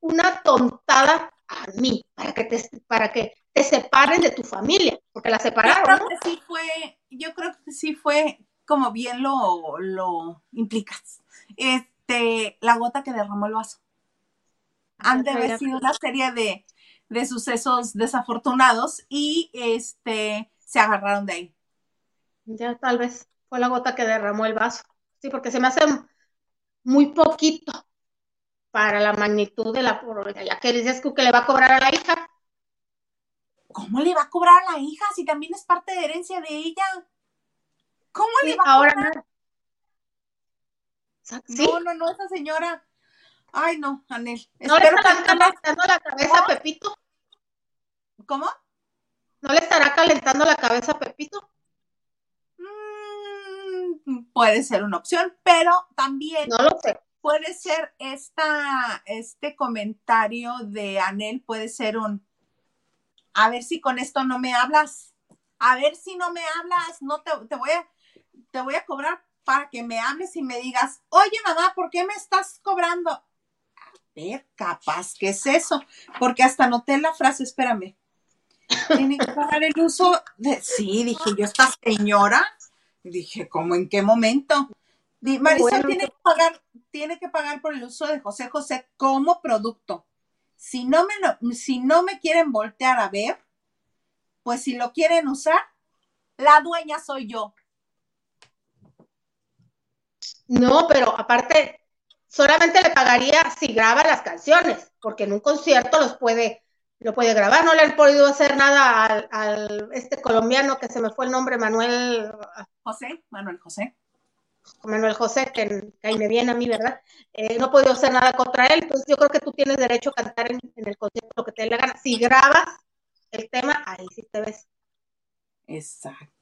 una 0.00 0.42
tontada 0.42 1.32
a 1.48 1.66
mí, 1.76 2.04
para 2.14 2.32
que 2.32 2.44
te, 2.44 2.70
para 2.86 3.12
que 3.12 3.32
te 3.52 3.62
separen 3.62 4.20
de 4.20 4.30
tu 4.30 4.42
familia, 4.42 4.98
porque 5.12 5.30
la 5.30 5.38
separaron. 5.38 5.84
Yo 5.86 6.06
creo 6.06 6.08
que 6.08 6.28
sí 6.28 6.40
fue, 6.46 6.98
yo 7.10 7.34
creo 7.34 7.52
que 7.64 7.72
sí 7.72 7.94
fue 7.94 8.38
como 8.66 8.92
bien 8.92 9.22
lo, 9.22 9.78
lo 9.78 10.42
implicas. 10.52 11.22
Este, 12.06 12.58
la 12.60 12.76
gota 12.76 13.02
que 13.02 13.12
derramó 13.12 13.46
el 13.46 13.54
vaso. 13.54 13.78
Han 14.98 15.22
de 15.22 15.30
haber 15.30 15.58
sido 15.58 15.78
una 15.78 15.92
serie 15.94 16.32
de, 16.32 16.66
de 17.08 17.26
sucesos 17.26 17.94
desafortunados 17.94 19.04
y 19.08 19.50
este 19.54 20.52
se 20.58 20.80
agarraron 20.80 21.26
de 21.26 21.32
ahí. 21.32 21.56
Ya 22.44 22.76
tal 22.76 22.98
vez 22.98 23.28
fue 23.48 23.58
la 23.58 23.68
gota 23.68 23.94
que 23.94 24.04
derramó 24.04 24.44
el 24.46 24.54
vaso. 24.54 24.84
Sí, 25.18 25.30
porque 25.30 25.50
se 25.50 25.60
me 25.60 25.68
hace 25.68 25.80
muy 26.82 27.06
poquito 27.06 27.72
para 28.70 29.00
la 29.00 29.12
magnitud 29.14 29.74
de 29.74 29.82
la 29.82 30.02
ya 30.44 30.58
que 30.60 30.72
dices 30.72 31.00
que 31.00 31.22
le 31.22 31.32
va 31.32 31.38
a 31.38 31.46
cobrar 31.46 31.72
a 31.72 31.80
la 31.80 31.94
hija. 31.94 32.28
¿Cómo 33.72 34.00
le 34.00 34.14
va 34.14 34.22
a 34.22 34.30
cobrar 34.30 34.54
a 34.62 34.72
la 34.72 34.78
hija 34.78 35.06
si 35.14 35.24
también 35.24 35.54
es 35.54 35.64
parte 35.64 35.92
de 35.92 36.04
herencia 36.04 36.40
de 36.40 36.54
ella? 36.54 36.84
¿Cómo 38.12 38.30
le 38.44 38.56
va 38.56 38.64
a 38.64 38.72
ahora 38.74 38.94
cobrar? 38.94 39.24
¿Sí? 41.24 41.66
No, 41.66 41.80
no, 41.80 41.94
no, 41.94 42.10
esa 42.10 42.28
señora. 42.28 42.86
Ay, 43.52 43.78
no, 43.78 44.04
Anel. 44.08 44.46
¿No 44.60 44.78
le 44.78 44.88
estará 44.88 45.22
calentando 45.24 45.84
la 45.86 45.98
cabeza 46.00 46.38
a 46.38 46.46
Pepito? 46.46 46.98
¿Cómo? 48.26 48.46
¿No 49.40 49.52
le 49.52 49.58
estará 49.58 49.94
calentando 49.94 50.44
la 50.44 50.56
cabeza 50.56 50.92
a 50.92 50.98
Pepito? 50.98 51.50
Mm, 52.58 54.24
puede 54.32 54.62
ser 54.62 54.84
una 54.84 54.98
opción, 54.98 55.36
pero 55.42 55.72
también 55.94 56.48
no 56.48 56.58
lo 56.58 56.78
sé. 56.82 56.98
puede 57.20 57.54
ser 57.54 57.94
esta, 57.98 59.02
este 59.06 59.54
comentario 59.56 60.52
de 60.64 60.98
Anel, 60.98 61.42
puede 61.42 61.68
ser 61.68 61.96
un, 61.96 62.26
a 63.34 63.50
ver 63.50 63.62
si 63.62 63.80
con 63.80 63.98
esto 63.98 64.24
no 64.24 64.38
me 64.38 64.54
hablas, 64.54 65.14
a 65.58 65.76
ver 65.76 65.94
si 65.94 66.16
no 66.16 66.32
me 66.32 66.42
hablas, 66.58 67.02
no 67.02 67.22
te, 67.22 67.30
te 67.48 67.56
voy 67.56 67.70
a, 67.70 67.88
te 68.50 68.60
voy 68.62 68.74
a 68.74 68.84
cobrar 68.84 69.24
para 69.44 69.68
que 69.70 69.82
me 69.82 70.00
hables 70.00 70.34
y 70.36 70.42
me 70.42 70.58
digas, 70.60 71.02
oye 71.10 71.36
mamá, 71.44 71.72
¿por 71.74 71.90
qué 71.90 72.04
me 72.04 72.14
estás 72.14 72.60
cobrando? 72.62 73.10
A 73.10 73.24
ver, 74.14 74.46
capaz, 74.54 75.14
¿qué 75.18 75.30
es 75.30 75.46
eso? 75.46 75.82
Porque 76.18 76.42
hasta 76.42 76.66
noté 76.66 76.98
la 76.98 77.14
frase, 77.14 77.42
espérame. 77.42 77.96
Tiene 78.88 79.18
que 79.18 79.32
pagar 79.32 79.62
el 79.62 79.78
uso 79.78 80.22
de... 80.36 80.60
Sí, 80.62 81.04
dije 81.04 81.30
yo, 81.36 81.44
esta 81.44 81.68
señora, 81.82 82.44
dije, 83.02 83.48
¿cómo 83.48 83.74
en 83.74 83.88
qué 83.88 84.02
momento? 84.02 84.68
Marisol 85.20 85.70
Bueno. 85.70 85.86
tiene 85.86 86.06
que 86.06 86.14
pagar, 86.22 86.62
tiene 86.90 87.18
que 87.18 87.28
pagar 87.28 87.60
por 87.60 87.74
el 87.74 87.82
uso 87.82 88.06
de 88.06 88.20
José 88.20 88.48
José 88.48 88.88
como 88.96 89.40
producto. 89.40 90.06
Si 90.56 90.84
no 90.84 91.06
me 91.06 91.14
lo, 91.20 91.54
si 91.54 91.80
no 91.80 92.02
me 92.02 92.20
quieren 92.20 92.52
voltear 92.52 92.98
a 93.00 93.08
ver, 93.08 93.42
pues 94.42 94.62
si 94.62 94.74
lo 94.74 94.92
quieren 94.92 95.28
usar, 95.28 95.58
la 96.36 96.60
dueña 96.60 96.98
soy 96.98 97.26
yo. 97.26 97.54
No, 100.60 100.86
pero 100.88 101.18
aparte, 101.18 101.80
solamente 102.26 102.82
le 102.82 102.90
pagaría 102.90 103.50
si 103.58 103.72
graba 103.72 104.02
las 104.04 104.22
canciones, 104.22 104.92
porque 105.00 105.24
en 105.24 105.32
un 105.32 105.40
concierto 105.40 105.98
los 106.00 106.16
puede, 106.16 106.62
lo 107.00 107.14
puede 107.14 107.34
grabar. 107.34 107.64
No 107.64 107.74
le 107.74 107.82
han 107.82 107.96
podido 107.96 108.26
hacer 108.26 108.56
nada 108.56 109.04
al, 109.06 109.28
al 109.30 109.88
este 109.92 110.20
colombiano 110.20 110.78
que 110.78 110.88
se 110.88 111.00
me 111.00 111.10
fue 111.10 111.26
el 111.26 111.32
nombre, 111.32 111.58
Manuel, 111.58 112.32
José, 112.82 113.24
Manuel 113.30 113.58
José. 113.58 113.96
Manuel 114.84 115.14
José, 115.14 115.50
que, 115.54 115.92
que 116.00 116.08
ahí 116.08 116.18
me 116.18 116.28
viene 116.28 116.52
a 116.52 116.54
mí, 116.54 116.68
¿verdad? 116.68 117.00
Eh, 117.32 117.58
no 117.58 117.66
he 117.66 117.70
podido 117.70 117.92
hacer 117.92 118.12
nada 118.12 118.32
contra 118.32 118.66
él, 118.66 118.80
entonces 118.84 119.06
yo 119.08 119.16
creo 119.16 119.28
que 119.30 119.40
tú 119.40 119.52
tienes 119.52 119.76
derecho 119.76 120.10
a 120.10 120.22
cantar 120.22 120.50
en, 120.52 120.60
en 120.76 120.88
el 120.88 120.96
concierto 120.96 121.30
lo 121.36 121.44
que 121.44 121.52
te 121.52 121.62
dé 121.64 121.70
la 121.70 121.76
gana. 121.76 121.96
Si 122.02 122.18
grabas 122.18 122.64
el 123.30 123.50
tema, 123.50 123.82
ahí 123.86 124.06
sí 124.14 124.26
te 124.30 124.40
ves. 124.40 124.66
Exacto. 125.66 126.33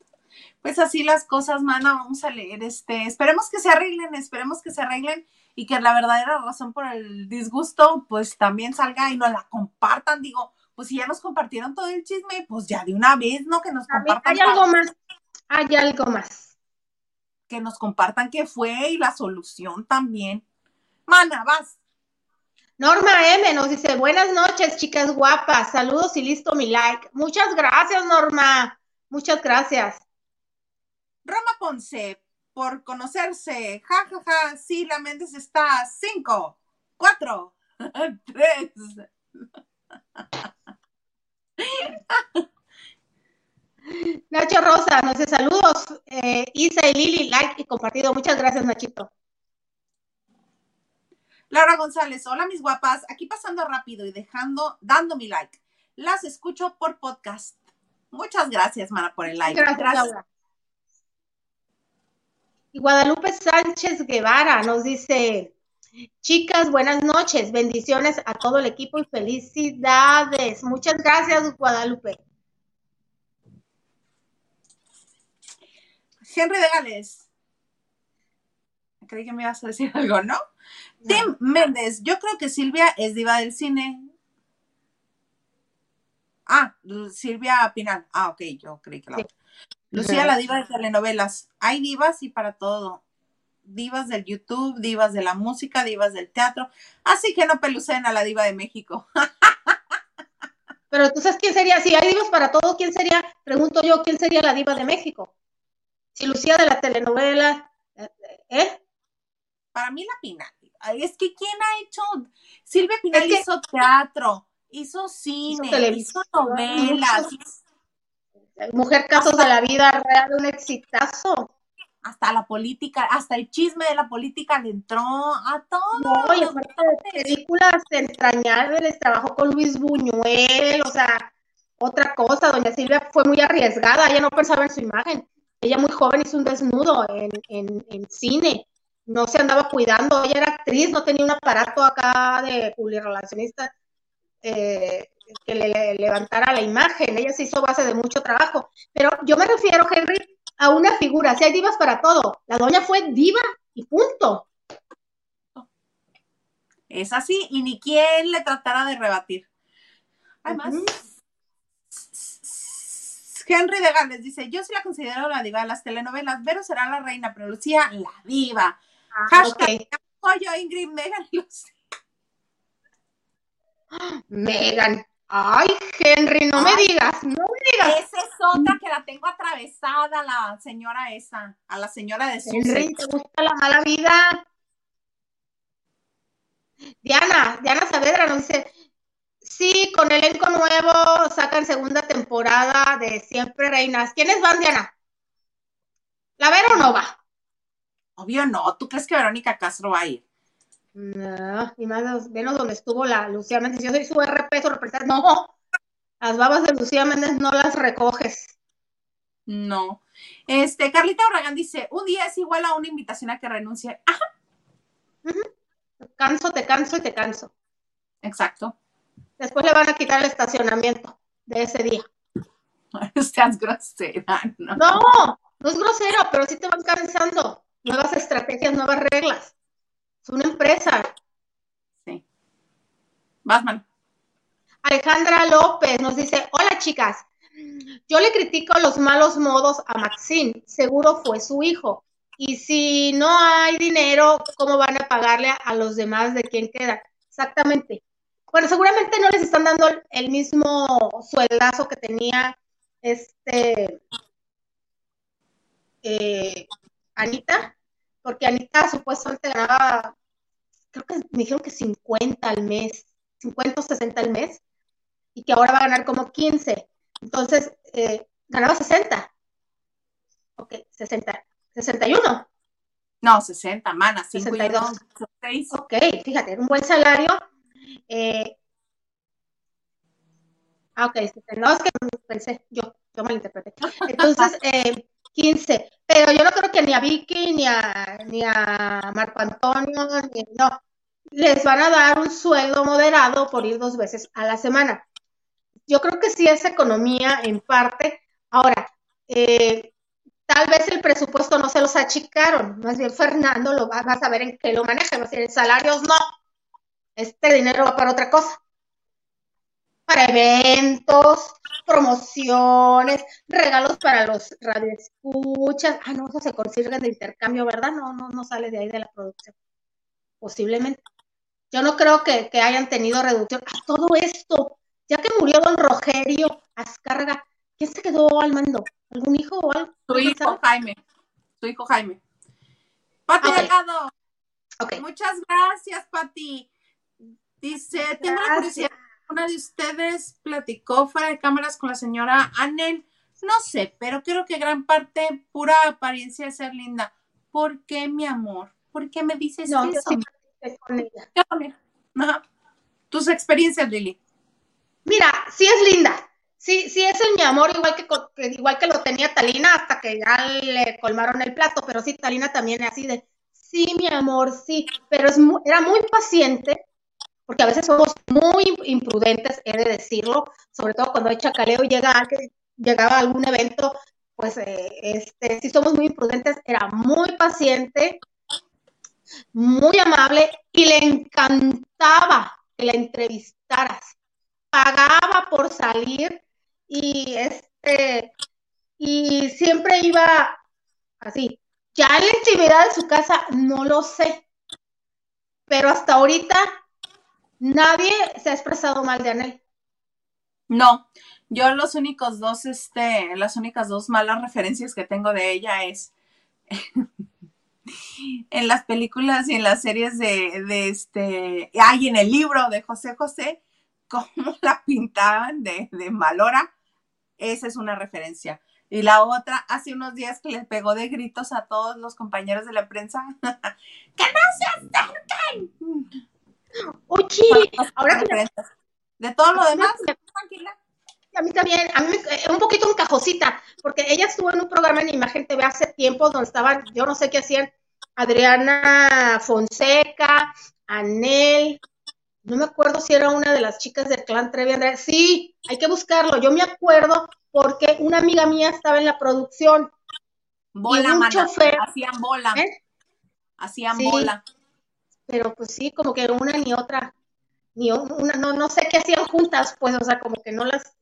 Pues 0.61 0.79
así 0.79 1.03
las 1.03 1.25
cosas, 1.25 1.63
mana, 1.63 1.95
vamos 1.95 2.25
a 2.25 2.31
leer 2.31 2.63
este. 2.63 3.05
Esperemos 3.05 3.51
que 3.51 3.59
se 3.61 3.69
arreglen, 3.71 4.15
esperemos 4.15 4.63
que 4.63 4.71
se 4.71 4.83
arreglen 4.83 5.27
y 5.55 5.67
que 5.67 5.81
la 5.81 5.95
verdadera 5.95 6.39
razón 6.39 6.73
por 6.73 6.87
el 6.87 7.29
disgusto, 7.29 8.07
pues 8.09 8.37
también 8.39 8.75
salga 8.75 9.11
y 9.11 9.17
nos 9.17 9.31
la 9.31 9.47
compartan. 9.51 10.23
Digo, 10.23 10.53
pues 10.75 10.89
si 10.89 10.97
ya 10.97 11.07
nos 11.07 11.21
compartieron 11.21 11.75
todo 11.75 11.89
el 11.89 12.05
chisme, 12.05 12.47
pues 12.49 12.67
ya 12.67 12.85
de 12.85 12.95
una 12.95 13.17
vez, 13.17 13.47
¿no? 13.47 13.61
Que 13.61 13.73
nos 13.73 13.87
compartan, 13.87 14.33
hay 14.33 14.41
algo 14.41 14.67
más, 14.69 14.95
hay 15.49 15.77
algo 15.77 16.07
más. 16.07 16.57
que 17.53 17.61
nos 17.61 17.79
compartan 17.79 18.31
qué 18.31 18.47
fue 18.47 18.91
y 18.91 18.97
la 18.97 19.15
solución 19.15 19.85
también. 19.85 20.43
Mana, 21.05 21.45
vas. 21.45 21.79
Norma 22.79 23.11
M 23.35 23.53
nos 23.53 23.69
dice, 23.69 23.95
buenas 23.97 24.33
noches, 24.33 24.79
chicas 24.79 25.15
guapas, 25.15 25.71
saludos 25.71 26.17
y 26.17 26.23
listo 26.23 26.55
mi 26.55 26.67
like. 26.67 27.11
Muchas 27.13 27.55
gracias, 27.55 28.07
Norma. 28.07 28.81
Muchas 29.11 29.43
gracias. 29.43 30.02
Roma 31.25 31.51
Ponce, 31.59 32.23
por 32.53 32.85
conocerse. 32.85 33.83
Ja, 33.85 34.07
ja, 34.09 34.23
ja. 34.25 34.57
Sí, 34.57 34.85
la 34.85 34.99
Méndez 34.99 35.35
está. 35.35 35.67
Cinco, 35.87 36.59
cuatro, 36.97 37.55
tres. 38.27 38.73
Nacho 44.31 44.61
Rosa 44.61 45.01
nos 45.03 45.19
dice 45.19 45.31
saludos. 45.31 46.01
Eh, 46.07 46.45
Isa 46.55 46.89
y 46.89 46.95
Lili, 46.95 47.29
like 47.29 47.63
y 47.63 47.65
compartido. 47.65 48.15
Muchas 48.15 48.39
gracias, 48.39 48.65
Nachito. 48.65 49.11
Laura 51.49 51.77
González, 51.77 52.27
hola 52.27 52.47
mis 52.47 52.63
guapas, 52.63 53.05
aquí 53.11 53.27
pasando 53.27 53.67
rápido 53.67 54.07
y 54.07 54.13
dejando, 54.13 54.79
dando 54.81 55.17
mi 55.17 55.29
like. 55.29 55.61
Las 55.97 56.25
escucho 56.25 56.79
por 56.79 56.99
podcast. 56.99 57.59
Muchas 58.11 58.49
gracias, 58.49 58.91
Mana, 58.91 59.15
por 59.15 59.27
el 59.27 59.37
like. 59.37 59.61
Gracias, 59.61 59.95
Laura. 59.95 60.27
Y 62.73 62.79
Guadalupe 62.79 63.33
Sánchez 63.33 64.07
Guevara 64.07 64.63
nos 64.63 64.83
dice, 64.83 65.55
chicas, 66.23 66.71
buenas 66.71 67.05
noches, 67.05 67.53
bendiciones 67.53 68.21
a 68.25 68.35
todo 68.35 68.59
el 68.59 68.67
equipo 68.67 68.99
y 68.99 69.05
felicidades. 69.05 70.65
Muchas 70.65 70.95
gracias, 70.97 71.55
Guadalupe. 71.57 72.19
Henry 76.35 76.59
de 76.59 76.67
Gales. 76.73 77.29
Creí 79.07 79.27
que 79.27 79.33
me 79.35 79.43
ibas 79.43 79.63
a 79.63 79.67
decir 79.67 79.91
algo, 79.95 80.23
¿no? 80.23 80.37
Tim 81.07 81.37
Méndez, 81.41 82.03
yo 82.03 82.19
creo 82.19 82.39
que 82.39 82.49
Silvia 82.49 82.95
es 82.97 83.15
diva 83.15 83.41
del 83.41 83.53
cine. 83.53 84.09
Ah, 86.47 86.75
Silvia 87.13 87.71
Pinal. 87.75 88.07
Ah, 88.13 88.29
ok, 88.31 88.41
yo 88.59 88.81
creí 88.83 89.03
que 89.03 89.11
la 89.11 89.17
Sí. 89.19 89.23
otra. 89.25 89.37
Lucía, 89.93 90.27
la 90.27 90.37
diva 90.37 90.57
de 90.57 90.65
telenovelas. 90.65 91.49
Hay 91.61 91.81
divas 91.81 92.23
y 92.23 92.31
para 92.31 92.55
todo. 92.55 93.03
Divas 93.63 94.09
del 94.09 94.25
YouTube, 94.25 94.81
divas 94.81 95.13
de 95.13 95.23
la 95.23 95.35
música, 95.35 95.85
divas 95.85 96.13
del 96.15 96.31
teatro. 96.31 96.69
Así 97.05 97.35
que 97.35 97.47
no 97.47 97.61
pelucen 97.61 98.07
a 98.07 98.13
la 98.13 98.25
diva 98.25 98.43
de 98.45 98.55
México. 98.55 99.07
Pero 100.89 101.11
tú 101.13 101.21
sabes 101.21 101.39
quién 101.39 101.55
sería, 101.55 101.81
si 101.81 101.95
hay 101.95 102.09
divas 102.09 102.29
para 102.29 102.51
todo, 102.51 102.77
¿quién 102.77 102.93
sería? 102.93 103.23
Pregunto 103.45 103.81
yo, 103.83 104.03
¿quién 104.03 104.19
sería 104.19 104.43
la 104.43 104.53
diva 104.53 104.75
de 104.75 104.85
México? 104.85 105.35
Si 106.13 106.27
Lucía 106.27 106.57
de 106.59 106.67
la 106.67 106.81
telenovela, 106.81 107.71
¿eh? 108.51 108.83
Para 109.73 109.91
mí 109.91 110.05
la 110.05 110.13
Pinal. 110.21 110.49
Es 110.97 111.17
que 111.17 111.33
¿quién 111.35 111.53
ha 111.63 111.81
hecho? 111.83 112.03
Silvia 112.65 112.97
Pinal 113.03 113.23
Es 113.23 113.29
que- 113.29 113.41
hizo 113.41 113.61
teatro, 113.61 114.47
hizo 114.71 115.09
cine, 115.09 115.67
hizo, 115.67 115.71
televisión, 115.71 116.25
novelas, 116.35 117.29
Mujer 118.73 119.07
Casos 119.09 119.37
de 119.37 119.45
la 119.49 119.61
Vida 119.61 119.91
Real, 119.91 120.31
un 120.39 120.47
exitazo. 120.47 121.51
hasta 122.03 122.33
la 122.33 122.45
política, 122.47 123.05
hasta 123.05 123.37
el 123.37 123.49
chisme 123.51 123.85
de 123.89 123.95
la 123.95 124.09
política 124.09 124.59
le 124.59 124.71
entró 124.71 125.01
a 125.01 125.65
todo. 125.69 125.81
No, 126.03 126.35
y 126.35 126.43
aparte 126.43 126.75
de 127.15 127.23
películas 127.23 127.83
entrañables, 127.91 128.99
trabajó 128.99 129.35
con 129.35 129.51
Luis 129.51 129.79
Buñuel, 129.79 130.83
o 130.85 130.91
sea, 130.91 131.33
otra 131.79 132.15
cosa, 132.15 132.51
doña 132.51 132.73
Silvia 132.73 133.09
fue 133.13 133.25
muy 133.25 133.41
arriesgada, 133.41 134.09
ella 134.09 134.21
no 134.21 134.31
pensaba 134.31 134.65
en 134.65 134.71
su 134.71 134.81
imagen. 134.81 135.29
Ella 135.61 135.79
muy 135.79 135.91
joven 135.91 136.23
hizo 136.23 136.37
un 136.39 136.45
desnudo 136.45 137.07
en, 137.09 137.31
en, 137.49 137.87
en 137.89 138.11
cine, 138.11 138.67
no 139.07 139.29
se 139.29 139.39
andaba 139.39 139.69
cuidando, 139.69 140.25
ella 140.25 140.39
era 140.39 140.55
actriz, 140.55 140.91
no 140.91 141.05
tenía 141.05 141.25
un 141.25 141.31
aparato 141.31 141.85
acá 141.85 142.43
de 142.45 142.73
publirelacionista 142.77 143.73
eh, 144.43 145.09
que 145.45 145.55
le, 145.55 145.69
le 145.69 145.95
levantara 145.95 146.53
la 146.53 146.61
imagen, 146.61 147.17
ella 147.17 147.33
se 147.33 147.45
hizo 147.45 147.61
base 147.61 147.85
de 147.85 147.95
mucho 147.95 148.23
trabajo. 148.23 148.71
Pero 148.93 149.11
yo 149.25 149.37
me 149.37 149.47
refiero, 149.47 149.87
Henry, 149.91 150.17
a 150.59 150.71
una 150.71 150.97
figura, 150.99 151.37
si 151.37 151.45
hay 151.45 151.53
divas 151.53 151.77
para 151.77 152.01
todo, 152.01 152.41
la 152.47 152.59
doña 152.59 152.81
fue 152.83 153.13
diva 153.13 153.41
y 153.75 153.85
punto. 153.85 154.49
Es 156.89 157.13
así, 157.13 157.49
y 157.51 157.63
ni 157.63 157.81
quien 157.81 158.31
le 158.31 158.43
tratara 158.43 158.85
de 158.85 158.99
rebatir. 158.99 159.49
Además, 160.43 160.75
Henry 163.47 163.81
de 163.81 163.93
Gales 163.93 164.23
dice, 164.23 164.49
yo 164.51 164.63
sí 164.65 164.73
la 164.73 164.83
considero 164.83 165.29
la 165.29 165.43
diva 165.43 165.63
de 165.63 165.69
las 165.69 165.83
telenovelas, 165.83 166.43
Vero 166.45 166.63
será 166.63 166.89
la 166.89 167.01
reina, 167.01 167.33
pero 167.35 167.49
Lucía 167.49 167.91
la 167.93 168.11
diva. 168.25 168.79
Ah, 169.11 169.27
Hashtag 169.31 169.89
apoyo 169.91 170.55
Ingrid 170.59 170.89
Megan 170.89 171.27
Lucía. 171.33 171.75
Megan. 174.29 175.05
Ay, 175.35 175.67
Henry, 175.99 176.47
no 176.49 176.61
me 176.61 176.77
digas, 176.77 177.23
no 177.23 177.31
me 177.31 177.71
digas. 177.73 178.01
Esa 178.01 178.19
es 178.19 178.31
otra 178.55 178.79
que 178.79 178.87
la 178.87 179.03
tengo 179.03 179.27
atravesada, 179.27 180.23
la 180.23 180.59
señora 180.61 181.15
esa, 181.15 181.57
a 181.69 181.79
la 181.79 181.89
señora 181.89 182.27
de 182.27 182.35
Henry, 182.35 182.63
Sussex. 182.63 182.97
¿te 182.99 183.07
gusta 183.07 183.43
la 183.43 183.55
mala 183.55 183.81
vida? 183.81 184.47
Diana, 187.01 187.59
Diana 187.63 187.87
Saavedra 187.87 188.27
nos 188.27 188.47
dice, 188.47 188.71
sí, 189.41 189.91
con 189.97 190.13
elenco 190.13 190.51
nuevo 190.51 191.31
sacan 191.35 191.65
segunda 191.65 192.03
temporada 192.03 192.99
de 192.99 193.21
Siempre 193.21 193.71
Reinas. 193.71 194.13
¿Quiénes 194.13 194.39
van, 194.43 194.61
Diana? 194.61 194.95
¿La 196.37 196.51
Vero 196.51 196.77
no 196.77 196.93
va? 196.93 197.25
Obvio 198.17 198.45
no, 198.45 198.77
¿tú 198.77 198.87
crees 198.87 199.07
que 199.07 199.17
Verónica 199.17 199.57
Castro 199.57 199.93
va 199.93 200.01
a 200.01 200.07
ir? 200.07 200.29
No, 200.95 201.73
y 201.77 201.87
más 201.87 202.29
menos 202.31 202.59
donde 202.59 202.75
estuvo 202.75 203.05
la 203.05 203.29
Lucía 203.29 203.61
Méndez. 203.61 203.83
Yo 203.83 203.91
soy 203.91 204.05
su 204.05 204.21
RP, 204.21 204.61
su 204.61 204.69
representante. 204.69 205.07
No, 205.07 205.49
las 206.21 206.37
babas 206.37 206.65
de 206.65 206.73
Lucía 206.75 207.05
Méndez 207.05 207.39
no 207.39 207.51
las 207.51 207.75
recoges. 207.75 208.59
No. 209.47 210.03
Este, 210.47 210.93
Carlita 210.93 211.25
Orragán 211.27 211.55
dice, 211.55 211.89
un 211.91 212.05
día 212.05 212.27
es 212.27 212.39
igual 212.39 212.65
a 212.65 212.75
una 212.75 212.89
invitación 212.89 213.31
a 213.31 213.41
que 213.41 213.49
renuncie. 213.49 214.01
Te 215.99 216.09
canso, 216.17 216.51
te 216.51 216.67
canso 216.67 216.97
y 216.97 217.01
te 217.01 217.15
canso. 217.15 217.53
exacto. 218.21 218.77
Después 219.39 219.65
le 219.65 219.73
van 219.73 219.89
a 219.89 219.95
quitar 219.95 220.21
el 220.21 220.27
estacionamiento 220.27 221.19
de 221.47 221.63
ese 221.63 221.83
día. 221.83 222.03
Estás 223.15 223.59
grosera, 223.59 224.41
¿no? 224.59 224.77
No, 224.77 225.41
no 225.59 225.69
es 225.69 225.79
grosero, 225.79 226.19
pero 226.31 226.47
sí 226.47 226.57
te 226.59 226.69
van 226.69 226.83
cansando. 226.83 227.65
Nuevas 227.83 228.13
estrategias, 228.13 228.75
nuevas 228.75 229.01
reglas. 229.11 229.57
Es 230.23 230.29
una 230.29 230.45
empresa. 230.45 231.03
Sí. 232.07 232.25
Vas, 233.43 233.65
man. 233.65 233.87
Alejandra 234.83 235.47
López 235.47 236.01
nos 236.01 236.17
dice, 236.17 236.49
hola 236.53 236.79
chicas, 236.79 237.25
yo 238.09 238.21
le 238.21 238.33
critico 238.33 238.79
los 238.81 238.99
malos 238.99 239.37
modos 239.37 239.83
a 239.87 239.99
Maxine, 239.99 240.63
seguro 240.67 241.23
fue 241.25 241.41
su 241.41 241.63
hijo. 241.63 242.05
Y 242.37 242.57
si 242.57 243.13
no 243.13 243.29
hay 243.29 243.77
dinero, 243.79 244.43
¿cómo 244.57 244.79
van 244.79 244.97
a 245.01 245.07
pagarle 245.07 245.53
a 245.65 245.75
los 245.75 245.97
demás 245.97 246.35
de 246.35 246.43
quién 246.43 246.71
queda? 246.73 247.03
Exactamente. 247.29 248.03
Bueno, 248.51 248.69
seguramente 248.69 249.21
no 249.21 249.29
les 249.31 249.43
están 249.43 249.65
dando 249.65 249.89
el 250.11 250.31
mismo 250.31 251.11
sueldazo 251.31 251.89
que 251.89 251.97
tenía 251.97 252.59
este 253.01 254.03
eh, 256.03 256.67
Anita, 257.15 257.77
porque 258.23 258.47
Anita 258.47 258.89
supuestamente 258.89 259.49
ganaba, 259.49 260.17
creo 260.91 261.05
que 261.05 261.17
me 261.17 261.25
dijeron 261.33 261.61
que 261.61 261.71
50 261.71 262.49
al 262.49 262.63
mes, 262.63 263.07
50 263.39 263.81
o 263.81 263.85
60 263.85 264.21
al 264.21 264.31
mes, 264.31 264.63
y 265.35 265.45
que 265.45 265.53
ahora 265.53 265.73
va 265.73 265.79
a 265.79 265.89
ganar 265.89 266.05
como 266.05 266.31
15. 266.31 266.89
Entonces, 267.21 267.73
eh, 267.93 268.27
ganaba 268.49 268.75
60. 268.75 269.35
Ok, 270.57 270.75
60, 270.91 271.45
61. 271.75 272.49
No, 273.23 273.41
60, 273.41 273.93
mana, 273.95 274.25
5 274.25 274.55
y 274.55 274.59
62. 274.59 274.99
2, 275.19 275.29
6. 275.41 275.69
Ok, 275.75 275.95
fíjate, 276.25 276.53
era 276.53 276.61
un 276.61 276.67
buen 276.67 276.85
salario. 276.85 277.29
Eh, 278.09 278.57
ah, 280.95 281.07
ok, 281.07 281.17
no, 281.57 281.73
es 281.73 281.79
que 281.83 281.91
pensé, 282.27 282.65
yo, 282.71 282.95
yo 283.15 283.25
malinterpreté. 283.25 283.75
Entonces, 284.09 284.59
eh, 284.63 285.09
15. 285.33 285.91
Pero 286.07 286.33
yo 286.33 286.45
no 286.45 286.51
creo 286.51 286.71
que 286.71 286.83
ni 286.83 286.93
a 286.95 287.01
Vicky, 287.01 287.55
ni 287.55 287.67
a, 287.67 288.19
ni 288.27 288.43
a 288.45 289.13
Marco 289.15 289.41
Antonio, 289.41 290.09
ni, 290.35 290.45
no. 290.59 290.83
Les 291.31 291.65
van 291.65 291.81
a 291.83 291.91
dar 291.91 292.19
un 292.19 292.31
sueldo 292.31 292.85
moderado 292.85 293.49
por 293.51 293.65
ir 293.67 293.79
dos 293.79 293.97
veces 293.97 294.31
a 294.35 294.45
la 294.47 294.57
semana. 294.57 295.07
Yo 295.87 296.01
creo 296.01 296.21
que 296.21 296.31
sí 296.31 296.47
es 296.49 296.65
economía 296.65 297.41
en 297.45 297.61
parte. 297.61 298.21
Ahora, 298.51 298.89
eh, 299.29 299.95
tal 300.47 300.67
vez 300.69 300.89
el 300.89 301.01
presupuesto 301.01 301.59
no 301.59 301.69
se 301.69 301.81
los 301.81 301.97
achicaron. 301.97 302.81
Más 302.81 302.99
bien 302.99 303.11
Fernando 303.13 303.73
lo 303.73 303.89
va, 303.89 304.03
va 304.03 304.15
a 304.15 304.21
saber 304.21 304.43
en 304.43 304.59
qué 304.59 304.73
lo 304.73 304.85
maneja. 304.85 305.17
A 305.17 305.21
decir, 305.21 305.51
salarios 305.51 306.03
no. 306.03 306.15
Este 307.17 307.55
dinero 307.55 307.85
va 307.85 307.97
para 307.97 308.13
otra 308.13 308.31
cosa. 308.31 308.62
Para 310.13 310.27
eventos, 310.27 311.55
promociones, 311.87 313.25
regalos 313.49 313.97
para 313.99 314.27
los 314.27 314.55
radioescuchas. 314.61 315.99
Ah, 316.05 316.13
no, 316.13 316.29
eso 316.29 316.41
se 316.41 316.53
consigue 316.53 316.99
de 316.99 317.09
intercambio, 317.09 317.65
¿verdad? 317.65 317.93
No, 317.93 318.13
no, 318.13 318.29
no 318.29 318.45
sale 318.45 318.71
de 318.71 318.79
ahí 318.79 318.89
de 318.89 318.99
la 318.99 319.11
producción. 319.15 319.57
Posiblemente. 320.39 321.03
Yo 321.71 321.83
no 321.83 321.97
creo 321.97 322.23
que, 322.23 322.51
que 322.51 322.61
hayan 322.61 322.89
tenido 322.89 323.23
reducción. 323.23 323.63
A 323.65 323.87
todo 323.87 324.09
esto, 324.15 324.79
ya 325.09 325.17
que 325.17 325.31
murió 325.41 325.61
don 325.61 325.79
Rogerio 325.79 326.63
Azcárraga, 326.75 327.43
¿quién 327.79 327.91
se 327.91 328.03
quedó 328.03 328.41
al 328.41 328.53
mando? 328.53 328.85
¿Algún 329.11 329.37
hijo 329.37 329.59
o 329.59 329.73
algo? 329.73 329.95
Tu 330.07 330.19
hijo 330.19 330.59
Jaime. 330.63 330.95
Tu 331.59 331.67
hijo 331.69 331.87
Jaime. 331.87 332.21
Pati. 333.25 333.51
Delgado. 333.51 334.11
Ok. 334.81 335.01
Muchas 335.01 335.41
gracias, 335.49 336.07
Pati. 336.11 336.71
Dice, 337.61 338.19
tengo 338.21 338.41
la 338.43 338.57
curiosidad, 338.57 338.91
¿una 339.33 339.47
de 339.49 339.57
ustedes 339.57 340.37
platicó 340.43 341.09
fuera 341.09 341.29
de 341.29 341.39
cámaras 341.39 341.77
con 341.77 341.89
la 341.91 341.97
señora 341.97 342.53
Anel? 342.59 343.05
No 343.43 343.55
sé, 343.65 343.97
pero 343.99 344.23
creo 344.23 344.45
que 344.45 344.59
gran 344.59 344.85
parte 344.85 345.45
pura 345.51 345.75
apariencia 345.89 346.47
de 346.47 346.53
ser 346.53 346.75
linda. 346.75 347.13
¿Por 347.51 347.85
qué, 347.87 348.09
mi 348.09 348.27
amor? 348.27 348.73
¿Por 348.93 349.11
qué 349.11 349.23
me 349.25 349.35
dices 349.35 349.71
No, 349.71 349.85
eso? 349.93 350.01
sí 350.01 350.17
con 350.81 351.01
ella. 351.01 351.29
Ajá. 352.19 352.43
Tus 353.11 353.29
experiencias, 353.29 353.89
Lili. 353.91 354.19
Mira, 355.05 355.33
sí 355.57 355.67
es 355.67 355.93
linda. 355.95 356.29
Sí, 356.57 356.89
sí 356.89 357.03
es 357.05 357.21
el 357.21 357.35
mi 357.37 357.43
amor, 357.43 357.71
igual 357.75 357.95
que, 357.97 358.07
igual 358.47 358.79
que 358.79 358.87
lo 358.87 359.03
tenía 359.03 359.35
Talina 359.35 359.75
hasta 359.75 360.01
que 360.01 360.19
ya 360.21 360.47
le 360.63 360.99
colmaron 361.01 361.43
el 361.43 361.55
plato, 361.55 361.83
pero 361.85 362.01
sí, 362.03 362.15
Talina 362.15 362.53
también 362.53 362.83
es 362.83 362.93
así 362.93 363.07
de, 363.09 363.27
sí, 363.53 363.95
mi 363.99 364.07
amor, 364.07 364.53
sí, 364.53 364.87
pero 365.09 365.29
es 365.29 365.39
mu- 365.39 365.61
era 365.65 365.81
muy 365.81 365.99
paciente, 366.09 366.87
porque 367.53 367.65
a 367.65 367.67
veces 367.67 367.85
somos 367.85 368.15
muy 368.29 368.65
imprudentes, 368.85 369.61
he 369.67 369.77
de 369.77 369.85
decirlo, 369.85 370.47
sobre 370.71 370.95
todo 370.95 371.13
cuando 371.13 371.29
hay 371.29 371.37
chacaleo 371.37 371.83
llega, 371.83 372.27
llegaba 372.79 373.17
a 373.17 373.19
algún 373.19 373.47
evento, 373.47 373.95
pues 374.35 374.57
eh, 374.57 374.91
este, 375.03 375.61
sí 375.61 375.69
somos 375.69 375.93
muy 375.93 376.07
imprudentes, 376.07 376.57
era 376.65 376.89
muy 376.89 377.37
paciente, 377.37 378.21
muy 379.53 379.99
amable 379.99 380.51
y 380.73 380.87
le 380.87 380.97
encantaba 380.97 382.57
que 382.75 382.87
la 382.87 382.93
entrevistaras 382.93 384.17
pagaba 384.71 385.49
por 385.51 385.71
salir 385.71 386.43
y 386.89 387.35
este 387.35 388.33
y 388.97 389.51
siempre 389.51 389.99
iba 389.99 390.59
así. 391.21 391.61
Ya 391.95 392.07
en 392.17 392.25
la 392.29 392.39
intimidad 392.39 392.87
de 392.87 392.95
su 392.95 393.07
casa 393.07 393.45
no 393.51 393.85
lo 393.85 394.03
sé, 394.03 394.49
pero 395.67 395.91
hasta 395.91 396.15
ahorita 396.15 396.57
nadie 397.63 398.13
se 398.43 398.51
ha 398.51 398.55
expresado 398.55 399.05
mal 399.05 399.23
de 399.23 399.31
Anel. 399.31 399.63
No, 400.69 401.09
yo 401.49 401.75
los 401.75 401.95
únicos 401.95 402.41
dos, 402.41 402.65
este, 402.65 403.37
las 403.37 403.57
únicas 403.57 403.89
dos 403.89 404.09
malas 404.09 404.43
referencias 404.43 404.95
que 404.95 405.05
tengo 405.05 405.33
de 405.33 405.53
ella 405.53 405.85
es 405.85 406.13
en 408.51 408.69
las 408.69 408.85
películas 408.85 409.49
y 409.49 409.55
en 409.55 409.63
las 409.63 409.83
series 409.83 410.19
de, 410.19 410.89
este, 410.89 411.71
ay, 411.81 412.09
en 412.09 412.17
el 412.17 412.33
libro 412.33 412.69
de 412.69 412.83
José 412.83 413.15
José, 413.15 413.63
cómo 414.09 414.27
la 414.61 414.83
pintaban 414.85 415.63
de, 415.63 415.89
de 415.93 416.11
malora, 416.11 416.75
esa 417.39 417.69
es 417.69 417.77
una 417.77 417.95
referencia. 417.95 418.61
Y 418.91 419.03
la 419.03 419.23
otra, 419.23 419.57
hace 419.69 419.95
unos 419.95 420.15
días 420.15 420.41
que 420.41 420.51
le 420.51 420.65
pegó 420.65 420.95
de 420.95 421.09
gritos 421.09 421.53
a 421.53 421.67
todos 421.67 421.97
los 421.97 422.17
compañeros 422.17 422.67
de 422.67 422.73
la 422.73 422.89
prensa, 422.89 423.25
¡que 423.41 424.25
no 424.25 424.41
se 424.59 424.67
acerquen! 424.67 426.32
Oye, 427.09 427.71
ahora 427.95 428.23
que 428.23 428.35
me-. 428.35 428.47
De 429.19 429.35
todo 429.35 429.53
lo 429.53 429.65
demás, 429.71 429.93
tranquila. 430.35 430.77
a 431.35 431.43
mí 431.43 431.51
también, 431.53 431.81
a 431.95 432.01
mí 432.03 432.09
me- 432.09 432.35
eh, 432.35 432.45
un 432.51 432.59
poquito 432.59 432.91
encajosita, 432.91 433.63
porque 433.83 434.05
ella 434.09 434.27
estuvo 434.27 434.51
en 434.53 434.61
un 434.61 434.69
programa 434.69 435.01
en 435.01 435.15
Imagen 435.15 435.47
TV 435.47 435.63
hace 435.63 435.87
tiempo 435.95 436.29
donde 436.31 436.47
estaban, 436.47 436.85
yo 436.95 437.07
no 437.07 437.15
sé 437.15 437.31
qué 437.31 437.39
hacían, 437.39 437.73
Adriana 438.17 439.41
Fonseca, 439.41 440.53
Anel, 440.87 441.81
no 442.43 442.57
me 442.57 442.65
acuerdo 442.65 443.01
si 443.01 443.15
era 443.15 443.31
una 443.31 443.53
de 443.53 443.61
las 443.61 443.79
chicas 443.79 444.09
del 444.09 444.25
clan 444.25 444.51
Trevi 444.51 444.73
Andrade. 444.73 444.97
Sí, 444.97 445.57
hay 445.69 445.79
que 445.79 445.87
buscarlo. 445.87 446.39
Yo 446.39 446.51
me 446.51 446.61
acuerdo 446.63 447.29
porque 447.53 447.97
una 448.01 448.19
amiga 448.19 448.47
mía 448.47 448.71
estaba 448.71 448.99
en 448.99 449.05
la 449.05 449.19
producción. 449.19 449.91
Bola, 450.75 451.13
un 451.13 451.19
mana. 451.21 451.31
chofer. 451.31 451.77
Hacían 451.81 452.21
bola. 452.21 452.53
¿eh? 452.57 452.83
Hacían 453.59 453.97
Sí. 453.97 454.05
bola. 454.11 454.43
Pero 455.27 455.55
pues 455.55 455.75
sí, 455.75 455.93
como 455.93 456.15
que 456.15 456.27
una 456.31 456.53
ni 456.53 456.73
otra, 456.73 457.15
ni 457.75 457.91
una, 457.91 458.35
no, 458.35 458.53
no 458.53 458.69
sé 458.69 458.87
qué 458.91 458.99
hacían 458.99 459.25
juntas, 459.27 459.77
pues, 459.79 459.95
o 459.95 460.05
sea, 460.05 460.21
como 460.21 460.43
que 460.43 460.53
no 460.53 460.65
las... 460.65 460.97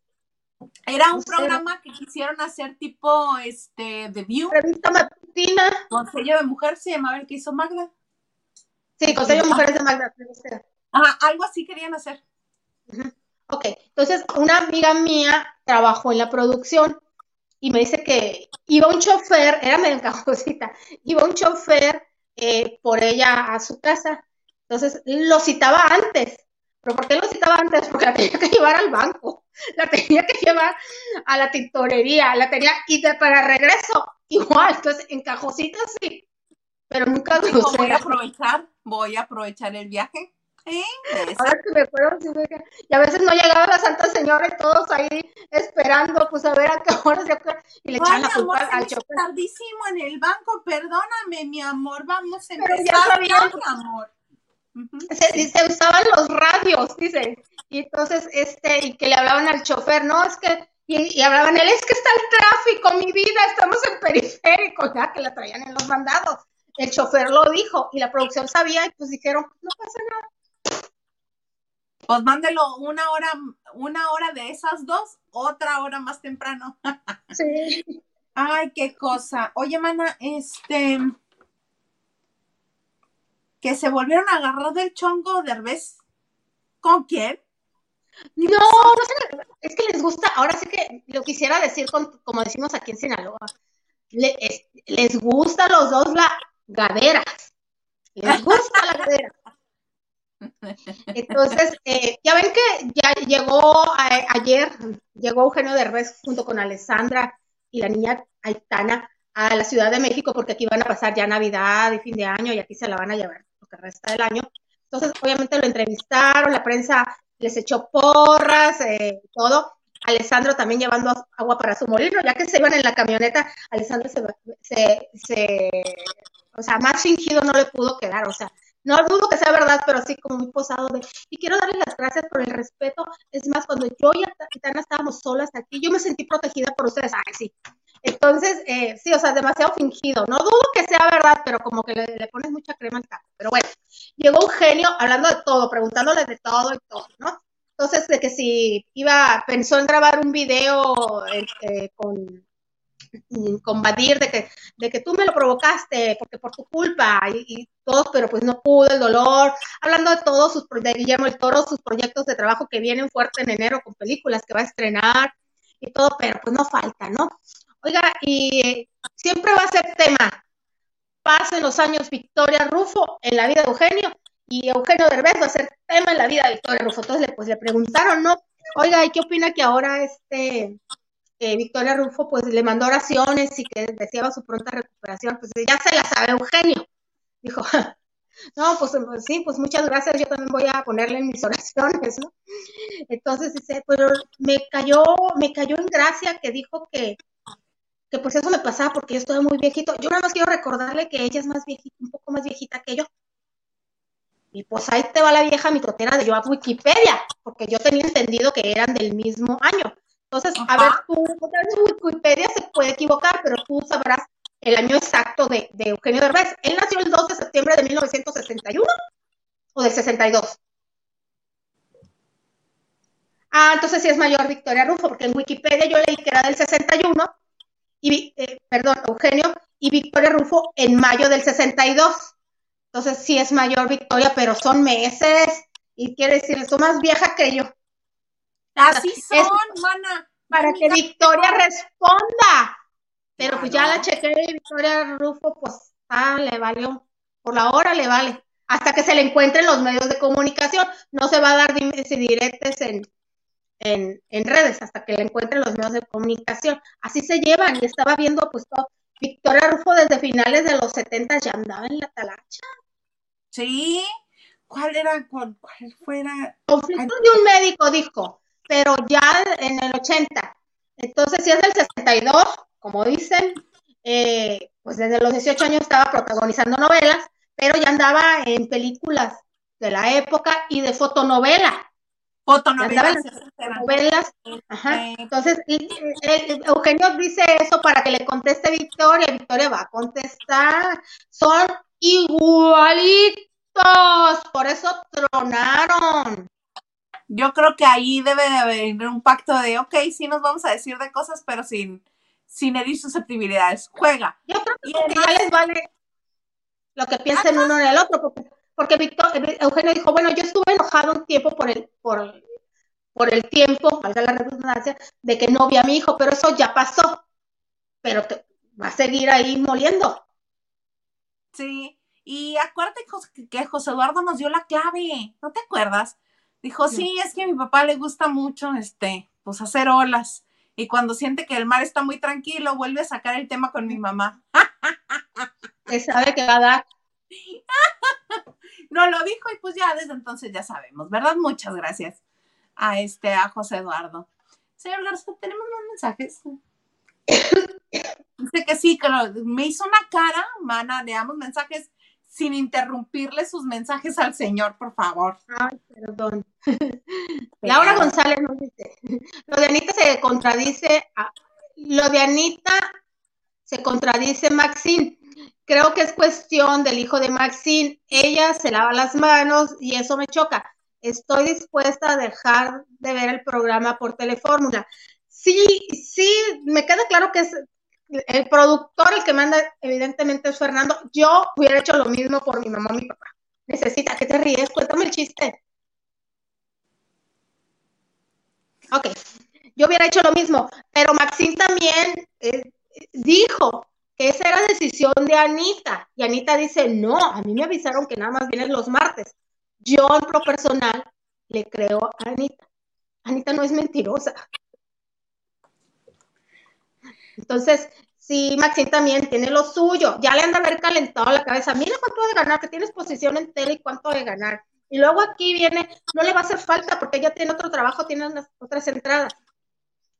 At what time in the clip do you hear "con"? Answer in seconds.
86.81-87.05, 106.45-106.59, 151.95-152.47, 163.83-163.95, 333.73-333.87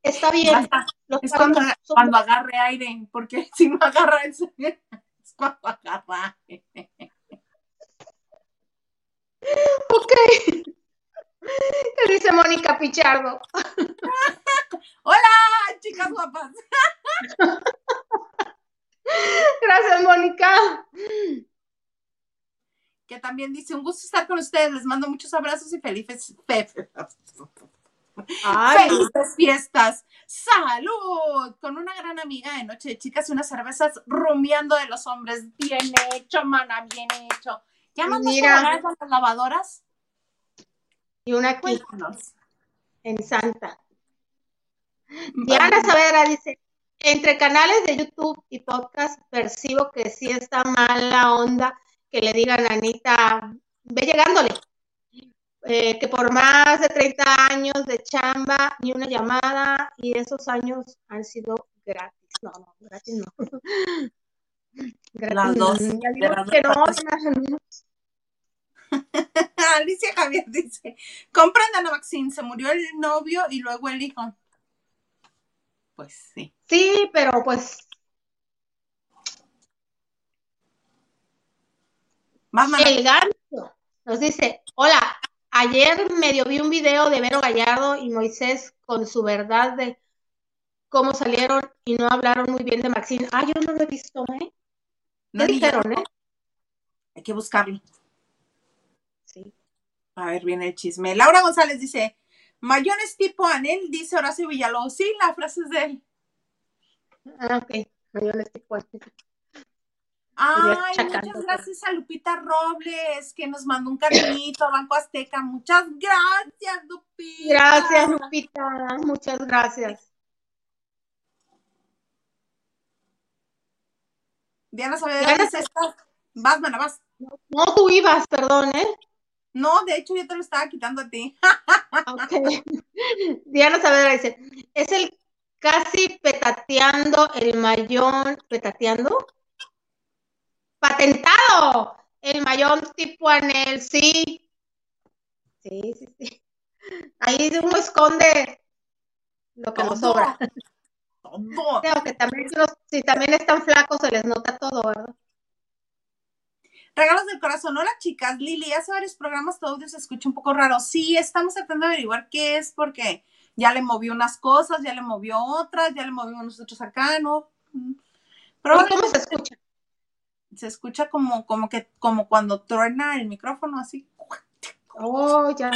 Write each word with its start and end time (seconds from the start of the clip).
Está 0.03 0.31
bien. 0.31 0.69
Es 1.23 1.33
cuando, 1.33 1.61
cuando, 1.89 2.17
agarre 2.17 2.57
aire, 2.57 3.07
porque 3.13 3.51
si 3.57 3.69
no 3.69 3.79
agarra 3.81 4.23
es, 4.25 4.41
es 4.59 5.35
cuando 5.37 5.59
agarra. 5.63 6.39
Ok. 9.89 10.71
¿Qué 11.41 12.13
dice 12.13 12.33
Mónica 12.33 12.79
Pichardo? 12.79 13.41
Hola, 15.03 15.19
chicas 15.81 16.11
guapas. 16.11 16.53
Gracias, 19.63 20.03
Mónica. 20.03 20.87
Que 23.07 23.19
también 23.19 23.53
dice, 23.53 23.75
un 23.75 23.83
gusto 23.83 24.05
estar 24.05 24.27
con 24.27 24.39
ustedes. 24.39 24.73
Les 24.73 24.85
mando 24.85 25.09
muchos 25.09 25.33
abrazos 25.35 25.73
y 25.73 25.81
felices, 25.81 26.35
felices 26.47 26.89
fiestas. 29.37 30.05
¡Salud! 30.27 31.57
Con 31.61 31.77
una 31.77 31.95
gran 31.97 32.21
amiga 32.21 32.57
de 32.57 32.65
Noche 32.65 32.91
de 32.91 32.99
Chicas 32.99 33.29
y 33.29 33.33
unas 33.33 33.49
cervezas 33.49 34.01
rumiando 34.07 34.77
de 34.77 34.87
los 34.87 35.07
hombres. 35.07 35.47
Bien 35.57 35.93
hecho, 36.15 36.45
mana, 36.45 36.87
bien 36.95 37.09
hecho. 37.33 37.61
¿Ya 37.95 38.07
mandaste 38.07 38.47
a 38.47 38.81
las 38.81 39.11
lavadoras? 39.11 39.83
Y 41.25 41.33
una 41.33 41.51
aquí. 41.51 41.81
En 43.03 43.23
Santa. 43.23 43.79
Diana 45.35 45.83
Saavedra 45.83 46.25
dice, 46.25 46.61
entre 46.99 47.39
canales 47.39 47.85
de 47.87 47.97
YouTube 47.97 48.45
y 48.49 48.61
podcast 48.61 49.21
percibo 49.31 49.91
que 49.91 50.11
sí 50.11 50.31
está 50.31 50.63
mal 50.65 51.11
la 51.11 51.35
onda 51.35 51.75
que 52.11 52.21
le 52.21 52.33
digan 52.33 52.67
a 52.67 52.75
Anita, 52.75 53.53
ve 53.85 54.03
llegándole, 54.03 54.51
eh, 55.63 55.99
que 55.99 56.09
por 56.09 56.33
más 56.33 56.81
de 56.81 56.89
30 56.89 57.47
años 57.51 57.87
de 57.87 57.99
chamba, 58.03 58.77
ni 58.81 58.93
una 58.93 59.07
llamada, 59.07 59.93
y 59.97 60.19
esos 60.19 60.49
años 60.49 60.99
han 61.09 61.25
sido 61.25 61.69
gratis. 61.85 62.31
No, 62.43 62.51
no, 62.51 62.75
gratis 62.81 63.15
no. 63.15 63.33
gratis, 65.13 65.35
las 65.35 65.57
dos. 65.57 65.79
Alicia 69.77 70.13
Javier 70.15 70.45
dice, 70.49 70.97
comprendan 71.33 71.87
a 71.87 71.91
Maxine, 71.91 72.31
se 72.31 72.43
murió 72.43 72.71
el 72.71 72.85
novio 72.99 73.43
y 73.51 73.61
luego 73.61 73.89
el 73.89 74.03
hijo. 74.03 74.35
Pues 75.95 76.15
sí. 76.35 76.55
Sí, 76.69 77.11
pero 77.13 77.43
pues. 77.45 77.79
El 82.85 83.05
gancho 83.05 83.77
nos 84.05 84.19
dice, 84.19 84.63
hola, 84.75 85.01
ayer 85.53 86.11
medio 86.15 86.45
vi 86.45 86.59
un 86.59 86.69
video 86.69 87.11
de 87.11 87.21
Vero 87.21 87.41
Gallardo 87.41 87.97
y 87.97 88.11
Moisés 88.11 88.75
con 88.87 89.07
su 89.07 89.23
verdad 89.23 89.75
de 89.77 90.01
cómo 90.89 91.15
salieron 91.15 91.63
y 91.85 91.95
no 91.95 92.09
hablaron 92.09 92.51
muy 92.51 92.65
bien 92.65 92.81
de 92.81 92.89
Maxine. 92.89 93.29
Ah, 93.31 93.45
yo 93.47 93.53
no 93.61 93.73
lo 93.73 93.83
he 93.83 93.87
visto, 93.87 94.25
¿eh? 94.41 94.53
No 95.33 95.47
dijeron, 95.47 95.93
¿eh? 95.93 96.05
Hay 97.15 97.23
que 97.23 97.33
buscarlo. 97.33 97.81
A 100.15 100.27
ver, 100.27 100.45
viene 100.45 100.69
el 100.69 100.75
chisme. 100.75 101.15
Laura 101.15 101.43
González 101.43 101.81
dice, 101.81 102.17
Mayones 102.61 103.17
tipo 103.17 103.47
Anel, 103.47 103.91
dice 103.91 104.17
Horacio 104.17 104.49
Villalobos. 104.49 104.97
Sí, 104.97 105.13
la 105.21 105.35
frase 105.35 105.63
es 105.63 105.71
de 105.71 105.85
él. 105.85 106.03
Ah, 107.39 107.59
ok. 107.59 107.87
Mayones 108.13 108.53
tipo 108.53 108.75
Anel. 108.75 109.01
Ay, 110.43 111.05
muchas 111.05 111.43
gracias 111.43 111.85
a 111.85 111.93
Lupita 111.93 112.37
Robles, 112.37 113.35
que 113.35 113.47
nos 113.47 113.67
mandó 113.67 113.91
un 113.91 113.99
cariñito 113.99 114.65
a 114.65 114.71
Banco 114.71 114.95
Azteca. 114.95 115.43
Muchas 115.43 115.85
gracias, 115.91 116.85
Lupita. 116.89 117.55
Gracias, 117.55 118.09
Lupita. 118.09 118.97
Muchas 119.05 119.39
gracias. 119.47 120.11
Diana 124.71 124.97
Saavedra 124.97 125.37
dice, 125.37 125.65
vas, 126.35 126.61
mana, 126.61 126.79
vas. 126.79 127.01
No, 127.19 127.65
tú 127.75 127.91
ibas, 127.91 128.27
perdón, 128.27 128.71
¿eh? 128.75 128.87
No, 129.53 129.85
de 129.85 129.97
hecho 129.97 130.15
yo 130.17 130.27
te 130.27 130.35
lo 130.35 130.41
estaba 130.41 130.69
quitando 130.69 131.03
a 131.03 131.09
ti. 131.09 131.37
ok. 132.07 132.65
Diana 133.47 133.81
Saavedra 133.81 134.13
dice, 134.13 134.39
es 134.75 134.93
el 134.93 135.19
casi 135.59 136.19
petateando 136.23 137.33
el 137.35 137.57
mayón, 137.59 138.39
petateando, 138.49 139.27
patentado, 140.79 141.97
el 142.21 142.43
mayón 142.43 142.81
tipo 142.97 143.29
anel, 143.29 143.81
sí. 143.81 144.49
Sí, 145.63 145.95
sí, 145.99 146.09
sí. 146.19 146.43
Ahí 147.19 147.51
uno 147.63 147.77
esconde 147.77 148.63
lo 149.55 149.75
que 149.75 149.85
nos 149.85 150.01
sobra. 150.01 150.39
Todo. 151.23 151.81
Creo 151.83 152.03
que 152.03 152.15
también, 152.15 152.49
si 152.87 153.03
también 153.03 153.35
están 153.35 153.63
flacos 153.63 153.99
se 154.01 154.11
les 154.11 154.25
nota 154.25 154.57
todo, 154.57 154.83
¿verdad? 154.83 155.15
Regalos 156.95 157.27
del 157.27 157.41
corazón. 157.41 157.77
Hola, 157.77 157.91
chicas. 157.99 158.39
Lili, 158.39 158.73
hace 158.73 158.93
varios 158.93 159.15
programas 159.15 159.59
tu 159.59 159.67
audio 159.67 159.89
se 159.89 159.97
escucha 159.97 160.29
un 160.29 160.35
poco 160.35 160.53
raro. 160.53 160.81
Sí, 160.81 161.17
estamos 161.17 161.55
tratando 161.55 161.87
de 161.87 161.93
averiguar 161.93 162.29
qué 162.29 162.57
es 162.57 162.73
porque 162.73 163.25
ya 163.57 163.73
le 163.73 163.83
movió 163.83 164.13
unas 164.13 164.39
cosas, 164.39 164.83
ya 164.83 164.95
le 164.95 165.03
movió 165.03 165.39
otras, 165.39 165.95
ya 165.95 166.05
le 166.05 166.11
movió 166.11 166.43
nosotros 166.43 166.81
acá, 166.81 167.19
¿no? 167.21 167.49
Pero 168.63 168.87
¿cómo 168.89 169.07
se 169.09 169.19
escucha? 169.19 169.57
Se 170.55 170.67
escucha 170.67 171.09
como, 171.09 171.47
como 171.47 171.69
que, 171.69 171.91
como 171.99 172.29
cuando 172.29 172.63
truena 172.63 173.17
el 173.17 173.29
micrófono 173.29 173.79
así. 173.79 174.09
Oh, 174.95 175.55
ya. 175.57 175.71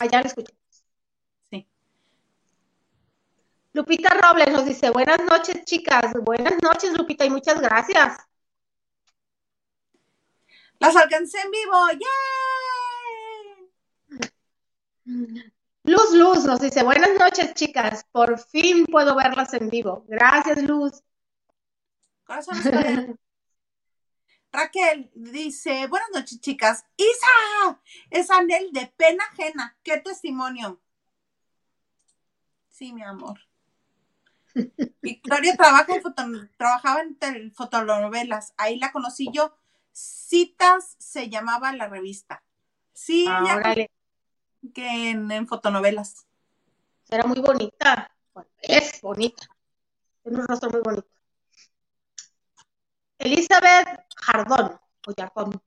Allá 0.00 0.18
ah, 0.18 0.22
lo 0.22 0.26
escuché. 0.26 0.54
Sí. 1.50 1.68
Lupita 3.74 4.14
Robles 4.14 4.52
nos 4.52 4.64
dice, 4.64 4.90
buenas 4.90 5.22
noches, 5.24 5.64
chicas. 5.64 6.12
Buenas 6.22 6.54
noches, 6.62 6.96
Lupita, 6.96 7.24
y 7.26 7.30
muchas 7.30 7.60
gracias. 7.60 8.29
Las 10.80 10.96
alcancé 10.96 11.38
en 11.40 11.50
vivo. 11.50 11.76
¡Yay! 11.92 12.00
Luz 15.84 16.12
Luz 16.12 16.44
nos 16.44 16.60
dice, 16.60 16.82
buenas 16.82 17.10
noches, 17.18 17.52
chicas. 17.54 18.06
Por 18.10 18.38
fin 18.38 18.86
puedo 18.86 19.14
verlas 19.14 19.52
en 19.52 19.68
vivo. 19.68 20.04
Gracias, 20.08 20.62
Luz. 20.62 21.02
Raquel 24.52 25.10
dice, 25.14 25.86
buenas 25.86 26.08
noches, 26.14 26.40
chicas. 26.40 26.84
Isa, 26.96 27.80
es 28.08 28.30
Anel 28.30 28.72
de 28.72 28.86
pena 28.96 29.22
ajena. 29.32 29.76
¿Qué 29.82 29.98
testimonio? 29.98 30.80
Sí, 32.70 32.94
mi 32.94 33.02
amor. 33.02 33.38
Victoria 35.02 35.54
trabaja 35.56 35.94
en 35.94 36.50
trabajaba 36.56 37.02
en 37.02 37.52
fotonovelas. 37.52 38.54
Ahí 38.56 38.78
la 38.78 38.92
conocí 38.92 39.28
yo. 39.30 39.59
Citas 39.92 40.96
se 40.98 41.28
llamaba 41.28 41.72
la 41.72 41.88
revista. 41.88 42.42
Sí, 42.92 43.26
ah, 43.28 43.74
que 44.74 45.10
en, 45.10 45.46
fotonovelas. 45.46 46.26
Era 47.08 47.24
muy 47.24 47.40
bonita. 47.40 48.10
es 48.60 49.00
bonita. 49.00 49.48
Tiene 50.22 50.38
un 50.38 50.46
rostro 50.46 50.70
muy 50.70 50.80
bonito. 50.82 51.08
Elizabeth 53.18 54.06
Jardón, 54.16 54.80
o 55.06 55.14
Jardón. 55.16 55.62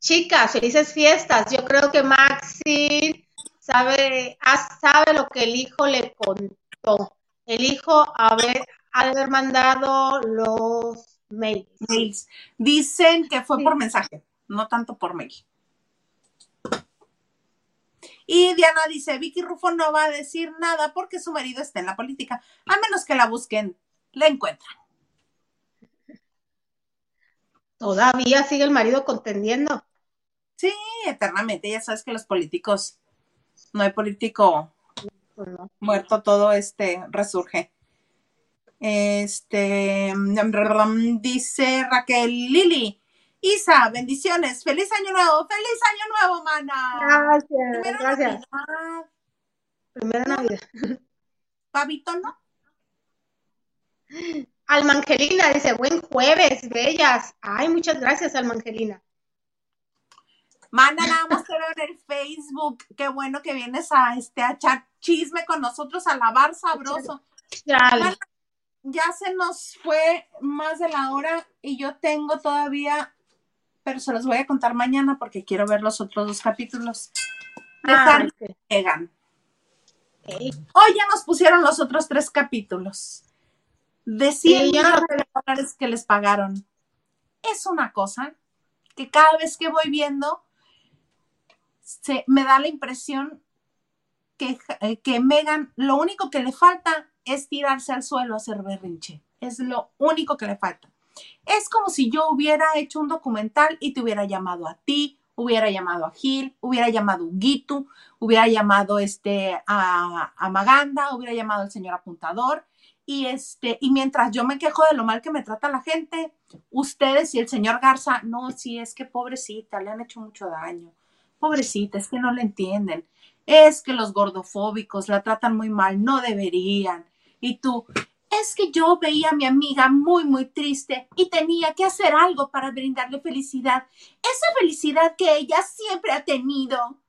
Chicas, 0.00 0.52
felices 0.52 0.92
fiestas. 0.92 1.50
Yo 1.50 1.64
creo 1.64 1.90
que 1.90 2.02
Maxi 2.02 3.28
sabe, 3.60 4.38
sabe 4.80 5.12
lo 5.12 5.28
que 5.28 5.44
el 5.44 5.56
hijo 5.56 5.86
le 5.86 6.14
contó. 6.14 7.16
El 7.46 7.64
hijo 7.64 8.04
haber, 8.16 8.66
haber 8.92 9.28
mandado 9.28 10.20
los 10.20 11.17
mails. 11.30 12.28
Dicen 12.56 13.28
que 13.28 13.42
fue 13.42 13.62
por 13.62 13.76
mensaje, 13.76 14.22
no 14.48 14.68
tanto 14.68 14.96
por 14.96 15.14
mail. 15.14 15.32
Y 18.26 18.54
Diana 18.54 18.82
dice, 18.88 19.18
Vicky 19.18 19.42
Rufo 19.42 19.70
no 19.70 19.92
va 19.92 20.04
a 20.04 20.10
decir 20.10 20.52
nada 20.60 20.92
porque 20.92 21.18
su 21.18 21.32
marido 21.32 21.62
está 21.62 21.80
en 21.80 21.86
la 21.86 21.96
política, 21.96 22.42
a 22.66 22.76
menos 22.80 23.04
que 23.04 23.14
la 23.14 23.26
busquen, 23.26 23.76
la 24.12 24.26
encuentran. 24.26 24.76
Todavía 27.78 28.42
sigue 28.42 28.64
el 28.64 28.70
marido 28.70 29.04
contendiendo. 29.04 29.84
Sí, 30.56 30.74
eternamente. 31.06 31.70
Ya 31.70 31.80
sabes 31.80 32.02
que 32.02 32.12
los 32.12 32.24
políticos, 32.24 32.98
no 33.72 33.82
hay 33.82 33.92
político 33.92 34.74
pues 35.36 35.48
muerto, 35.78 36.22
todo 36.22 36.50
este 36.52 37.04
resurge. 37.10 37.72
Este 38.80 40.14
dice 41.20 41.86
Raquel 41.90 42.30
Lili. 42.30 43.02
Isa, 43.40 43.88
bendiciones. 43.90 44.64
Feliz 44.64 44.90
año 44.92 45.12
nuevo. 45.12 45.46
Feliz 45.46 45.80
año 45.92 46.04
nuevo, 46.18 46.44
mana. 46.44 46.98
Gracias. 47.00 48.00
gracias. 48.00 48.44
Primera 49.92 50.24
Navidad. 50.24 50.60
Pavito, 51.70 52.16
¿no? 52.18 52.38
Alma 54.66 54.92
Angelina 54.94 55.48
dice, 55.52 55.72
buen 55.74 56.00
jueves, 56.00 56.68
bellas. 56.68 57.34
Ay, 57.40 57.68
muchas 57.68 58.00
gracias, 58.00 58.34
Alma 58.34 58.54
Angelina. 58.54 59.02
Mana, 60.70 61.06
nada 61.06 61.26
más 61.28 61.44
te 61.44 61.52
veo 61.52 61.68
en 61.76 61.90
el 61.90 61.98
Facebook. 61.98 62.84
Qué 62.96 63.08
bueno 63.08 63.40
que 63.42 63.54
vienes 63.54 63.90
a 63.90 64.14
este 64.16 64.42
a 64.42 64.52
echar 64.52 64.86
chisme 65.00 65.44
con 65.46 65.60
nosotros, 65.60 66.06
a 66.06 66.16
lavar 66.16 66.54
sabroso. 66.54 67.22
Ya 68.90 69.12
se 69.12 69.34
nos 69.34 69.76
fue 69.82 70.28
más 70.40 70.78
de 70.78 70.88
la 70.88 71.12
hora 71.12 71.46
y 71.62 71.78
yo 71.78 71.96
tengo 71.96 72.38
todavía, 72.40 73.14
pero 73.82 74.00
se 74.00 74.12
los 74.12 74.26
voy 74.26 74.38
a 74.38 74.46
contar 74.46 74.74
mañana 74.74 75.18
porque 75.18 75.44
quiero 75.44 75.66
ver 75.66 75.82
los 75.82 76.00
otros 76.00 76.26
dos 76.26 76.40
capítulos. 76.40 77.10
De 77.84 77.92
ah, 77.92 78.26
Hoy 80.26 80.94
ya 80.96 81.06
nos 81.10 81.24
pusieron 81.24 81.62
los 81.62 81.80
otros 81.80 82.08
tres 82.08 82.30
capítulos. 82.30 83.24
De 84.04 84.32
100 84.32 84.72
dólares 84.72 85.74
que 85.78 85.88
les 85.88 86.04
pagaron. 86.04 86.66
Es 87.42 87.66
una 87.66 87.92
cosa 87.92 88.34
que 88.96 89.10
cada 89.10 89.36
vez 89.38 89.56
que 89.56 89.68
voy 89.68 89.90
viendo, 89.90 90.44
se, 91.80 92.24
me 92.26 92.44
da 92.44 92.58
la 92.58 92.68
impresión 92.68 93.42
que, 94.36 94.58
eh, 94.80 94.98
que 95.00 95.20
Megan 95.20 95.72
lo 95.76 95.96
único 95.96 96.30
que 96.30 96.42
le 96.42 96.52
falta 96.52 97.07
es 97.32 97.48
tirarse 97.48 97.92
al 97.92 98.02
suelo 98.02 98.34
a 98.34 98.38
hacer 98.38 98.62
berrinche. 98.62 99.20
Es 99.40 99.58
lo 99.58 99.90
único 99.98 100.36
que 100.36 100.46
le 100.46 100.56
falta. 100.56 100.88
Es 101.46 101.68
como 101.68 101.88
si 101.88 102.10
yo 102.10 102.28
hubiera 102.30 102.66
hecho 102.76 103.00
un 103.00 103.08
documental 103.08 103.76
y 103.80 103.92
te 103.92 104.00
hubiera 104.00 104.24
llamado 104.24 104.68
a 104.68 104.74
ti, 104.74 105.18
hubiera 105.34 105.70
llamado 105.70 106.06
a 106.06 106.10
Gil, 106.10 106.56
hubiera 106.60 106.88
llamado 106.88 107.24
a 107.24 107.28
Guitu, 107.32 107.86
hubiera 108.18 108.48
llamado 108.48 108.98
este, 108.98 109.60
a, 109.66 110.32
a 110.36 110.50
Maganda, 110.50 111.14
hubiera 111.14 111.32
llamado 111.32 111.62
al 111.62 111.70
señor 111.70 111.94
apuntador 111.94 112.64
y 113.10 113.24
este, 113.24 113.78
y 113.80 113.90
mientras 113.90 114.32
yo 114.32 114.44
me 114.44 114.58
quejo 114.58 114.82
de 114.90 114.94
lo 114.94 115.02
mal 115.02 115.22
que 115.22 115.30
me 115.30 115.42
trata 115.42 115.70
la 115.70 115.80
gente, 115.80 116.30
ustedes 116.70 117.34
y 117.34 117.38
el 117.38 117.48
señor 117.48 117.80
Garza, 117.80 118.20
no, 118.22 118.50
sí, 118.50 118.78
es 118.78 118.94
que 118.94 119.06
pobrecita, 119.06 119.80
le 119.80 119.88
han 119.88 120.02
hecho 120.02 120.20
mucho 120.20 120.50
daño. 120.50 120.92
Pobrecita, 121.38 121.96
es 121.96 122.08
que 122.08 122.20
no 122.20 122.30
le 122.32 122.42
entienden. 122.42 123.06
Es 123.46 123.80
que 123.80 123.94
los 123.94 124.12
gordofóbicos 124.12 125.08
la 125.08 125.22
tratan 125.22 125.56
muy 125.56 125.70
mal, 125.70 126.04
no 126.04 126.20
deberían. 126.20 127.06
Y 127.40 127.58
tú, 127.58 127.86
es 128.30 128.54
que 128.54 128.70
yo 128.70 128.98
veía 128.98 129.30
a 129.30 129.34
mi 129.34 129.46
amiga 129.46 129.88
muy, 129.88 130.24
muy 130.24 130.46
triste 130.46 131.08
y 131.16 131.30
tenía 131.30 131.74
que 131.74 131.84
hacer 131.84 132.14
algo 132.14 132.50
para 132.50 132.70
brindarle 132.70 133.20
felicidad. 133.20 133.86
Esa 134.22 134.46
felicidad 134.58 135.16
que 135.16 135.36
ella 135.36 135.62
siempre 135.62 136.12
ha 136.12 136.24
tenido. 136.24 137.00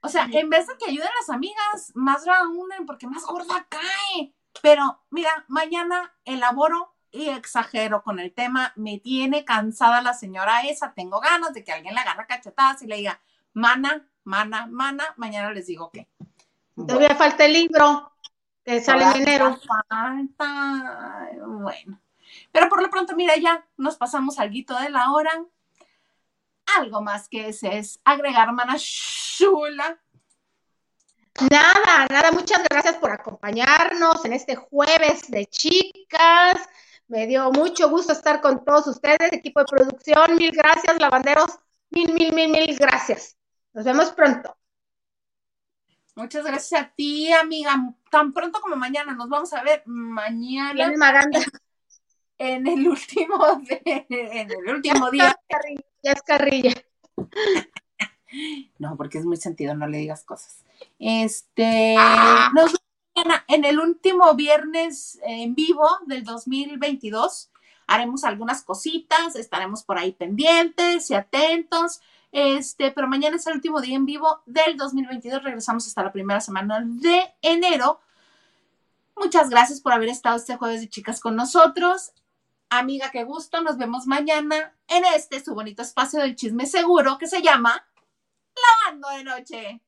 O 0.00 0.08
sea, 0.08 0.28
en 0.30 0.48
vez 0.48 0.66
de 0.66 0.76
que 0.78 0.90
ayuden 0.90 1.08
las 1.20 1.30
amigas, 1.30 1.92
más 1.94 2.24
la 2.24 2.46
unen 2.48 2.86
porque 2.86 3.06
más 3.06 3.24
gorda 3.24 3.66
cae. 3.68 4.34
Pero 4.62 5.00
mira, 5.10 5.44
mañana 5.48 6.14
elaboro 6.24 6.94
y 7.10 7.28
exagero 7.28 8.02
con 8.02 8.18
el 8.18 8.32
tema. 8.32 8.72
Me 8.76 8.98
tiene 8.98 9.44
cansada 9.44 10.02
la 10.02 10.14
señora 10.14 10.62
esa. 10.62 10.94
Tengo 10.94 11.20
ganas 11.20 11.52
de 11.52 11.64
que 11.64 11.72
alguien 11.72 11.94
le 11.94 12.00
agarre 12.00 12.26
cachetadas 12.26 12.82
y 12.82 12.86
le 12.86 12.96
diga, 12.96 13.20
mana, 13.52 14.08
mana, 14.24 14.66
mana. 14.66 15.14
Mañana 15.16 15.52
les 15.52 15.66
digo 15.66 15.90
qué. 15.90 16.08
Todavía 16.74 17.14
falta 17.16 17.44
el 17.44 17.54
libro 17.54 18.12
que 18.68 18.82
sale 18.82 19.04
en 19.04 19.22
enero. 19.22 19.58
Falta. 19.66 21.30
Bueno. 21.46 22.00
Pero 22.52 22.68
por 22.68 22.82
lo 22.82 22.90
pronto, 22.90 23.16
mira, 23.16 23.36
ya 23.36 23.64
nos 23.76 23.96
pasamos 23.96 24.38
al 24.38 24.50
guito 24.50 24.78
de 24.78 24.90
la 24.90 25.12
hora 25.12 25.32
algo 26.76 27.00
más 27.00 27.28
que 27.28 27.48
ese 27.48 27.78
es 27.78 28.00
agregar, 28.04 28.52
mana 28.52 28.76
chula. 28.78 29.98
Nada, 31.50 32.06
nada, 32.10 32.32
muchas 32.32 32.62
gracias 32.68 32.96
por 32.96 33.10
acompañarnos 33.10 34.24
en 34.24 34.32
este 34.32 34.56
jueves 34.56 35.30
de 35.30 35.46
chicas. 35.46 36.58
Me 37.06 37.26
dio 37.26 37.50
mucho 37.52 37.88
gusto 37.88 38.12
estar 38.12 38.40
con 38.40 38.64
todos 38.64 38.86
ustedes, 38.88 39.32
equipo 39.32 39.60
de 39.60 39.66
producción. 39.66 40.36
Mil 40.36 40.52
gracias, 40.52 40.98
lavanderos. 40.98 41.58
Mil, 41.90 42.12
mil, 42.12 42.34
mil, 42.34 42.50
mil 42.50 42.76
gracias. 42.76 43.36
Nos 43.72 43.84
vemos 43.84 44.10
pronto. 44.10 44.57
Muchas 46.18 46.44
gracias 46.44 46.82
a 46.82 46.88
ti, 46.96 47.32
amiga. 47.32 47.94
Tan 48.10 48.32
pronto 48.32 48.60
como 48.60 48.74
mañana. 48.74 49.14
Nos 49.14 49.28
vamos 49.28 49.52
a 49.52 49.62
ver 49.62 49.84
mañana. 49.86 50.90
En 52.36 52.66
el 52.66 52.88
último, 52.88 53.62
en 53.84 54.50
el 54.50 54.74
último 54.74 55.12
día 55.12 55.36
ya 56.02 56.12
es 56.12 56.22
carrilla. 56.22 56.74
No, 58.78 58.96
porque 58.96 59.18
es 59.18 59.24
muy 59.24 59.36
sentido, 59.36 59.74
no 59.74 59.86
le 59.86 59.98
digas 59.98 60.24
cosas. 60.24 60.64
Este, 60.98 61.94
ah. 61.96 62.50
nos 62.52 62.74
vemos 63.14 63.40
en 63.48 63.64
el 63.64 63.78
último 63.78 64.34
viernes 64.34 65.18
en 65.22 65.54
vivo 65.54 65.88
del 66.06 66.24
2022. 66.24 67.50
Haremos 67.86 68.24
algunas 68.24 68.62
cositas, 68.64 69.34
estaremos 69.36 69.82
por 69.84 69.98
ahí 69.98 70.12
pendientes 70.12 71.10
y 71.10 71.14
atentos. 71.14 72.00
Este, 72.32 72.90
pero 72.90 73.08
mañana 73.08 73.36
es 73.36 73.46
el 73.46 73.54
último 73.54 73.80
día 73.80 73.96
en 73.96 74.06
vivo 74.06 74.42
del 74.46 74.76
2022. 74.76 75.42
Regresamos 75.42 75.86
hasta 75.86 76.02
la 76.02 76.12
primera 76.12 76.40
semana 76.40 76.82
de 76.84 77.22
enero. 77.42 78.00
Muchas 79.16 79.50
gracias 79.50 79.80
por 79.80 79.92
haber 79.92 80.08
estado 80.08 80.36
este 80.36 80.56
jueves 80.56 80.80
de 80.80 80.88
chicas 80.88 81.20
con 81.20 81.34
nosotros. 81.36 82.12
Amiga, 82.70 83.10
qué 83.10 83.24
gusto. 83.24 83.60
Nos 83.62 83.78
vemos 83.78 84.06
mañana 84.06 84.74
en 84.86 85.04
este 85.16 85.42
su 85.42 85.54
bonito 85.54 85.82
espacio 85.82 86.20
del 86.20 86.36
chisme 86.36 86.66
seguro 86.66 87.18
que 87.18 87.26
se 87.26 87.42
llama 87.42 87.86
Lavando 88.84 89.08
de 89.08 89.24
Noche. 89.24 89.80